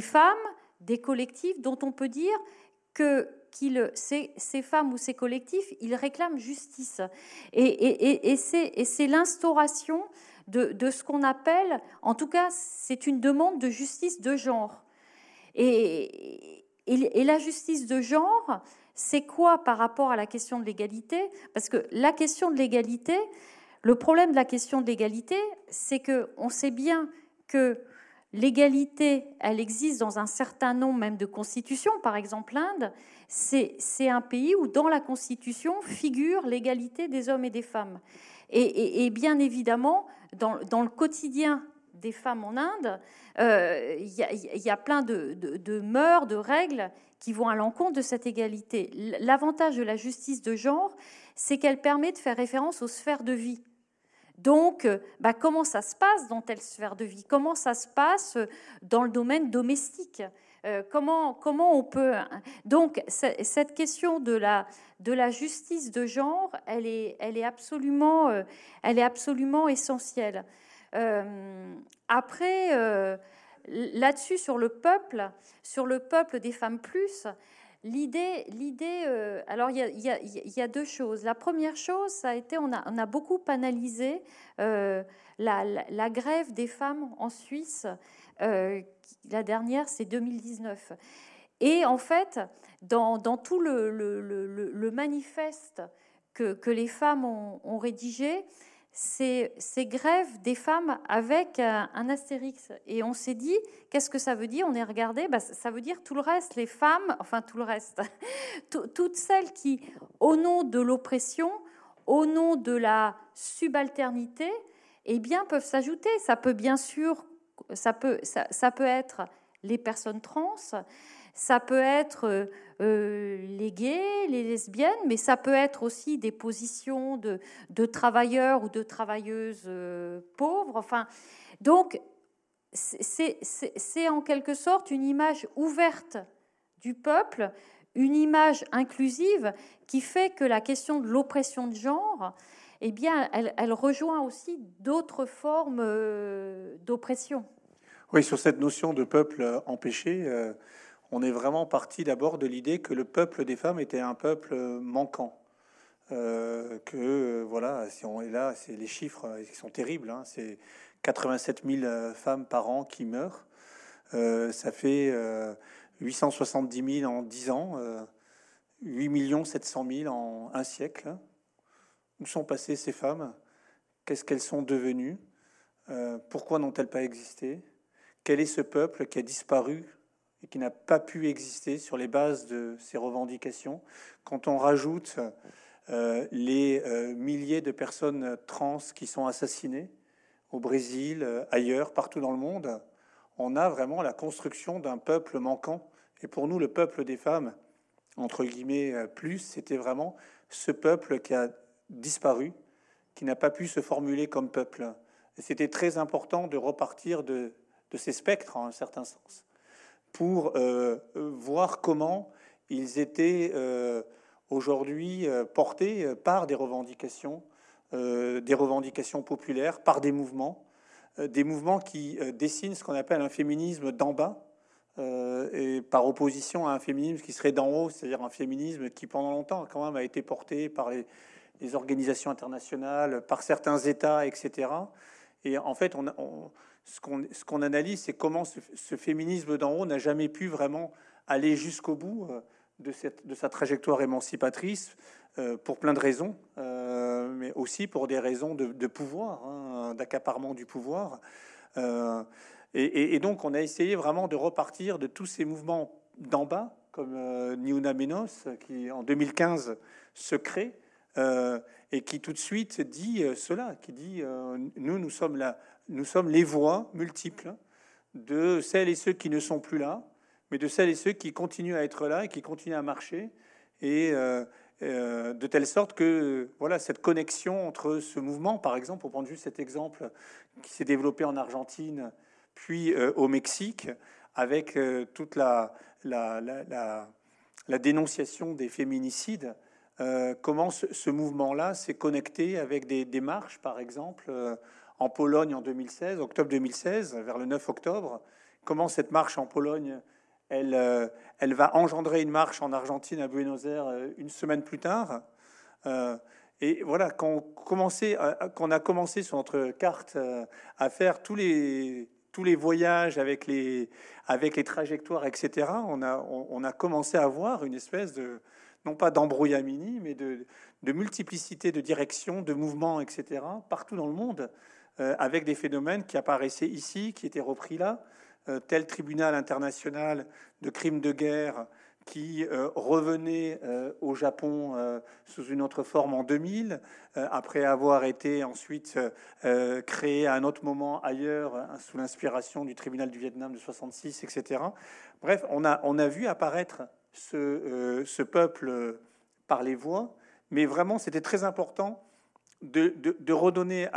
femmes, 0.03 0.37
des 0.81 1.01
collectifs 1.01 1.61
dont 1.61 1.79
on 1.83 1.93
peut 1.93 2.09
dire 2.09 2.37
que 2.95 3.29
ces, 3.95 4.63
femmes 4.63 4.93
ou 4.93 4.97
ces 4.97 5.15
collectifs, 5.15 5.73
ils 5.81 5.95
réclament 5.95 6.39
justice. 6.39 7.01
Et, 7.53 8.37
c'est 8.37 9.07
l'instauration 9.07 10.03
de, 10.49 10.91
ce 10.91 11.05
qu'on 11.05 11.23
appelle, 11.23 11.81
en 12.03 12.15
tout 12.15 12.27
cas, 12.27 12.49
c'est 12.51 13.07
une 13.07 13.21
demande 13.21 13.61
de 13.61 13.71
justice 13.71 14.21
de 14.21 14.37
genre. 14.37 14.83
Et, 15.55 16.65
la 16.87 17.39
justice 17.39 17.87
de 17.87 18.01
genre, 18.01 18.61
c'est 18.95 19.23
quoi 19.23 19.63
par 19.65 19.79
rapport 19.79 20.11
à 20.11 20.17
la 20.17 20.27
question 20.27 20.59
de 20.59 20.65
l'égalité? 20.65 21.31
Parce 21.55 21.69
que 21.69 21.87
la 21.93 22.13
question 22.13 22.51
de 22.51 22.57
l'égalité, 22.57 23.17
le 23.83 23.95
problème 23.95 24.31
de 24.31 24.37
la 24.37 24.45
question 24.45 24.83
de 24.83 24.87
l'égalité, 24.87 25.37
c'est 25.69 26.01
que 26.01 26.31
on 26.37 26.51
sait 26.51 26.71
bien 26.71 27.09
que 27.49 27.79
l'égalité, 28.33 29.25
elle 29.41 29.59
existe 29.59 30.01
dans 30.01 30.19
un 30.19 30.27
certain 30.27 30.75
nombre 30.75 30.99
même 30.99 31.17
de 31.17 31.27
constitutions. 31.27 31.93
Par 32.03 32.17
exemple, 32.17 32.55
l'Inde, 32.55 32.93
c'est 33.29 34.09
un 34.09 34.21
pays 34.21 34.55
où 34.55 34.67
dans 34.67 34.89
la 34.89 35.01
constitution 35.01 35.81
figure 35.83 36.47
l'égalité 36.47 37.09
des 37.09 37.29
hommes 37.29 37.45
et 37.45 37.51
des 37.51 37.63
femmes. 37.63 38.01
Et, 38.53 39.09
bien 39.11 39.39
évidemment, 39.39 40.07
dans, 40.37 40.83
le 40.83 40.89
quotidien 40.89 41.65
des 41.95 42.11
femmes 42.11 42.45
en 42.45 42.57
Inde, 42.57 43.01
euh, 43.39 43.97
il 43.99 44.63
y, 44.63 44.71
a 44.71 44.77
plein 44.77 45.03
de, 45.03 45.35
de, 45.35 45.81
mœurs, 45.81 46.27
de 46.27 46.35
règles 46.35 46.91
qui 47.21 47.33
vont 47.33 47.49
à 47.49 47.55
l'encontre 47.55 47.93
de 47.93 48.03
cette 48.03 48.27
égalité. 48.27 48.91
L'avantage 49.21 49.77
de 49.77 49.85
la 49.85 49.95
justice 49.95 50.43
de 50.43 50.57
genre, 50.57 50.97
c'est 51.37 51.59
qu'elle 51.59 51.81
permet 51.81 52.11
de 52.11 52.19
faire 52.19 52.37
référence 52.37 52.83
aux 52.83 52.89
sphères 52.89 53.23
de 53.23 53.33
vie. 53.33 53.63
Donc, 54.43 54.87
euh, 54.87 54.99
bah, 55.21 55.35
comment 55.35 55.65
ça 55.65 55.83
se 55.83 55.95
passe 55.95 56.29
dans 56.29 56.41
telle 56.41 56.61
sphère 56.61 56.97
de 56.97 57.05
vie? 57.05 57.25
Comment 57.25 57.55
ça 57.55 57.75
se 57.75 57.87
passe 57.89 58.39
dans 58.83 59.03
le 59.03 59.11
domaine 59.11 59.51
domestique? 59.51 60.23
Euh, 60.65 60.83
comment, 60.91 61.35
comment 61.35 61.77
on 61.77 61.83
peut... 61.83 62.15
Donc, 62.65 63.03
cette 63.09 63.75
question 63.75 64.19
de 64.19 64.33
la, 64.33 64.67
de 65.01 65.13
la 65.13 65.31
justice 65.31 65.91
de 65.91 66.07
genre, 66.07 66.51
elle 66.67 66.87
est, 66.87 67.17
elle 67.21 67.37
est, 67.37 67.45
absolument, 67.45 68.29
euh, 68.29 68.43
elle 68.83 68.99
est 68.99 69.03
absolument 69.03 69.69
essentielle. 69.69 70.45
après, 72.09 73.19
là-dessus, 73.69 74.39
sur 74.39 74.57
le 74.57 74.71
peuple, 74.71 75.31
sur 75.63 75.87
le 75.87 75.99
peuple 75.99 76.41
des 76.41 76.53
femmes 76.53 76.79
plus, 76.79 77.27
L'idée, 77.83 78.45
l'idée 78.49 79.05
alors 79.47 79.71
il 79.71 79.79
y, 79.79 80.61
a, 80.61 80.69
deux 80.69 80.85
choses. 80.85 81.25
La 81.25 81.35
première 81.35 81.77
chose, 81.77 82.11
ça 82.13 82.31
a 82.31 82.35
été, 82.35 82.59
on 82.59 82.73
a, 82.73 83.07
beaucoup 83.07 83.41
analysé 83.47 84.23
euh, 84.61 85.03
la, 85.39 86.11
grève 86.11 86.53
des 86.53 86.67
femmes 86.67 87.15
en 87.19 87.31
Suisse. 87.31 87.87
Euh, 88.43 88.83
la 89.31 89.43
dernière, 89.43 89.89
c'est 89.89 90.05
2019. 90.05 90.93
Et 91.61 91.87
en 91.87 91.97
fait, 91.97 92.39
dans, 92.83 93.19
tout 93.39 93.61
le, 93.61 94.91
manifeste 94.93 95.83
que, 96.35 96.71
les 96.71 96.89
femmes 96.89 97.25
ont 97.25 97.79
rédigé, 97.79 98.45
ces, 98.93 99.53
grèves 99.87 100.41
des 100.43 100.55
femmes 100.55 100.99
avec 101.09 101.59
un, 101.59 102.09
astérix. 102.09 102.73
Et 102.87 103.03
on 103.03 103.13
s'est 103.13 103.35
dit, 103.35 103.57
qu'est-ce 103.91 104.11
que 104.11 104.19
ça 104.19 104.35
veut 104.35 104.49
dire? 104.49 104.67
On 104.69 104.75
est 104.75 104.85
regardé, 104.85 105.29
bah, 105.29 105.41
ça 105.41 105.71
veut 105.71 105.81
dire 105.81 106.03
tout 106.03 106.15
le 106.15 106.21
reste, 106.21 106.57
les 106.57 106.67
femmes, 106.67 107.17
enfin 107.21 107.43
tout 107.43 107.57
le 107.57 107.65
reste, 107.65 108.03
toutes 108.71 109.17
celles 109.17 109.53
qui, 109.53 109.81
au 110.19 110.37
nom 110.37 110.65
de 110.65 110.81
l'oppression, 110.81 111.51
au 112.07 112.27
nom 112.27 112.57
de 112.57 112.73
la 112.73 113.17
subalternité, 113.35 114.51
eh 115.07 115.19
bien, 115.19 115.45
peuvent 115.47 115.65
s'ajouter. 115.65 116.11
Ça 116.19 116.37
peut 116.37 116.53
bien 116.53 116.77
sûr, 116.77 117.25
ça 117.73 117.93
peut, 117.93 118.19
ça 118.23 118.71
peut 118.71 118.85
être 118.85 119.23
les 119.63 119.79
personnes 119.79 120.21
trans, 120.21 120.57
ça 121.35 121.61
peut 121.61 121.81
être 121.81 122.25
euh, 122.25 122.47
euh, 122.81 123.39
les 123.47 123.73
gays, 123.73 124.27
les 124.29 124.43
lesbiennes, 124.43 124.91
mais 125.07 125.17
ça 125.17 125.37
peut 125.37 125.55
être 125.55 125.83
aussi 125.83 126.19
des 126.19 126.33
positions 126.33 127.17
de, 127.17 127.87
travailleurs 127.87 128.65
ou 128.65 128.69
de 128.69 128.83
travailleuses 128.83 129.65
euh, 129.67 130.21
pauvres. 130.37 130.77
Enfin, 130.77 131.07
donc, 131.61 132.01
c'est 132.73 134.09
en 134.09 134.21
quelque 134.21 134.55
sorte 134.55 134.91
une 134.91 135.05
image 135.05 135.47
ouverte 135.57 136.19
du 136.79 136.95
peuple, 136.95 137.51
une 137.95 138.15
image 138.15 138.65
inclusive 138.71 139.53
qui 139.89 140.01
fait 140.01 140.31
que 140.31 140.45
la 140.45 140.61
question 140.61 141.01
de 141.01 141.09
l'oppression 141.09 141.67
de 141.67 141.75
genre, 141.75 142.35
eh 142.81 142.93
bien, 142.93 143.29
elle, 143.33 143.73
rejoint 143.73 144.21
aussi 144.21 144.59
d'autres 144.79 145.27
formes 145.27 145.85
d'oppression. 146.87 147.45
Oui, 148.13 148.23
sur 148.23 148.39
cette 148.39 148.61
notion 148.61 148.95
de 148.95 149.03
peuple 149.03 149.63
empêché, 149.67 150.25
on 151.13 151.23
est 151.23 151.31
vraiment 151.31 151.67
parti 151.67 152.05
d'abord 152.05 152.39
de 152.39 152.47
l'idée 152.47 152.81
que 152.81 152.95
le 152.95 153.05
peuple 153.05 153.45
des 153.45 153.57
femmes 153.57 153.81
était 153.81 154.01
un 154.01 154.15
peuple 154.15 154.55
manquant. 154.55 155.41
Euh, 156.13 156.79
que 156.87 156.97
euh, 156.97 157.45
voilà, 157.45 157.89
si 157.89 158.05
on 158.05 158.21
est 158.21 158.31
là, 158.31 158.55
c'est 158.57 158.75
les 158.75 158.89
chiffres 158.89 159.27
euh, 159.27 159.45
qui 159.45 159.55
sont 159.55 159.71
terribles. 159.71 160.11
Hein. 160.11 160.23
c'est 160.25 160.59
87 161.03 161.63
000 161.65 162.15
femmes 162.15 162.47
par 162.47 162.69
an 162.69 162.85
qui 162.85 163.05
meurent. 163.05 163.47
ça 164.13 164.73
fait 164.73 165.11
870 166.01 167.01
000 167.01 167.11
en 167.11 167.23
10 167.23 167.51
ans, 167.51 167.81
8 168.83 169.47
700 169.47 169.87
000 169.89 170.15
en 170.15 170.51
un 170.53 170.65
siècle. 170.65 171.17
Où 172.21 172.27
sont 172.27 172.45
passées 172.45 172.77
ces 172.77 172.93
femmes? 172.93 173.33
Qu'est-ce 174.05 174.25
qu'elles 174.25 174.43
sont 174.43 174.61
devenues? 174.61 175.17
Pourquoi 176.29 176.59
n'ont-elles 176.59 176.91
pas 176.91 177.03
existé? 177.03 177.63
Quel 178.23 178.41
est 178.41 178.47
ce 178.47 178.61
peuple 178.61 179.07
qui 179.07 179.21
a 179.21 179.23
disparu 179.23 179.87
et 180.43 180.47
qui 180.47 180.59
n'a 180.59 180.71
pas 180.71 180.99
pu 180.99 181.29
exister 181.29 181.79
sur 181.79 181.97
les 181.97 182.09
bases 182.09 182.47
de 182.47 182.77
ces 182.79 182.99
revendications. 182.99 183.81
Quand 184.25 184.49
on 184.49 184.59
rajoute 184.59 185.19
euh, 185.91 186.27
les 186.31 186.83
euh, 186.87 187.15
milliers 187.15 187.61
de 187.61 187.71
personnes 187.71 188.37
trans 188.47 188.79
qui 188.95 189.07
sont 189.07 189.27
assassinées 189.27 189.91
au 190.51 190.61
Brésil, 190.61 191.23
euh, 191.23 191.45
ailleurs, 191.51 191.93
partout 191.93 192.21
dans 192.21 192.31
le 192.31 192.39
monde, 192.39 192.81
on 193.39 193.57
a 193.57 193.69
vraiment 193.69 194.03
la 194.03 194.13
construction 194.13 194.81
d'un 194.81 194.99
peuple 194.99 195.39
manquant. 195.39 195.91
Et 196.23 196.27
pour 196.27 196.49
nous, 196.49 196.59
le 196.59 196.69
peuple 196.69 197.05
des 197.05 197.17
femmes, 197.17 197.55
entre 198.17 198.45
guillemets, 198.45 199.07
plus, 199.15 199.39
c'était 199.39 199.79
vraiment 199.79 200.17
ce 200.51 200.71
peuple 200.71 201.21
qui 201.21 201.33
a 201.33 201.49
disparu, 201.89 202.53
qui 203.15 203.25
n'a 203.25 203.37
pas 203.37 203.51
pu 203.51 203.67
se 203.67 203.81
formuler 203.81 204.27
comme 204.27 204.51
peuple. 204.51 204.93
C'était 205.39 205.69
très 205.69 205.97
important 205.97 206.47
de 206.47 206.59
repartir 206.59 207.23
de 207.25 207.55
ces 207.95 208.13
spectres, 208.13 208.59
en 208.59 208.67
un 208.67 208.73
certain 208.73 209.05
sens 209.05 209.47
pour 210.13 210.53
euh, 210.57 210.99
voir 211.15 211.81
comment 211.81 212.31
ils 212.69 212.99
étaient 212.99 213.53
euh, 213.55 214.03
aujourd'hui 214.49 215.27
euh, 215.27 215.45
portés 215.45 216.15
par 216.15 216.47
des 216.47 216.55
revendications, 216.55 217.43
des 217.93 218.55
revendications 218.55 219.21
populaires, 219.21 219.83
par 219.83 220.01
des 220.01 220.13
mouvements. 220.13 220.65
des 221.19 221.43
mouvements 221.43 221.81
qui 221.81 222.21
dessinent 222.35 222.77
ce 222.77 222.85
qu'on 222.85 222.95
appelle 222.95 223.21
un 223.21 223.29
féminisme 223.29 223.91
d'en 223.91 224.13
bas, 224.13 224.47
et 225.53 225.83
par 225.83 226.07
opposition 226.07 226.69
à 226.69 226.71
un 226.71 226.79
féminisme 226.79 227.21
qui 227.21 227.33
serait 227.33 227.51
d'en 227.51 227.67
haut, 227.67 227.91
c'est-à-dire 227.91 228.23
un 228.23 228.31
féminisme 228.31 228.91
qui 228.91 229.09
pendant 229.09 229.33
longtemps 229.33 229.67
quand 229.69 229.85
même 229.85 229.97
a 229.97 230.05
été 230.05 230.23
porté 230.23 230.69
par 230.69 230.91
les, 230.91 231.05
organisations 231.75 232.31
internationales, 232.31 233.27
par 233.27 233.43
certains 233.43 233.79
États, 233.79 234.25
etc. 234.25 234.69
Et 235.45 235.59
en 235.59 235.75
fait, 235.75 235.97
on, 235.97 236.53
ce 236.85 237.45
qu'on 237.45 237.63
analyse, 237.63 238.03
c'est 238.03 238.13
comment 238.13 238.45
ce, 238.45 238.97
féminisme 238.97 239.59
d'en 239.59 239.73
haut 239.73 239.87
n'a 239.87 239.99
jamais 239.99 240.29
pu 240.29 240.49
vraiment 240.49 240.93
aller 241.27 241.57
jusqu'au 241.57 241.95
bout 241.95 242.27
euh, 242.31 242.41
de, 243.25 243.35
sa 243.35 243.49
trajectoire 243.49 244.03
émancipatrice, 244.03 244.97
euh, 245.39 245.57
pour 245.57 245.79
plein 245.79 245.93
de 245.93 246.01
raisons, 246.01 246.37
euh, 246.59 247.29
mais 247.29 247.53
aussi 247.55 247.87
pour 247.87 248.09
des 248.09 248.19
raisons 248.19 248.55
de, 248.55 248.87
pouvoir, 248.87 249.45
hein, 249.47 249.95
d'accaparement 249.95 250.55
du 250.55 250.67
pouvoir. 250.67 251.21
Et, 252.75 253.19
donc, 253.21 253.45
on 253.45 253.55
a 253.55 253.61
essayé 253.61 253.95
vraiment 253.95 254.29
de 254.29 254.37
repartir 254.37 254.99
de 254.99 255.07
tous 255.07 255.27
ces 255.27 255.45
mouvements 255.45 255.93
d'en 256.19 256.45
bas, 256.45 256.77
comme 256.91 257.55
Niuna 257.57 257.95
Menos, 257.95 258.49
qui 258.61 258.91
en 258.91 259.03
2015 259.03 259.77
se 260.15 260.37
crée 260.37 260.79
et 261.93 262.03
qui 262.03 262.21
tout 262.21 262.33
de 262.33 262.39
suite 262.39 262.81
dit 262.81 263.25
cela, 263.37 263.77
qui 263.81 263.93
dit 263.93 264.23
nous, 264.77 264.99
nous 264.99 265.11
sommes 265.11 265.37
là, 265.37 265.59
nous 265.91 266.05
sommes 266.05 266.31
les 266.31 266.45
voix 266.45 266.91
multiples 266.95 267.55
de 268.15 268.61
celles 268.61 268.89
et 268.89 268.95
ceux 268.95 269.13
qui 269.13 269.29
ne 269.29 269.41
sont 269.41 269.61
plus 269.61 269.79
là, 269.79 270.03
mais 270.51 270.59
de 270.59 270.69
celles 270.69 270.89
et 270.89 270.95
ceux 270.95 271.13
qui 271.13 271.33
continuent 271.33 271.77
à 271.77 271.85
être 271.85 272.09
là 272.09 272.25
et 272.25 272.29
qui 272.29 272.43
continuent 272.43 272.75
à 272.75 272.83
marcher, 272.83 273.31
et 273.83 274.13
de 274.13 275.47
telle 275.47 275.67
sorte 275.67 275.93
que 275.95 276.51
voilà 276.59 276.79
cette 276.79 277.01
connexion 277.01 277.67
entre 277.69 278.01
ce 278.01 278.19
mouvement, 278.21 278.59
par 278.59 278.77
exemple, 278.77 279.01
pour 279.01 279.11
prendre 279.11 279.29
juste 279.29 279.45
cet 279.45 279.59
exemple 279.59 280.11
qui 280.63 280.71
s'est 280.71 280.85
développé 280.85 281.25
en 281.25 281.37
Argentine, 281.37 282.13
puis 282.55 282.95
au 282.95 283.29
Mexique, 283.29 283.89
avec 284.35 284.79
toute 285.15 285.37
la, 285.37 285.75
la, 286.05 286.41
la, 286.41 287.79
dénonciation 287.79 288.55
des 288.55 288.69
féminicides 288.69 289.55
euh, 290.01 290.35
comment 290.41 290.71
ce, 290.71 291.11
mouvement-là 291.11 291.75
s'est 291.75 291.95
connecté 291.95 292.59
avec 292.59 292.87
des 292.87 293.05
démarches, 293.05 293.59
par 293.59 293.79
exemple, 293.79 294.25
euh, 294.29 294.57
en 295.01 295.09
Pologne 295.09 295.55
en 295.55 295.61
2016, 295.61 296.21
octobre 296.21 296.49
2016, 296.49 297.17
vers 297.17 297.39
le 297.39 297.47
9 297.47 297.69
octobre. 297.69 298.21
Comment 298.65 298.89
cette 298.89 299.11
marche 299.11 299.39
en 299.39 299.47
Pologne, 299.47 300.01
elle, 300.49 300.75
euh, 300.75 301.09
elle 301.39 301.55
va 301.55 301.75
engendrer 301.75 302.23
une 302.23 302.31
marche 302.31 302.63
en 302.63 302.73
Argentine, 302.73 303.21
à 303.21 303.27
Buenos 303.27 303.65
Aires, 303.65 303.93
une 304.19 304.29
semaine 304.29 304.63
plus 304.63 304.79
tard. 304.79 305.23
et 306.61 306.83
voilà, 306.85 307.11
quand 307.11 307.45
on, 307.71 308.71
a 308.71 308.81
commencé 308.81 309.23
sur 309.23 309.37
notre 309.37 309.71
carte 309.71 310.19
à 310.79 310.91
faire 310.91 311.23
tous 311.23 311.35
les, 311.35 312.09
tous 312.33 312.45
les 312.45 312.55
voyages 312.55 313.19
avec 313.19 313.47
les, 313.47 313.89
avec 314.27 314.57
les 314.57 314.65
trajectoires, 314.65 315.25
etc., 315.27 315.69
on 315.89 316.03
a, 316.03 316.19
on 316.19 316.63
a 316.63 316.73
commencé 316.73 317.17
à 317.17 317.27
voir 317.27 317.65
une 317.65 317.75
espèce 317.75 318.13
de, 318.13 318.41
non 318.85 318.95
pas 318.95 319.11
d'embrouillamini, 319.11 320.01
mais 320.01 320.15
de, 320.15 320.47
multiplicité 320.83 321.73
de 321.73 321.81
directions, 321.81 322.43
de 322.43 322.55
mouvements, 322.55 323.01
etc., 323.01 323.43
partout 323.69 323.97
dans 323.97 324.07
le 324.07 324.13
monde, 324.13 324.41
euh, 324.41 324.47
avec 324.99 325.45
des 325.45 325.55
phénomènes 325.55 326.05
qui 326.05 326.17
apparaissaient 326.17 326.69
ici, 326.69 327.15
qui 327.15 327.27
étaient 327.27 327.41
repris 327.41 327.79
là, 327.79 328.03
euh, 328.49 328.61
tel 328.61 328.87
tribunal 328.87 329.35
international 329.35 330.27
de 330.63 330.71
crimes 330.71 331.01
de 331.01 331.13
guerre 331.13 331.67
qui 332.07 332.45
euh, 332.47 332.69
revenait 332.75 333.61
au 334.01 334.15
Japon 334.15 335.01
sous 335.27 335.45
une 335.45 335.63
autre 335.63 335.83
forme 335.83 336.15
en 336.15 336.25
2000, 336.25 336.81
après 337.15 337.65
avoir 337.65 338.05
été 338.05 338.43
ensuite 338.43 338.99
créé 339.87 340.27
à 340.27 340.35
un 340.35 340.43
autre 340.43 340.65
moment 340.65 341.01
ailleurs, 341.03 341.69
sous 341.79 341.99
l'inspiration 341.99 342.65
du 342.65 342.75
tribunal 342.75 343.11
du 343.11 343.19
Vietnam 343.19 343.53
de 343.53 343.59
66, 343.59 344.25
etc. 344.25 344.63
Bref, 345.23 345.45
on 345.51 345.65
a, 345.65 345.81
on 345.85 345.99
a 345.99 346.09
vu 346.09 346.27
apparaître 346.27 346.83
euh, 347.35 348.05
ce, 348.07 348.23
peuple 348.23 348.99
par 349.47 349.63
les 349.63 349.75
voix, 349.75 350.17
mais 350.51 350.65
vraiment 350.65 350.99
c'était 350.99 351.21
très 351.21 351.45
important 351.45 352.03
de, 352.63 353.33
redonner 353.33 353.89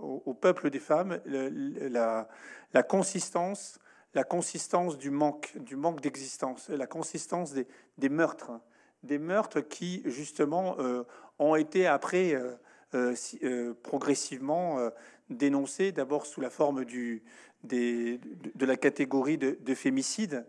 au, 0.00 0.34
peuple 0.34 0.70
des 0.70 0.78
femmes 0.78 1.20
la, 1.26 2.82
consistance, 2.82 3.78
la 4.14 4.24
consistance 4.24 4.98
du 4.98 5.10
manque, 5.10 5.52
du 5.58 5.76
manque 5.76 6.00
d'existence, 6.00 6.68
la 6.68 6.86
consistance 6.86 7.52
des, 7.52 8.08
meurtres, 8.08 8.52
des 9.02 9.18
meurtres 9.18 9.60
qui 9.60 10.02
justement 10.06 10.76
euh, 10.78 11.04
ont 11.38 11.56
été 11.56 11.86
après 11.86 12.34
euh, 12.94 13.74
progressivement 13.82 14.90
dénoncés, 15.30 15.92
d'abord 15.92 16.26
sous 16.26 16.40
la 16.40 16.50
forme 16.50 16.84
du, 16.84 17.22
de, 17.64 18.18
la 18.60 18.76
catégorie 18.76 19.38
de, 19.38 19.58
de 19.60 19.74
fémicide, 19.74 20.46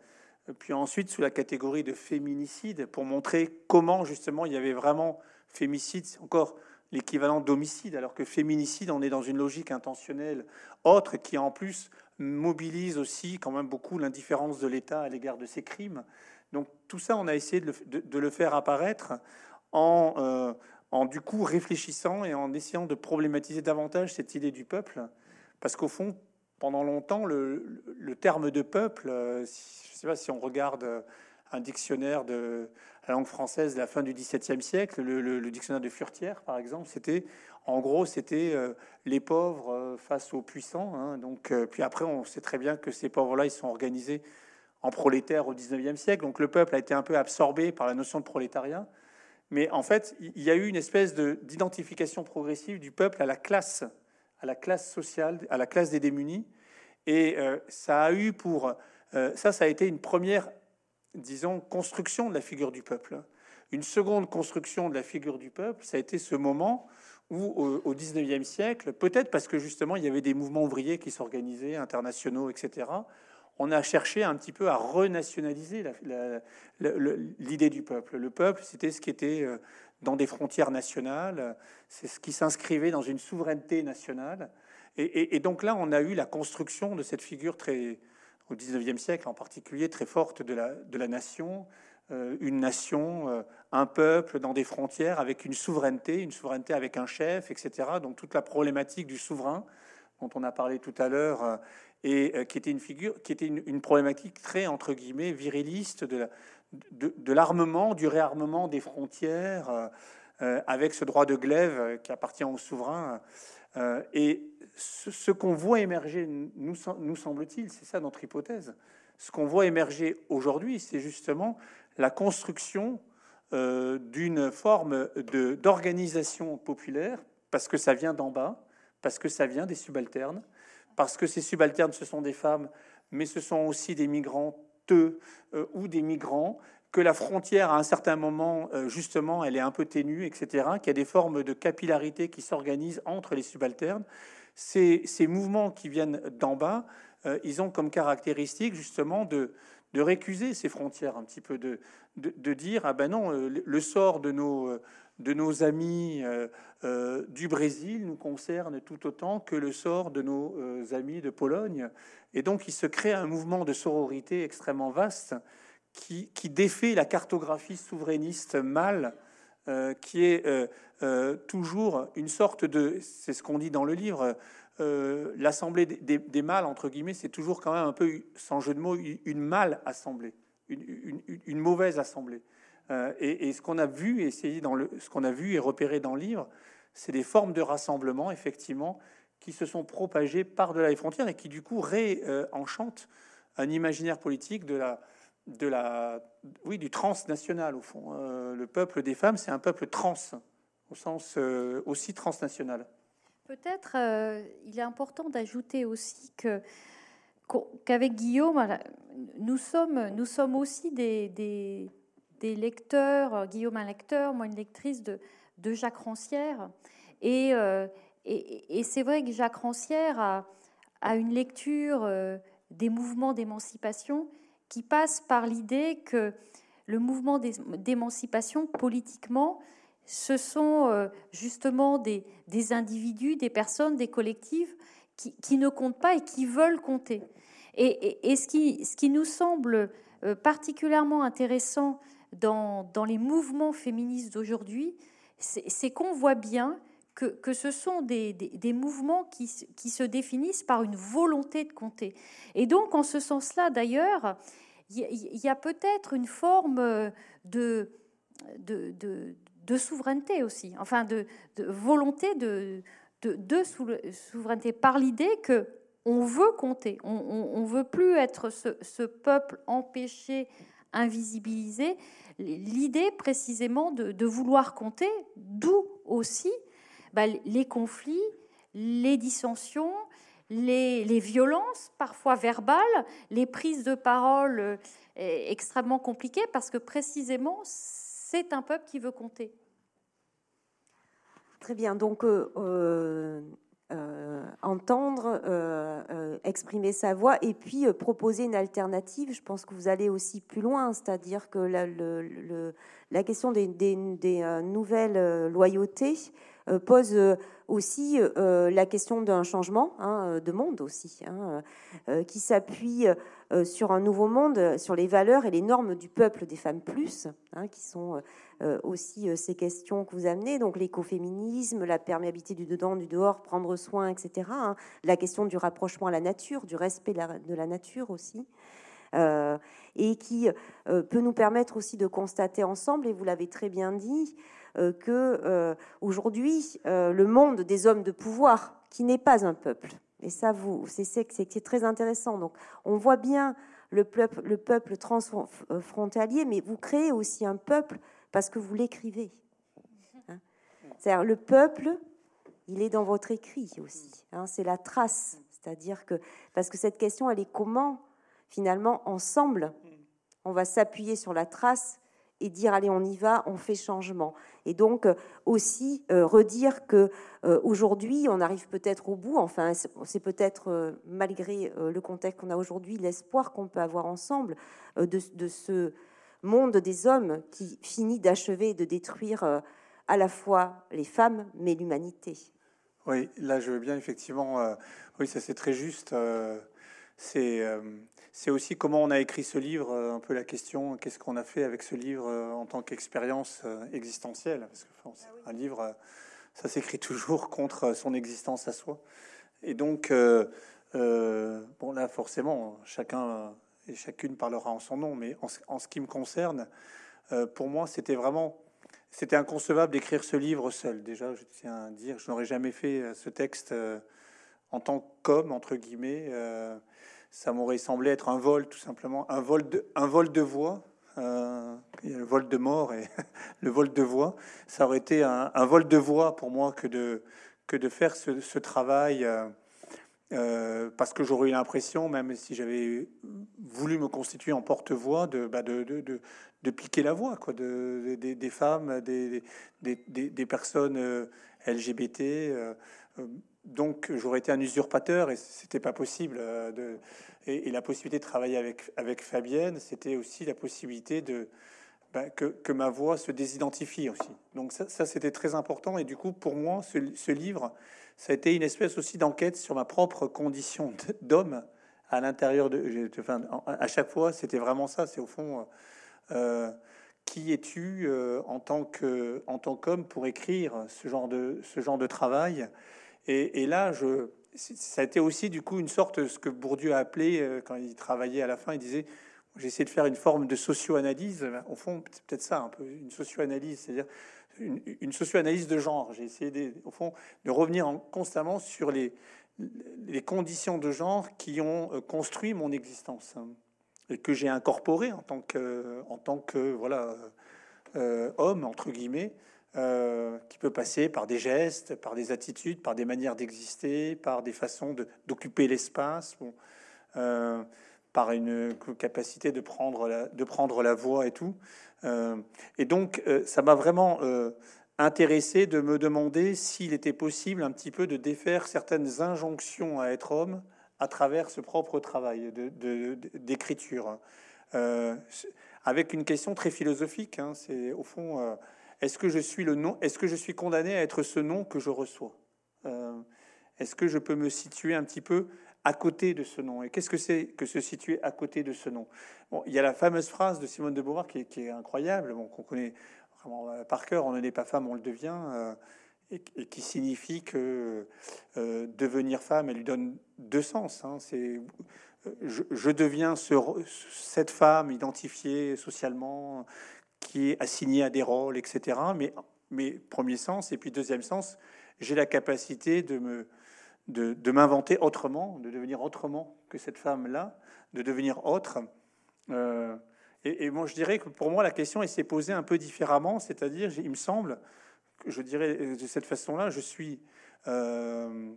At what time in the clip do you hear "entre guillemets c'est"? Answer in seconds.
176.65-177.29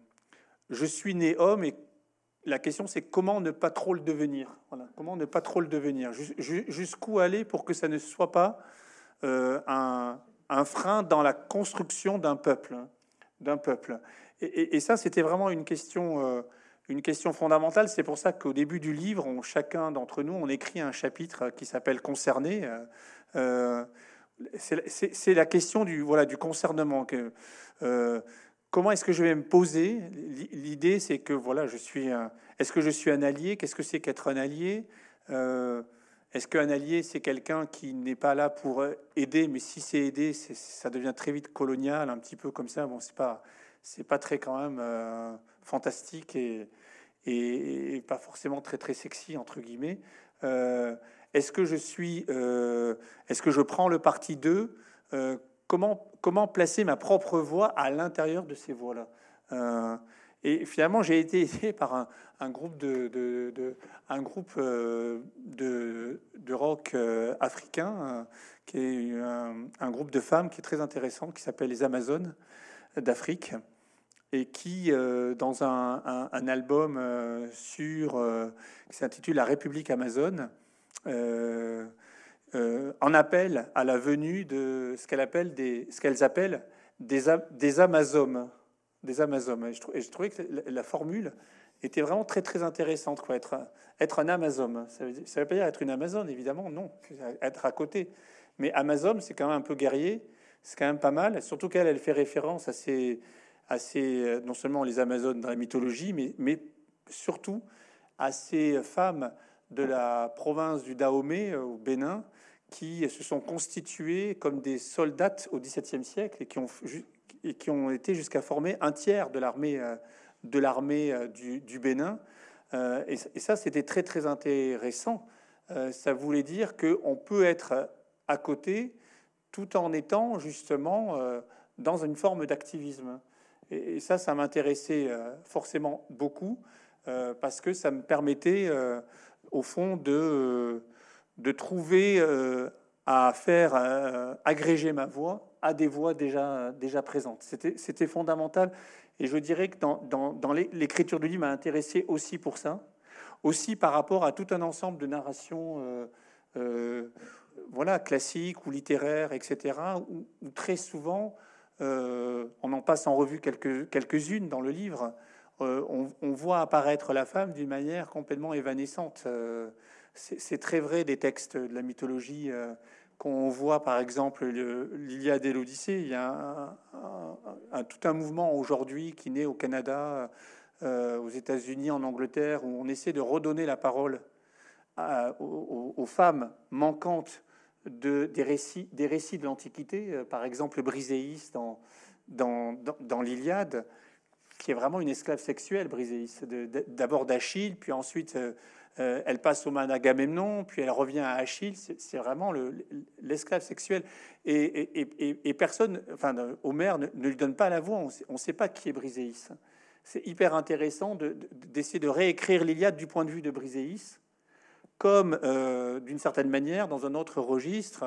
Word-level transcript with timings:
je 0.70 0.86
suis 0.86 1.14
né 1.14 1.36
homme 1.38 1.64
et 1.64 1.74
la 2.44 2.58
question, 2.58 2.86
c'est 2.86 3.02
comment 3.02 3.40
ne 3.40 3.50
pas 3.50 3.70
trop 3.70 3.94
le 3.94 4.00
devenir. 4.00 4.56
Comment 4.96 5.16
ne 5.16 5.24
pas 5.24 5.40
trop 5.40 5.60
le 5.60 5.68
devenir. 5.68 6.12
Jusqu'où 6.12 7.20
aller 7.20 7.44
pour 7.44 7.64
que 7.64 7.72
ça 7.72 7.88
ne 7.88 7.98
soit 7.98 8.32
pas 8.32 8.58
euh, 9.24 9.60
un, 9.66 10.18
frein 10.64 11.02
dans 11.02 11.22
la 11.22 11.32
construction 11.32 12.18
d'un 12.18 12.36
peuple, 12.36 12.74
hein, 12.74 12.88
d'un 13.40 13.56
peuple. 13.56 13.98
Et, 14.40 14.80
ça, 14.80 14.96
c'était 14.96 15.22
vraiment 15.22 15.50
une 15.50 15.64
question. 15.64 16.26
Euh, 16.26 16.42
une 16.88 17.00
question 17.00 17.32
fondamentale. 17.32 17.88
C'est 17.88 18.02
pour 18.02 18.18
ça 18.18 18.32
qu'au 18.32 18.52
début 18.52 18.80
du 18.80 18.92
livre, 18.92 19.24
on, 19.24 19.40
chacun 19.40 19.92
d'entre 19.92 20.24
nous, 20.24 20.32
on 20.32 20.48
écrit 20.48 20.80
un 20.80 20.90
chapitre 20.90 21.50
qui 21.50 21.64
s'appelle 21.64 22.02
Concerné. 22.02 22.68
Euh, 23.36 23.84
c'est 24.56 25.34
la 25.34 25.46
question 25.46 25.84
du, 25.84 26.00
voilà, 26.00 26.26
du 26.26 26.36
concernement. 26.36 27.04
Que, 27.04 27.32
comment 28.72 28.90
est-ce 28.90 29.04
que 29.04 29.12
je 29.12 29.22
vais 29.22 29.36
me 29.36 29.44
poser? 29.44 30.00
L'idée, 30.50 30.98
c'est 30.98 31.20
que 31.20 31.32
voilà, 31.32 31.68
je 31.68 31.76
suis. 31.76 32.08
Est-ce 32.58 32.72
que 32.72 32.80
je 32.80 32.90
suis 32.90 33.12
un 33.12 33.22
allié? 33.22 33.56
Qu'est-ce 33.56 33.76
que 33.76 33.84
c'est 33.84 34.00
qu'être 34.00 34.26
un 34.26 34.36
allié? 34.36 34.84
Euh, 35.30 35.82
Est-ce 36.32 36.48
qu'un 36.48 36.68
allié, 36.70 37.04
c'est 37.04 37.20
quelqu'un 37.20 37.66
qui 37.66 37.94
n'est 37.94 38.16
pas 38.16 38.34
là 38.34 38.50
pour 38.50 38.84
aider, 39.14 39.46
mais 39.46 39.60
si 39.60 39.80
c'est 39.80 40.00
aider, 40.00 40.32
ça 40.32 40.90
devient 40.90 41.12
très 41.14 41.30
vite 41.30 41.52
colonial, 41.52 42.10
un 42.10 42.18
petit 42.18 42.34
peu 42.34 42.50
comme 42.50 42.68
ça. 42.68 42.86
Bon, 42.86 42.98
c'est 42.98 43.14
pas, 43.14 43.44
c'est 43.82 44.04
pas 44.04 44.18
très 44.18 44.38
quand 44.38 44.58
même 44.58 44.80
fantastique 45.62 46.36
et, 46.36 48.04
pas 48.08 48.18
forcément 48.18 48.60
très 48.60 48.78
très 48.78 48.94
sexy 48.94 49.36
entre 49.36 49.60
guillemets. 49.60 50.00
Euh, 50.44 50.96
est-ce 51.34 51.52
que 51.52 51.64
je 51.64 51.76
suis, 51.76 52.26
euh, 52.28 52.94
est-ce 53.28 53.42
que 53.42 53.50
je 53.50 53.62
prends 53.62 53.88
le 53.88 53.98
parti 53.98 54.36
d'eux? 54.36 54.76
Euh, 55.12 55.36
Comment 56.20 56.48
placer 56.48 56.84
ma 56.84 56.96
propre 56.96 57.38
voix 57.38 57.68
à 57.68 57.90
l'intérieur 57.90 58.44
de 58.44 58.54
ces 58.54 58.72
voix-là. 58.72 60.00
Et 60.44 60.64
finalement, 60.64 61.02
j'ai 61.02 61.18
été 61.18 61.42
aidé 61.42 61.72
par 61.78 62.08
un, 62.40 62.50
groupe 62.50 62.76
de, 62.76 63.08
de, 63.08 63.76
un 64.08 64.22
groupe 64.22 64.58
de, 64.58 66.20
de 66.36 66.54
rock 66.54 66.96
africain 67.40 68.26
qui 68.66 68.78
est 68.78 69.20
un, 69.20 69.90
groupe 69.90 70.10
de 70.10 70.20
femmes 70.20 70.50
qui 70.50 70.60
est 70.60 70.62
très 70.62 70.80
intéressant, 70.80 71.30
qui 71.30 71.42
s'appelle 71.42 71.68
les 71.68 71.82
Amazones 71.82 72.34
d'Afrique 72.96 73.54
et 74.32 74.46
qui, 74.46 74.90
euh, 74.90 75.34
dans 75.34 75.62
un, 75.62 76.48
album 76.48 76.96
euh, 76.96 77.46
sur, 77.52 78.16
euh, 78.16 78.48
qui 78.90 78.96
s'intitule 78.96 79.36
La 79.36 79.44
République 79.44 79.90
Amazone, 79.90 80.48
en 82.54 83.14
appelle 83.14 83.70
à 83.74 83.84
la 83.84 83.96
venue 83.96 84.44
de 84.44 84.94
ce 84.98 85.06
qu'elle 85.06 85.20
appelle 85.20 85.54
des, 85.54 85.88
ce 85.90 86.00
qu'elles 86.00 86.22
appellent 86.22 86.62
des, 87.00 87.24
des 87.50 87.80
Amazones, 87.80 88.48
des 89.02 89.20
Amazones. 89.20 89.72
Et 89.94 90.02
je, 90.02 90.10
trouvais 90.10 90.30
que 90.30 90.42
la, 90.66 90.82
formule 90.82 91.32
était 91.82 92.02
vraiment 92.02 92.24
très 92.24 92.42
très 92.42 92.62
intéressante. 92.62 93.20
Quoi. 93.20 93.36
Être, 93.36 93.58
être 94.00 94.18
un 94.18 94.28
Amazon, 94.28 94.86
ça 94.88 95.04
ça 95.24 95.40
veut 95.40 95.46
pas 95.46 95.54
dire 95.54 95.64
être 95.64 95.82
une 95.82 95.90
Amazone, 95.90 96.28
évidemment, 96.28 96.70
non, 96.70 96.90
être 97.40 97.66
à 97.66 97.72
côté. 97.72 98.10
Mais 98.58 98.72
Amazon, 98.72 99.16
c'est 99.20 99.34
quand 99.34 99.48
même 99.48 99.56
un 99.56 99.62
peu 99.62 99.74
guerrier, 99.74 100.24
c'est 100.62 100.78
quand 100.78 100.86
même 100.86 100.98
pas 101.00 101.10
mal. 101.10 101.42
Surtout 101.42 101.68
qu'elle, 101.68 101.86
elle 101.86 101.98
fait 101.98 102.12
référence 102.12 102.68
à 102.68 102.72
ces 102.72 103.20
assez 103.68 104.24
euh, 104.24 104.40
non 104.40 104.54
seulement 104.54 104.84
les 104.84 104.98
Amazones 104.98 105.40
dans 105.40 105.48
la 105.48 105.56
mythologie, 105.56 106.12
mais, 106.12 106.34
mais 106.36 106.62
surtout 107.08 107.62
à 108.18 108.30
ces 108.30 108.82
femmes 108.82 109.32
de 109.70 109.82
la 109.82 110.32
province 110.36 110.82
du 110.82 110.94
Dahomey 110.94 111.52
euh, 111.52 111.62
au 111.62 111.76
Bénin 111.78 112.22
qui 112.72 113.08
se 113.08 113.22
sont 113.22 113.40
constituées 113.40 114.34
comme 114.34 114.60
des 114.60 114.78
soldats 114.78 115.36
au 115.52 115.60
XVIIe 115.60 116.04
siècle 116.04 116.42
et 116.42 116.46
qui 117.54 117.70
ont, 117.70 117.90
été 117.90 118.14
jusqu'à 118.14 118.42
former 118.42 118.76
un 118.80 118.90
tiers 118.90 119.30
de 119.30 119.38
l'armée 119.38 119.78
euh, 119.78 119.96
l'armée 120.54 121.14
du, 121.32 121.78
Bénin. 121.78 122.18
Et, 123.06 123.16
ça, 123.16 123.54
c'était 123.54 123.84
très 123.84 124.02
très 124.02 124.26
intéressant. 124.26 125.26
Ça 125.92 126.12
voulait 126.12 126.42
dire 126.42 126.76
que 126.76 126.98
on 127.04 127.14
peut 127.14 127.44
être 127.44 127.90
à 128.26 128.36
côté 128.38 128.96
tout 129.52 129.76
en 129.76 129.92
étant 129.92 130.40
justement 130.40 131.16
dans 131.78 132.04
une 132.04 132.16
forme 132.16 132.46
d'activisme. 132.46 133.20
Et, 133.70 134.00
ça, 134.00 134.18
ça 134.18 134.34
m'intéressait 134.34 135.08
euh, 135.08 135.32
forcément 135.44 136.04
beaucoup 136.10 136.58
euh, 137.08 137.34
parce 137.34 137.60
que 137.60 137.72
ça 137.72 137.90
me 137.90 138.02
permettait, 138.02 138.66
euh, 138.68 139.00
au 139.50 139.62
fond, 139.62 139.96
de, 139.96 140.82
de 141.38 141.52
trouver 141.52 142.22
à 143.06 143.32
faire 143.34 143.74
agréger 144.44 144.92
ma 144.92 145.06
voix 145.06 145.48
à 145.62 145.74
des 145.74 145.86
voix 145.86 146.12
déjà, 146.12 146.72
déjà 146.72 147.02
présentes. 147.02 147.42
C'était 147.42 148.06
fondamental. 148.06 148.72
Et 149.20 149.26
je 149.26 149.36
dirais 149.36 149.68
que 149.68 149.78
dans, 149.78 149.98
dans, 150.32 150.52
l'écriture 150.52 151.20
du 151.20 151.28
livre 151.28 151.40
m'a 151.40 151.50
intéressé 151.50 152.04
aussi 152.08 152.38
pour 152.38 152.58
ça, 152.58 152.80
aussi 153.42 153.76
par 153.76 153.92
rapport 153.92 154.24
à 154.24 154.32
tout 154.32 154.46
un 154.50 154.62
ensemble 154.62 154.98
de 154.98 155.06
narrations 155.06 156.08
voilà, 157.70 157.98
classiques 157.98 158.66
ou 158.66 158.70
littéraires, 158.70 159.32
etc., 159.32 159.78
où, 160.08 160.26
très 160.54 160.76
souvent 160.76 161.36
on 161.80 162.72
en 162.72 162.80
passe 162.80 163.06
en 163.06 163.16
revue 163.16 163.40
quelques, 163.40 163.88
quelques-unes 163.90 164.48
dans 164.48 164.60
le 164.60 164.70
livre, 164.70 165.12
on, 165.60 166.08
voit 166.22 166.60
apparaître 166.60 167.12
la 167.12 167.24
femme 167.24 167.52
d'une 167.52 167.68
manière 167.68 168.08
complètement 168.08 168.52
évanescente. 168.54 169.26
C'est, 170.14 170.58
très 170.58 170.80
vrai 170.80 171.04
des 171.04 171.16
textes 171.16 171.56
de 171.56 171.74
la 171.74 171.82
mythologie 171.82 172.50
qu'on 173.18 173.48
voit 173.48 173.82
par 173.82 173.98
exemple 173.98 174.46
l'Iliade 174.46 175.44
et 175.46 175.52
l'Odyssée. 175.52 176.00
Il 176.00 176.08
y 176.08 176.14
a 176.14 176.76
tout 177.88 178.08
un 178.08 178.12
mouvement 178.12 178.54
aujourd'hui 178.54 179.12
qui 179.12 179.30
naît 179.30 179.46
au 179.46 179.54
Canada, 179.54 180.30
aux 180.82 181.28
États-Unis, 181.28 181.90
en 181.90 182.02
Angleterre, 182.02 182.64
où 182.64 182.80
on 182.80 182.88
essaie 182.88 183.12
de 183.12 183.20
redonner 183.20 183.66
la 183.66 183.76
parole 183.76 184.20
aux, 185.38 186.06
femmes 186.06 186.52
manquantes 186.70 187.42
de, 187.86 188.26
des, 188.26 188.42
récits, 188.42 188.88
de 188.92 189.44
l'Antiquité, 189.44 190.12
euh, 190.12 190.24
par 190.24 190.44
exemple 190.44 190.82
Briséis 190.82 191.50
dans, 192.28 193.22
l'Iliade, 193.22 193.84
qui 194.58 194.70
est 194.70 194.74
vraiment 194.74 195.00
une 195.00 195.08
esclave 195.08 195.40
sexuelle, 195.40 195.88
Briséis, 195.88 196.40
d'abord 196.86 197.26
d'Achille, 197.26 197.74
puis 197.76 197.90
ensuite 197.90 198.38
euh, 198.98 199.18
euh, 199.18 199.22
elle 199.26 199.40
passe 199.40 199.66
au 199.66 199.70
man 199.70 199.90
Agamemnon, 199.90 200.64
puis 200.64 200.82
elle 200.82 200.90
revient 200.90 201.20
à 201.20 201.32
Achille, 201.32 201.76
c'est 201.76 202.18
vraiment 202.18 202.52
l'esclave 203.20 203.62
sexuel. 203.62 204.02
Et, 204.44 205.54
personne, 205.58 206.02
enfin, 206.12 206.34
Homère 206.62 206.98
ne, 206.98 207.06
ne, 207.14 207.28
lui 207.28 207.36
donne 207.36 207.54
pas 207.54 207.70
la 207.70 207.80
voix, 207.80 208.06
on 208.28 208.32
ne 208.32 208.38
sait 208.38 208.52
pas 208.52 208.68
qui 208.68 208.88
est 208.88 208.92
Briséis. 208.92 209.48
C'est 210.04 210.26
hyper 210.26 210.54
intéressant 210.54 211.16
d'essayer 211.72 212.00
de, 212.00 212.08
réécrire 212.08 212.64
l'Iliade 212.64 212.96
du 212.96 213.06
point 213.06 213.24
de 213.24 213.30
vue 213.30 213.42
de 213.42 213.50
Briséis 213.50 214.18
comme 215.02 215.36
euh, 215.42 215.98
d'une 215.98 216.20
certaine 216.20 216.48
manière, 216.48 216.86
dans 216.86 217.06
un 217.06 217.16
autre 217.16 217.40
registre, 217.40 218.04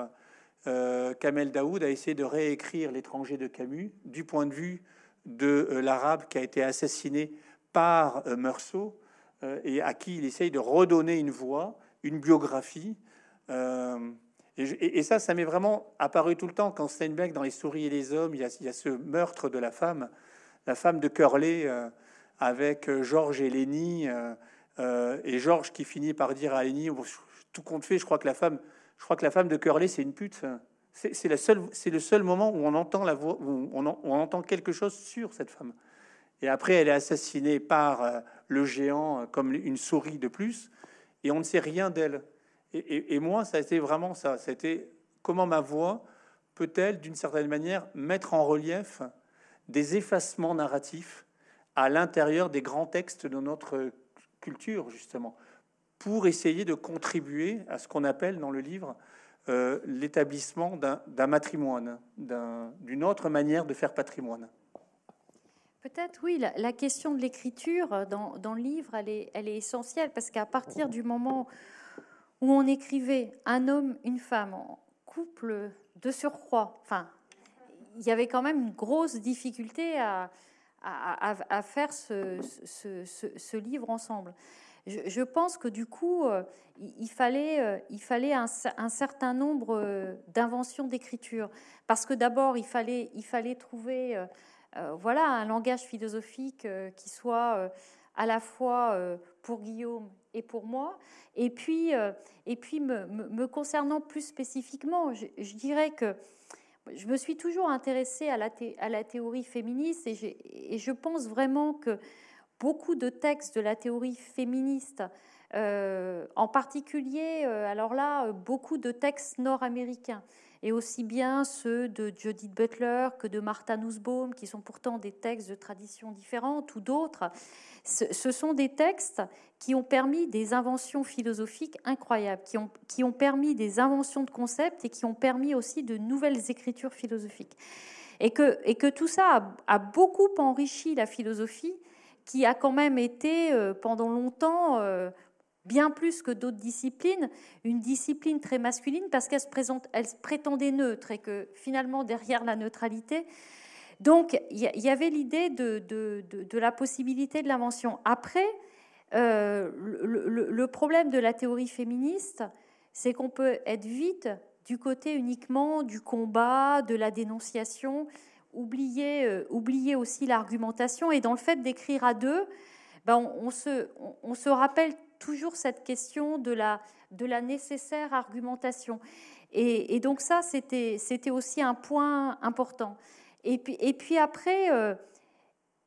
euh, 0.65 1.13
Kamel 1.13 1.51
Daoud 1.51 1.83
a 1.83 1.89
essayé 1.89 2.15
de 2.15 2.23
réécrire 2.23 2.89
l'étranger 2.93 3.35
de 3.37 3.47
Camus 3.47 3.91
du 4.05 4.23
point 4.23 4.45
de 4.45 4.53
vue 4.53 4.81
de 5.25 5.67
euh, 5.71 5.81
l'arabe 5.81 6.23
qui 6.29 6.37
a 6.37 6.41
été 6.41 6.63
assassiné 6.63 7.33
par 7.73 8.23
Meursault 8.37 8.97
et 9.63 9.81
à 9.81 9.93
qui 9.93 10.17
il 10.17 10.25
essaye 10.25 10.51
de 10.51 10.59
redonner 10.59 11.19
une 11.19 11.31
voix, 11.31 11.77
une 12.03 12.19
biographie. 12.19 12.95
Et, 14.57 15.03
ça, 15.03 15.19
ça 15.19 15.33
m'est 15.33 15.43
vraiment 15.43 15.93
apparu 15.99 16.35
tout 16.35 16.47
le 16.47 16.53
temps 16.53 16.71
quand 16.71 16.87
Steinbeck, 16.87 17.33
dans 17.33 17.43
Les 17.43 17.51
souris 17.51 17.85
et 17.85 17.89
les 17.89 18.13
hommes, 18.13 18.35
il 18.35 18.41
y 18.41 18.67
a, 18.67 18.73
ce 18.73 18.89
meurtre 18.89 19.49
de 19.49 19.59
la 19.59 19.71
femme, 19.71 20.09
la 20.65 20.75
femme 20.75 20.99
de 20.99 21.07
Curley 21.07 21.69
avec 22.39 22.89
Georges 23.01 23.41
et 23.41 23.49
Lénie. 23.49 24.07
Euh, 24.79 25.19
et 25.23 25.39
Georges 25.39 25.71
qui 25.71 25.83
finit 25.83 26.13
par 26.13 26.33
dire 26.33 26.53
à 26.53 26.59
Annie, 26.59 26.89
tout 27.53 27.61
compte 27.61 27.85
fait, 27.85 27.97
je 27.97 28.05
crois 28.05 28.17
que 28.17 28.27
la 28.27 28.33
femme, 28.33 28.59
je 28.97 29.03
crois 29.03 29.15
que 29.15 29.23
la 29.23 29.31
femme 29.31 29.47
de 29.47 29.57
Curley, 29.57 29.87
c'est 29.87 30.01
une 30.01 30.13
pute. 30.13 30.41
C'est 30.93 31.27
le 31.27 31.99
seul 31.99 32.23
moment 32.23 32.51
où 32.51 32.65
on 32.65 32.73
entend 32.73 33.03
la 33.03 33.13
voix, 33.13 33.37
où 33.39 33.69
on, 33.73 33.85
entend 33.85 34.41
quelque 34.41 34.71
chose 34.71 34.93
sur 34.93 35.33
cette 35.33 35.49
femme. 35.49 35.73
Et 36.41 36.47
après, 36.47 36.73
elle 36.73 36.87
est 36.87 36.91
assassinée 36.91 37.59
par 37.59 38.03
euh, 38.03 38.19
le 38.47 38.65
géant 38.65 39.21
euh, 39.21 39.25
comme 39.25 39.53
une 39.53 39.77
souris 39.77 40.19
de 40.19 40.27
plus, 40.27 40.71
et 41.23 41.31
on 41.31 41.39
ne 41.39 41.43
sait 41.43 41.59
rien 41.59 41.89
d'elle. 41.89 42.23
Et, 42.73 43.19
moi, 43.19 43.45
ça 43.45 43.55
a 43.55 43.61
été 43.61 43.79
vraiment 43.79 44.13
ça. 44.13 44.37
C'était 44.37 44.89
comment 45.21 45.47
ma 45.47 45.61
voix 45.61 46.03
peut-elle, 46.55 46.99
d'une 46.99 47.15
certaine 47.15 47.47
manière, 47.47 47.87
mettre 47.93 48.33
en 48.33 48.43
relief 48.43 49.01
des 49.69 49.95
effacements 49.95 50.53
narratifs 50.53 51.25
à 51.77 51.87
l'intérieur 51.87 52.49
des 52.49 52.61
grands 52.61 52.85
textes 52.85 53.27
de 53.27 53.39
notre 53.39 53.91
culture, 54.41 54.89
justement, 54.89 55.37
pour 55.97 56.27
essayer 56.27 56.65
de 56.65 56.73
contribuer 56.73 57.61
à 57.69 57.79
ce 57.79 57.87
qu'on 57.87 58.03
appelle 58.03 58.39
dans 58.39 58.51
le 58.51 58.59
livre 58.59 58.97
euh, 59.47 59.79
l'établissement 59.85 60.75
d'un 60.75 61.27
matrimoine, 61.27 61.97
d'une 62.17 63.03
autre 63.03 63.29
manière 63.29 63.65
de 63.65 63.73
faire 63.73 63.93
patrimoine. 63.93 64.49
Peut-être, 65.85 66.19
oui, 66.23 66.39
la, 66.39 66.73
question 66.73 67.13
de 67.13 67.21
l'écriture 67.21 68.07
dans, 68.07 68.39
dans, 68.39 68.55
le 68.55 68.61
livre, 68.63 68.95
elle 68.95 69.07
est, 69.07 69.29
elle 69.35 69.47
est 69.47 69.57
essentielle, 69.57 70.09
parce 70.09 70.31
qu'à 70.31 70.47
partir 70.47 70.89
du 70.89 71.03
moment 71.03 71.45
où 72.41 72.51
on 72.51 72.65
écrivait 72.65 73.39
un 73.45 73.67
homme, 73.67 73.95
une 74.03 74.17
femme, 74.17 74.55
en 74.55 74.79
couple 75.05 75.69
de 76.01 76.09
surcroît, 76.09 76.79
enfin, 76.81 77.07
il 77.97 78.01
y 78.01 78.09
avait 78.09 78.25
quand 78.25 78.41
même 78.41 78.61
une 78.61 78.73
grosse 78.73 79.17
difficulté 79.17 79.99
à, 79.99 80.31
faire 81.61 81.93
ce, 81.93 83.55
livre 83.55 83.91
ensemble. 83.91 84.33
Je, 84.87 85.21
pense 85.21 85.55
que 85.55 85.67
du 85.67 85.85
coup, 85.85 86.25
euh, 86.25 86.41
il 86.97 87.09
fallait, 87.09 87.59
euh, 87.59 87.77
il 87.91 88.01
fallait 88.01 88.33
un, 88.33 88.47
certain 88.47 89.35
nombre 89.35 89.77
euh, 89.77 90.15
d'inventions 90.29 90.87
d'écriture. 90.87 91.51
Parce 91.85 92.07
que 92.07 92.15
d'abord, 92.15 92.57
il 92.57 92.65
fallait 92.65 93.55
trouver 93.55 94.25
voilà, 94.99 95.25
un 95.25 95.45
langage 95.45 95.81
philosophique 95.81 96.67
qui 96.95 97.09
soit 97.09 97.71
à 98.15 98.25
la 98.25 98.39
fois 98.39 98.97
pour 99.41 99.61
Guillaume 99.61 100.09
et 100.33 100.41
pour 100.41 100.65
moi. 100.65 100.97
Et 101.35 101.49
puis, 101.49 101.91
et 102.45 102.55
puis 102.55 102.79
me, 102.79 103.45
concernant 103.47 104.01
plus 104.01 104.25
spécifiquement, 104.25 105.13
je 105.13 105.55
dirais 105.55 105.91
que 105.91 106.15
je 106.93 107.07
me 107.07 107.17
suis 107.17 107.35
toujours 107.35 107.69
intéressée 107.69 108.29
à 108.29 108.37
la, 108.37 109.03
théorie 109.03 109.43
féministe 109.43 110.07
et, 110.07 110.77
je 110.77 110.91
pense 110.91 111.27
vraiment 111.27 111.73
que 111.73 111.97
beaucoup 112.59 112.95
de 112.95 113.09
textes 113.09 113.55
de 113.55 113.61
la 113.61 113.75
théorie 113.75 114.15
féministe, 114.15 115.03
euh, 115.53 116.25
en 116.35 116.47
particulier, 116.47 117.43
euh, 117.45 117.69
alors 117.69 117.93
là, 117.93 118.31
beaucoup 118.31 118.77
de 118.77 118.91
textes 118.91 119.37
nord-américains, 119.39 120.23
et 120.65 120.71
aussi 120.71 121.03
bien 121.03 121.43
ceux 121.43 121.87
de 121.87 122.11
Judith 122.17 122.51
Butler 122.51 123.09
que 123.19 123.27
de 123.27 123.39
Martha 123.39 123.77
Nussbaum, 123.77 124.33
qui 124.33 124.47
sont 124.47 124.61
pourtant 124.61 124.97
des 124.97 125.11
textes 125.11 125.47
de 125.47 125.53
traditions 125.53 126.11
différentes, 126.11 126.73
ou 126.73 126.79
d'autres, 126.79 127.25
ce, 127.83 128.31
sont 128.31 128.55
des 128.55 128.69
textes 128.69 129.21
qui 129.59 129.75
ont 129.75 129.83
permis 129.83 130.25
des 130.25 130.55
inventions 130.55 131.03
philosophiques 131.03 131.77
incroyables, 131.85 132.41
qui 132.41 132.57
ont, 132.57 132.71
qui 132.87 133.03
ont 133.03 133.11
permis 133.11 133.53
des 133.53 133.79
inventions 133.79 134.23
de 134.23 134.31
concepts 134.31 134.83
et 134.83 134.89
qui 134.89 135.05
ont 135.05 135.13
permis 135.13 135.53
aussi 135.53 135.83
de 135.83 135.97
nouvelles 135.97 136.49
écritures 136.49 136.93
philosophiques. 136.93 137.55
Et 138.19 138.31
que, 138.31 138.57
et 138.63 138.73
que 138.73 138.87
tout 138.87 139.07
ça 139.07 139.55
a, 139.67 139.77
beaucoup 139.77 140.29
enrichi 140.39 140.95
la 140.95 141.05
philosophie, 141.05 141.75
qui 142.25 142.43
a 142.43 142.55
quand 142.55 142.71
même 142.71 142.97
été 142.97 143.53
euh, 143.53 143.75
pendant 143.75 144.09
longtemps 144.09 144.79
euh, 144.79 145.11
bien 145.65 145.89
plus 145.89 146.21
que 146.21 146.31
d'autres 146.31 146.57
disciplines, 146.57 147.29
une 147.63 147.79
discipline 147.79 148.39
très 148.39 148.59
masculine 148.59 149.05
parce 149.11 149.27
qu'elle 149.27 149.39
se, 149.39 149.47
présente, 149.47 149.87
elle 149.93 150.07
se 150.07 150.15
prétendait 150.15 150.71
neutre 150.71 151.11
et 151.11 151.17
que 151.17 151.47
finalement 151.55 152.03
derrière 152.03 152.43
la 152.43 152.55
neutralité, 152.55 153.25
donc 153.99 154.39
il 154.51 154.59
y, 154.59 154.89
avait 154.89 155.09
l'idée 155.09 155.49
de, 155.49 155.81
la 156.53 156.71
possibilité 156.71 157.41
de 157.41 157.47
l'invention. 157.47 157.99
Après, 158.03 158.45
euh, 159.13 159.71
le, 160.03 160.67
problème 160.67 161.09
de 161.09 161.17
la 161.19 161.33
théorie 161.33 161.67
féministe, 161.67 162.43
c'est 162.91 163.13
qu'on 163.13 163.29
peut 163.29 163.59
être 163.65 163.85
vite 163.85 164.29
du 164.65 164.77
côté 164.77 165.13
uniquement 165.13 165.83
du 165.83 166.01
combat, 166.01 166.81
de 166.81 166.95
la 166.95 167.11
dénonciation, 167.11 168.07
oublier, 168.53 169.25
euh, 169.25 169.97
aussi 169.97 170.25
l'argumentation. 170.25 171.11
Et 171.11 171.21
dans 171.21 171.31
le 171.31 171.37
fait 171.37 171.61
d'écrire 171.61 172.03
à 172.03 172.13
deux, 172.13 172.45
ben 173.05 173.17
on, 173.39 173.51
se, 173.51 173.87
on, 174.23 174.33
se 174.33 174.49
rappelle 174.49 174.93
toujours 175.19 175.55
cette 175.55 175.83
question 175.83 176.37
de 176.37 176.51
la, 176.51 176.81
nécessaire 177.41 178.13
argumentation. 178.13 178.99
Et, 179.51 179.99
donc 179.99 180.21
ça, 180.21 180.41
c'était 180.41 181.31
aussi 181.31 181.61
un 181.61 181.73
point 181.73 182.37
important. 182.41 182.97
Et 183.43 183.57
puis, 183.57 183.77
et 183.79 183.93
puis 183.93 184.17
après, 184.17 184.71
euh, 184.71 184.95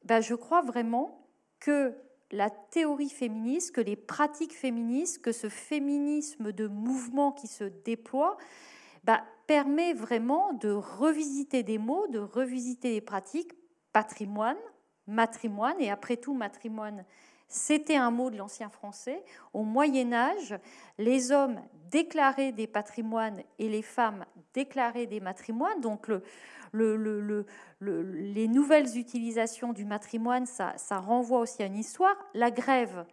ben 0.05 0.21
je 0.21 0.35
crois 0.35 0.63
vraiment 0.63 1.27
que 1.61 1.93
la 2.31 2.51
théorie 2.51 3.09
féministe, 3.09 3.75
que 3.75 3.81
les 3.81 3.97
pratiques 3.97 4.55
féministes, 4.55 5.23
que 5.23 5.33
ce 5.33 5.49
féminisme 5.49 6.53
de 6.53 6.67
mouvement 6.67 7.33
qui 7.33 7.47
se 7.47 7.65
déploie, 7.65 8.37
ben, 9.05 9.21
permet 9.47 9.95
vraiment 9.95 10.53
de 10.53 10.71
revisiter 10.71 11.63
des 11.63 11.79
mots, 11.79 12.07
de 12.09 12.19
revisiter 12.19 12.93
des 12.93 13.01
pratiques, 13.01 13.53
patrimoine, 13.93 14.59
matrimoine, 15.07 15.81
et 15.81 15.91
après 15.91 16.19
tout, 16.19 16.35
matrimoine, 16.35 17.05
c'était 17.49 17.97
un 17.97 18.11
mot 18.11 18.31
de 18.31 18.37
l'ancien 18.37 18.69
français. 18.69 19.25
Au 19.55 19.63
Moyen 19.63 20.13
Âge, 20.13 20.55
les 20.99 21.33
hommes 21.33 21.61
déclaraient 21.91 22.53
des 22.53 22.67
patrimoines 22.67 23.43
et 23.59 23.69
les 23.69 23.83
femmes 23.83 24.27
déclaraient 24.53 25.07
des 25.07 25.21
matrimoines. 25.21 25.81
Donc 25.81 26.09
le, 26.09 27.47
les 27.81 28.49
nouvelles 28.49 28.99
utilisations 28.99 29.73
du 29.73 29.87
matrimoine, 29.87 30.47
ça, 30.47 30.75
renvoie 30.91 31.41
aussi 31.41 31.63
à 31.63 31.67
une 31.67 31.79
histoire. 31.79 32.17
La 32.35 32.51
grève, 32.51 33.07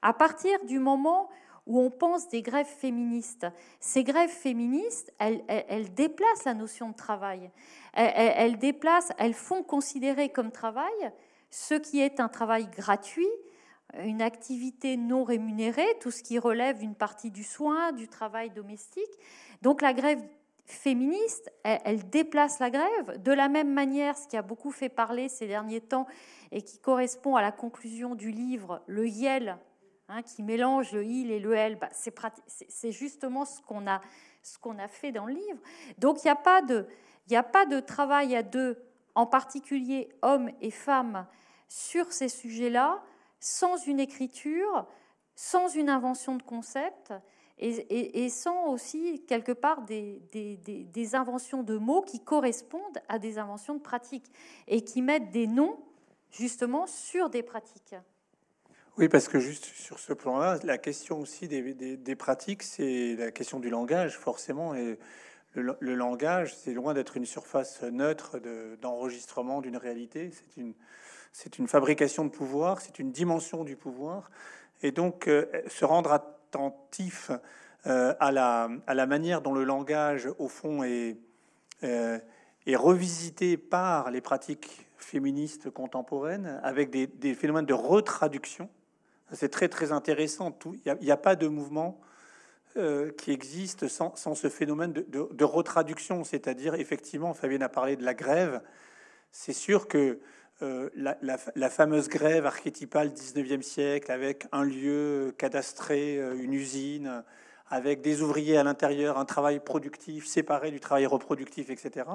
à 0.00 0.14
partir 0.14 0.64
du 0.64 0.78
moment 0.78 1.28
où 1.66 1.78
on 1.78 1.90
pense 1.90 2.28
des 2.28 2.42
grèves 2.42 2.66
féministes. 2.66 3.46
Ces 3.78 4.02
grèves 4.02 4.30
féministes, 4.30 5.12
elles, 5.18 5.94
déplacent 5.94 6.44
la 6.44 6.54
notion 6.54 6.88
de 6.88 6.96
travail. 6.96 7.50
Elles, 7.92 8.58
déplacent, 8.58 9.12
elles 9.16 9.34
font 9.34 9.62
considérer 9.62 10.30
comme 10.30 10.50
travail 10.50 11.12
ce 11.50 11.74
qui 11.74 12.00
est 12.00 12.18
un 12.18 12.28
travail 12.28 12.66
gratuit, 12.66 13.28
une 14.00 14.22
activité 14.22 14.96
non 14.96 15.24
rémunérée, 15.24 15.98
tout 16.00 16.10
ce 16.10 16.22
qui 16.22 16.38
relève 16.38 16.78
d'une 16.78 16.94
partie 16.94 17.30
du 17.30 17.44
soin, 17.44 17.92
du 17.92 18.08
travail 18.08 18.50
domestique. 18.50 19.10
Donc 19.60 19.82
la 19.82 19.92
grève 19.92 20.22
féministe, 20.64 21.52
elle, 21.64 22.08
déplace 22.08 22.58
la 22.58 22.70
grève. 22.70 23.22
De 23.22 23.32
la 23.32 23.48
même 23.48 23.72
manière, 23.72 24.16
ce 24.16 24.26
qui 24.26 24.36
a 24.36 24.42
beaucoup 24.42 24.70
fait 24.70 24.88
parler 24.88 25.28
ces 25.28 25.46
derniers 25.46 25.80
temps 25.80 26.06
et 26.50 26.62
qui 26.62 26.78
correspond 26.78 27.36
à 27.36 27.42
la 27.42 27.52
conclusion 27.52 28.14
du 28.14 28.30
livre, 28.30 28.82
le 28.86 29.06
YEL, 29.06 29.58
hein, 30.08 30.22
qui 30.22 30.42
mélange 30.42 30.92
le 30.92 31.04
il 31.04 31.30
et 31.30 31.40
le 31.40 31.54
elle, 31.54 31.76
bah, 31.76 31.90
c'est 31.92 32.92
justement 32.92 33.44
ce 33.44 33.60
qu'on 33.62 33.86
a, 33.86 34.00
a, 34.00 34.88
fait 34.88 35.12
dans 35.12 35.26
le 35.26 35.34
livre. 35.34 35.60
Donc 35.98 36.22
il 36.22 36.26
n'y 36.26 36.30
a, 36.30 36.36
pas 36.36 36.62
de, 36.62 36.86
a 37.32 37.42
pas 37.42 37.66
de 37.66 37.80
travail 37.80 38.34
à 38.36 38.42
deux, 38.42 38.82
en 39.14 39.26
particulier 39.26 40.08
hommes 40.22 40.50
et 40.60 40.70
femmes, 40.70 41.26
sur 41.68 42.12
ces 42.12 42.28
sujets-là, 42.28 43.02
sans 43.42 43.76
une 43.88 43.98
écriture, 43.98 44.86
sans 45.34 45.66
une 45.74 45.88
invention 45.88 46.36
de 46.36 46.44
concept 46.44 47.12
et, 47.58 48.28
sans 48.28 48.68
aussi 48.68 49.24
quelque 49.26 49.50
part 49.50 49.82
des, 49.82 51.10
inventions 51.14 51.64
de 51.64 51.76
mots 51.76 52.02
qui 52.02 52.20
correspondent 52.20 53.02
à 53.08 53.18
des 53.18 53.38
inventions 53.38 53.74
de 53.74 53.80
pratiques 53.80 54.30
et 54.68 54.82
qui 54.84 55.02
mettent 55.02 55.30
des 55.30 55.48
noms 55.48 55.76
justement 56.30 56.86
sur 56.86 57.30
des 57.30 57.42
pratiques. 57.42 57.96
Oui, 58.96 59.08
parce 59.08 59.26
que 59.26 59.40
juste 59.40 59.64
sur 59.64 59.98
ce 59.98 60.12
plan-là, 60.12 60.58
la 60.62 60.78
question 60.78 61.18
aussi 61.18 61.48
des, 61.48 62.16
pratiques, 62.16 62.62
c'est 62.62 63.16
la 63.16 63.32
question 63.32 63.58
du 63.58 63.70
langage, 63.70 64.18
forcément. 64.18 64.74
Et 64.74 64.98
le, 65.54 65.76
langage, 65.80 66.54
c'est 66.54 66.74
loin 66.74 66.94
d'être 66.94 67.16
une 67.16 67.26
surface 67.26 67.82
neutre 67.82 68.38
d'enregistrement 68.80 69.60
d'une 69.60 69.76
réalité. 69.76 70.30
C'est 70.30 70.60
une, 70.60 70.74
c'est 71.32 71.58
une 71.58 71.66
fabrication 71.66 72.24
de 72.24 72.30
pouvoir, 72.30 72.80
c'est 72.80 72.98
une 72.98 73.10
dimension 73.10 73.64
du 73.64 73.74
pouvoir. 73.74 74.30
Et 74.82 74.92
donc, 74.92 75.28
euh, 75.28 75.46
se 75.66 75.84
rendre 75.84 76.12
attentif 76.12 77.30
euh, 77.86 78.14
à, 78.20 78.30
la, 78.30 79.06
manière 79.06 79.40
dont 79.40 79.54
le 79.54 79.64
langage, 79.64 80.28
au 80.38 80.48
fond, 80.48 80.82
est, 80.84 81.16
euh, 81.84 82.18
est 82.66 82.76
revisité 82.76 83.56
par 83.56 84.10
les 84.10 84.20
pratiques 84.20 84.86
féministes 84.98 85.70
contemporaines, 85.70 86.60
avec 86.62 86.90
des, 86.90 87.34
phénomènes 87.34 87.66
de 87.66 87.74
retraduction. 87.74 88.68
C'est 89.32 89.48
très, 89.48 89.68
très 89.68 89.90
intéressant. 89.90 90.56
Il 90.84 90.96
n'y 91.00 91.10
a, 91.10 91.16
pas 91.16 91.34
de 91.34 91.48
mouvement 91.48 91.98
qui 93.18 93.32
existe 93.32 93.88
sans, 93.88 94.14
ce 94.16 94.48
phénomène 94.48 94.92
de, 94.92 95.04
de 95.08 95.44
retraduction. 95.44 96.22
C'est-à-dire, 96.22 96.74
effectivement, 96.74 97.34
Fabienne 97.34 97.62
a 97.62 97.68
parlé 97.68 97.96
de 97.96 98.04
la 98.04 98.14
grève. 98.14 98.62
C'est 99.32 99.52
sûr 99.52 99.88
que 99.88 100.20
euh, 100.62 100.90
la, 100.96 101.68
fameuse 101.70 102.08
grève 102.08 102.46
archétypale 102.46 103.08
19e 103.08 103.62
siècle 103.62 104.12
avec 104.12 104.46
un 104.52 104.64
lieu 104.64 105.34
cadastré, 105.36 106.18
euh, 106.18 106.40
une 106.40 106.52
usine, 106.52 107.24
avec 107.68 108.00
des 108.00 108.22
ouvriers 108.22 108.58
à 108.58 108.62
l'intérieur, 108.62 109.18
un 109.18 109.24
travail 109.24 109.58
productif 109.58 110.26
séparé 110.26 110.70
du 110.70 110.78
travail 110.78 111.06
reproductif, 111.06 111.70
etc. 111.70 112.06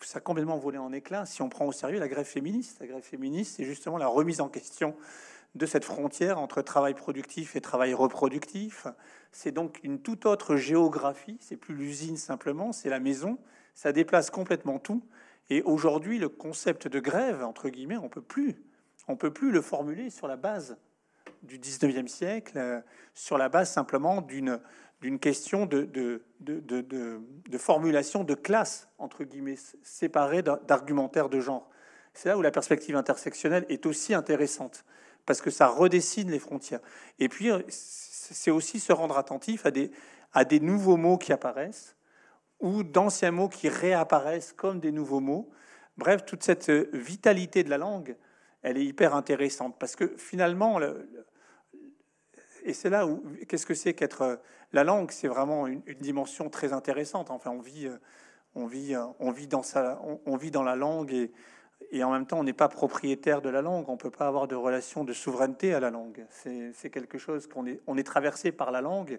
Ça 0.00 0.18
a 0.18 0.20
complètement 0.20 0.56
volé 0.56 0.78
en 0.78 0.92
éclats 0.92 1.26
si 1.26 1.42
on 1.42 1.48
prend 1.48 1.66
au 1.66 1.72
sérieux 1.72 2.00
la 2.00 2.08
grève 2.08 2.26
féministe. 2.26 2.78
La 2.80 2.86
grève 2.86 3.02
féministe, 3.02 3.54
c'est 3.56 3.64
justement 3.64 3.98
la 3.98 4.06
remise 4.06 4.40
en 4.40 4.48
question 4.48 4.96
de 5.54 5.66
cette 5.66 5.84
frontière 5.84 6.38
entre 6.38 6.62
travail 6.62 6.94
productif 6.94 7.56
et 7.56 7.60
travail 7.60 7.94
reproductif. 7.94 8.86
C'est 9.32 9.52
donc 9.52 9.80
une 9.82 10.00
toute 10.00 10.26
autre 10.26 10.56
géographie, 10.56 11.36
c'est 11.40 11.56
plus 11.56 11.74
l'usine 11.74 12.16
simplement, 12.16 12.72
c'est 12.72 12.88
la 12.88 13.00
maison, 13.00 13.38
ça 13.74 13.92
déplace 13.92 14.30
complètement 14.30 14.78
tout. 14.78 15.02
Et 15.50 15.62
aujourd'hui, 15.62 16.18
le 16.18 16.28
concept 16.28 16.88
de 16.88 17.00
grève, 17.00 17.44
entre 17.44 17.68
guillemets, 17.68 17.96
on 17.96 18.08
peut 18.08 18.22
plus, 18.22 18.62
on 19.08 19.16
peut 19.16 19.32
plus 19.32 19.50
le 19.50 19.60
formuler 19.60 20.10
sur 20.10 20.28
la 20.28 20.36
base 20.36 20.76
du 21.42 21.58
19e 21.58 22.06
siècle, 22.06 22.56
euh, 22.56 22.80
sur 23.14 23.38
la 23.38 23.48
base 23.48 23.70
simplement 23.70 24.22
d'une 24.22 24.60
d'une 25.02 25.18
question 25.18 25.66
de, 25.66 25.82
de, 25.82 26.22
de, 26.38 26.60
de, 26.60 27.58
formulation 27.58 28.22
de 28.22 28.34
classe, 28.34 28.88
entre 28.98 29.24
guillemets, 29.24 29.56
séparée 29.82 30.42
d'argumentaire 30.42 31.28
de 31.28 31.40
genre. 31.40 31.68
C'est 32.14 32.28
là 32.28 32.38
où 32.38 32.42
la 32.42 32.52
perspective 32.52 32.94
intersectionnelle 32.94 33.66
est 33.68 33.84
aussi 33.84 34.14
intéressante, 34.14 34.84
parce 35.26 35.42
que 35.42 35.50
ça 35.50 35.66
redessine 35.66 36.30
les 36.30 36.38
frontières. 36.38 36.80
Et 37.18 37.28
puis, 37.28 37.50
euh, 37.50 37.62
c'est 37.68 38.52
aussi 38.52 38.78
se 38.78 38.92
rendre 38.92 39.18
attentif 39.18 39.66
à 39.66 39.72
des, 39.72 39.90
à 40.32 40.44
des 40.44 40.60
nouveaux 40.60 40.96
mots 40.96 41.18
qui 41.18 41.32
apparaissent, 41.32 41.96
ou 42.62 42.82
d'anciens 42.82 43.32
mots 43.32 43.48
qui 43.48 43.68
réapparaissent 43.68 44.52
comme 44.52 44.80
des 44.80 44.92
nouveaux 44.92 45.20
mots. 45.20 45.50
Bref, 45.98 46.24
toute 46.24 46.42
cette 46.42 46.70
vitalité 46.70 47.64
de 47.64 47.70
la 47.70 47.76
langue, 47.76 48.16
elle 48.62 48.78
est 48.78 48.84
hyper 48.84 49.14
intéressante 49.14 49.76
parce 49.78 49.96
que 49.96 50.16
finalement, 50.16 50.80
et 52.64 52.72
c'est 52.72 52.88
là 52.88 53.06
où 53.06 53.22
qu'est-ce 53.48 53.66
que 53.66 53.74
c'est 53.74 53.92
qu'être 53.92 54.40
la 54.72 54.84
langue, 54.84 55.10
c'est 55.10 55.28
vraiment 55.28 55.66
une, 55.66 55.82
dimension 56.00 56.48
très 56.48 56.72
intéressante. 56.72 57.30
Enfin, 57.30 57.50
on 57.50 57.60
vit, 57.60 57.90
on 58.54 58.66
vit, 58.66 58.94
on 59.18 59.30
vit 59.32 59.48
dans 59.48 59.62
on, 60.24 60.36
vit 60.36 60.50
dans 60.50 60.62
la 60.62 60.76
langue 60.76 61.12
et, 61.12 61.32
et 61.90 62.04
en 62.04 62.10
même 62.10 62.26
temps, 62.26 62.38
on 62.38 62.44
n'est 62.44 62.52
pas 62.52 62.68
propriétaire 62.68 63.42
de 63.42 63.50
la 63.50 63.60
langue. 63.60 63.88
On 63.88 63.96
peut 63.96 64.10
pas 64.10 64.28
avoir 64.28 64.46
de 64.48 64.54
relation 64.54 65.04
de 65.04 65.12
souveraineté 65.12 65.74
à 65.74 65.80
la 65.80 65.90
langue. 65.90 66.24
C'est 66.30 66.90
quelque 66.90 67.18
chose 67.18 67.46
qu'on 67.48 67.66
est, 67.66 67.80
on 67.86 67.98
est 67.98 68.02
traversé 68.02 68.52
par 68.52 68.70
la 68.70 68.80
langue 68.80 69.18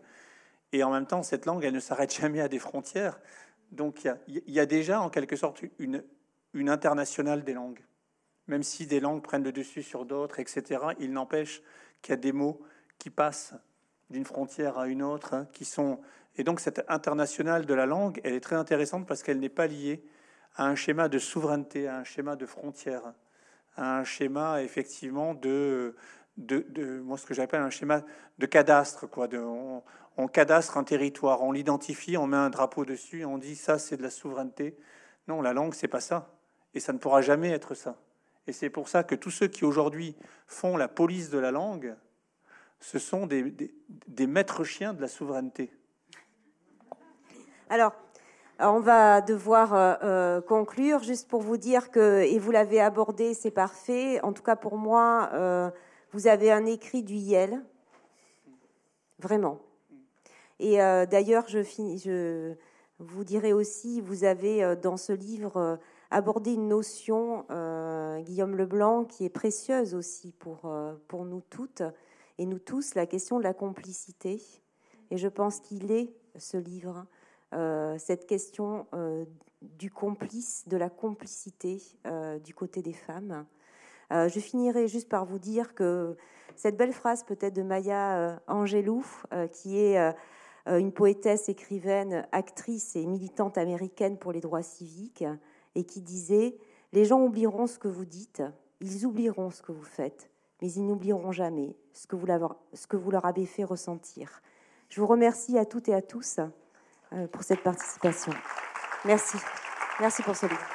et 0.74 0.84
en 0.84 0.91
même 0.91 1.05
temps, 1.05 1.24
cette 1.24 1.45
langue, 1.45 1.63
elle 1.63 1.74
ne 1.74 1.80
s'arrête 1.80 2.13
jamais 2.13 2.41
à 2.41 2.47
des 2.47 2.59
frontières. 2.59 3.19
Donc 3.71 4.07
il 4.28 4.41
y, 4.47 4.59
a, 4.59 4.65
déjà 4.65 5.01
en 5.01 5.09
quelque 5.09 5.36
sorte 5.36 5.61
une, 5.80 6.03
internationale 6.53 7.43
des 7.43 7.53
langues. 7.53 7.84
Même 8.47 8.63
si 8.63 8.88
des 8.88 8.99
langues 8.99 9.21
prennent 9.21 9.43
le 9.43 9.51
dessus 9.51 9.84
sur 9.84 10.05
d'autres, 10.05 10.39
etc., 10.39 10.82
il 10.99 11.13
n'empêche 11.13 11.61
qu'il 12.01 12.11
y 12.11 12.17
a 12.17 12.17
des 12.17 12.34
mots 12.34 12.61
qui 12.97 13.09
passent 13.09 13.53
d'une 14.09 14.26
frontière 14.26 14.78
à 14.78 14.88
une 14.88 15.01
autre, 15.01 15.34
hein, 15.34 15.47
qui 15.53 15.63
sont... 15.63 16.01
Et 16.36 16.43
donc 16.43 16.59
cette 16.59 16.84
internationale 16.88 17.65
de 17.65 17.74
la 17.74 17.86
langue, 17.86 18.19
elle 18.24 18.34
est 18.34 18.39
très 18.39 18.55
intéressante 18.55 19.07
parce 19.07 19.24
qu'elle 19.24 19.39
n'est 19.39 19.49
pas 19.49 19.67
liée 19.67 20.03
à 20.55 20.67
un 20.67 20.76
schéma 20.76 21.07
de 21.07 21.19
souveraineté, 21.19 21.88
à 21.88 21.97
un 21.97 22.03
schéma 22.03 22.36
de 22.36 22.45
frontière, 22.45 23.13
à 23.76 23.99
un 23.99 24.03
schéma 24.03 24.61
effectivement 24.63 25.36
de, 25.36 25.95
de, 26.38 27.01
moi 27.01 27.17
ce 27.17 27.25
que 27.25 27.34
j'appelle 27.34 27.61
un 27.61 27.69
schéma 27.69 28.01
de 28.39 28.45
cadastre, 28.45 29.07
quoi. 29.07 29.27
De, 29.27 29.39
on 30.17 30.27
cadastre 30.27 30.77
un 30.77 30.84
territoire, 30.84 31.41
on 31.41 31.51
l'identifie, 31.51 32.17
on 32.17 32.27
met 32.27 32.38
un 32.38 32.49
drapeau 32.49 32.86
dessus, 32.86 33.25
on 33.25 33.38
dit 33.38 33.55
ça 33.55 33.79
c'est 33.79 33.97
de 33.97 34.03
la 34.03 34.09
souveraineté. 34.09 34.77
Non, 35.27 35.41
la 35.41 35.53
langue 35.53 35.73
c'est 35.73 35.88
pas 35.88 36.01
ça, 36.01 36.34
et 36.73 36.79
ça 36.79 36.93
ne 36.93 36.97
pourra 36.97 37.21
jamais 37.21 37.49
être 37.49 37.73
ça. 37.73 37.97
Et 38.47 38.51
c'est 38.51 38.69
pour 38.69 38.89
ça 38.89 39.03
que 39.03 39.15
tous 39.15 39.31
ceux 39.31 39.47
qui 39.47 39.65
aujourd'hui 39.65 40.15
font 40.47 40.75
la 40.75 40.88
police 40.88 41.29
de 41.29 41.39
la 41.39 41.51
langue, 41.51 41.95
ce 42.79 42.99
sont 42.99 43.25
des, 43.25 43.43
des, 44.07 44.27
maîtres 44.27 44.65
chiens 44.65 44.93
de 44.93 45.01
la 45.01 45.07
souveraineté. 45.07 45.71
Alors, 47.69 47.93
on 48.59 48.81
va 48.81 49.21
devoir 49.21 49.73
euh, 49.73 49.93
euh, 50.03 50.41
conclure 50.41 50.99
juste 50.99 51.29
pour 51.29 51.41
vous 51.41 51.55
dire 51.55 51.89
que, 51.91 52.21
et 52.23 52.38
vous 52.39 52.51
l'avez 52.51 52.81
abordé, 52.81 53.34
c'est 53.34 53.51
parfait. 53.51 54.19
En 54.21 54.34
tout 54.34 54.43
cas 54.43 54.57
pour 54.57 54.77
moi, 54.77 55.29
euh, 55.34 55.71
vous 56.14 56.28
avez 56.28 56.51
un 56.51 56.66
écrit 56.68 57.01
du 57.01 57.16
YEL, 57.16 57.59
vraiment. 59.18 59.59
Et 60.59 60.80
euh, 60.82 61.07
d'ailleurs, 61.07 61.45
je, 61.47 62.53
vous 62.99 63.24
dirai 63.24 63.51
aussi, 63.51 63.99
vous 63.99 64.24
avez 64.24 64.64
euh, 64.64 64.76
dans 64.76 64.95
ce 64.95 65.11
livre 65.11 65.57
euh, 65.57 65.76
abordé 66.11 66.53
une 66.53 66.68
notion, 66.68 67.45
Guillaume 68.22 68.55
Leblanc, 68.55 69.05
qui 69.05 69.26
est 69.26 69.30
précieuse 69.30 69.95
aussi 69.95 70.32
pour, 70.34 70.72
pour 71.07 71.26
nous 71.26 71.41
toutes 71.49 71.82
et 72.38 72.45
nous 72.45 72.59
tous, 72.59 72.93
la 72.93 73.07
question 73.07 73.39
de 73.39 73.43
la 73.43 73.55
complicité. 73.55 74.39
Et 75.09 75.18
je 75.18 75.28
pense 75.28 75.59
qu'il 75.59 75.91
est, 75.91 76.14
ce 76.38 76.57
livre, 76.57 77.07
cette 77.97 78.28
question 78.28 78.86
du 79.64 79.89
complice, 79.89 80.68
de 80.68 80.78
la 80.78 80.91
complicité 80.91 81.82
du 82.43 82.53
côté 82.53 82.84
des 82.84 82.93
femmes. 82.93 83.47
Je 84.14 84.39
finirai 84.39 84.88
juste 84.88 85.09
par 85.09 85.26
vous 85.26 85.39
dire 85.39 85.74
que 85.74 86.16
cette 86.55 86.78
belle 86.78 86.93
phrase 86.93 87.24
peut-être 87.24 87.55
de 87.55 87.64
Maya 87.64 88.39
Angelou, 88.47 89.03
qui 89.51 89.80
est 89.80 90.14
euh, 90.68 90.80
une 90.80 90.93
poétesse, 90.93 91.49
écrivaine, 91.49 92.26
actrice 92.32 92.95
et 92.95 93.05
militante 93.05 93.57
américaine 93.57 94.18
pour 94.18 94.32
les 94.32 94.39
droits 94.39 94.64
civiques, 94.64 95.26
et 95.76 95.84
qui 95.84 96.01
disait 96.01 96.55
Les 96.93 97.05
gens 97.05 97.22
oublieront 97.22 97.68
ce 97.68 97.80
que 97.80 97.88
vous 97.88 98.05
dites, 98.05 98.43
ils 98.80 99.05
oublieront 99.05 99.49
ce 99.49 99.61
que 99.61 99.72
vous 99.72 99.84
faites, 99.84 100.30
mais 100.61 100.72
ils 100.72 100.86
n'oublieront 100.86 101.32
jamais 101.32 101.76
ce 101.91 102.07
que, 102.07 102.16
vous 102.16 102.28
ce 102.74 102.88
que 102.88 102.97
vous 102.97 103.11
leur 103.11 103.26
avez 103.26 103.45
fait 103.45 103.64
ressentir. 103.64 104.41
Je 104.89 105.01
vous 105.01 105.07
remercie 105.07 105.57
à 105.57 105.66
toutes 105.66 105.89
et 105.89 105.93
à 105.93 106.01
tous 106.01 106.39
euh, 107.11 107.28
pour 107.28 107.43
cette 107.43 107.61
participation. 107.61 108.32
Merci. 109.05 109.38
Merci 109.99 110.24
pour 110.24 110.36
ce 110.36 110.45
livre. 110.45 110.72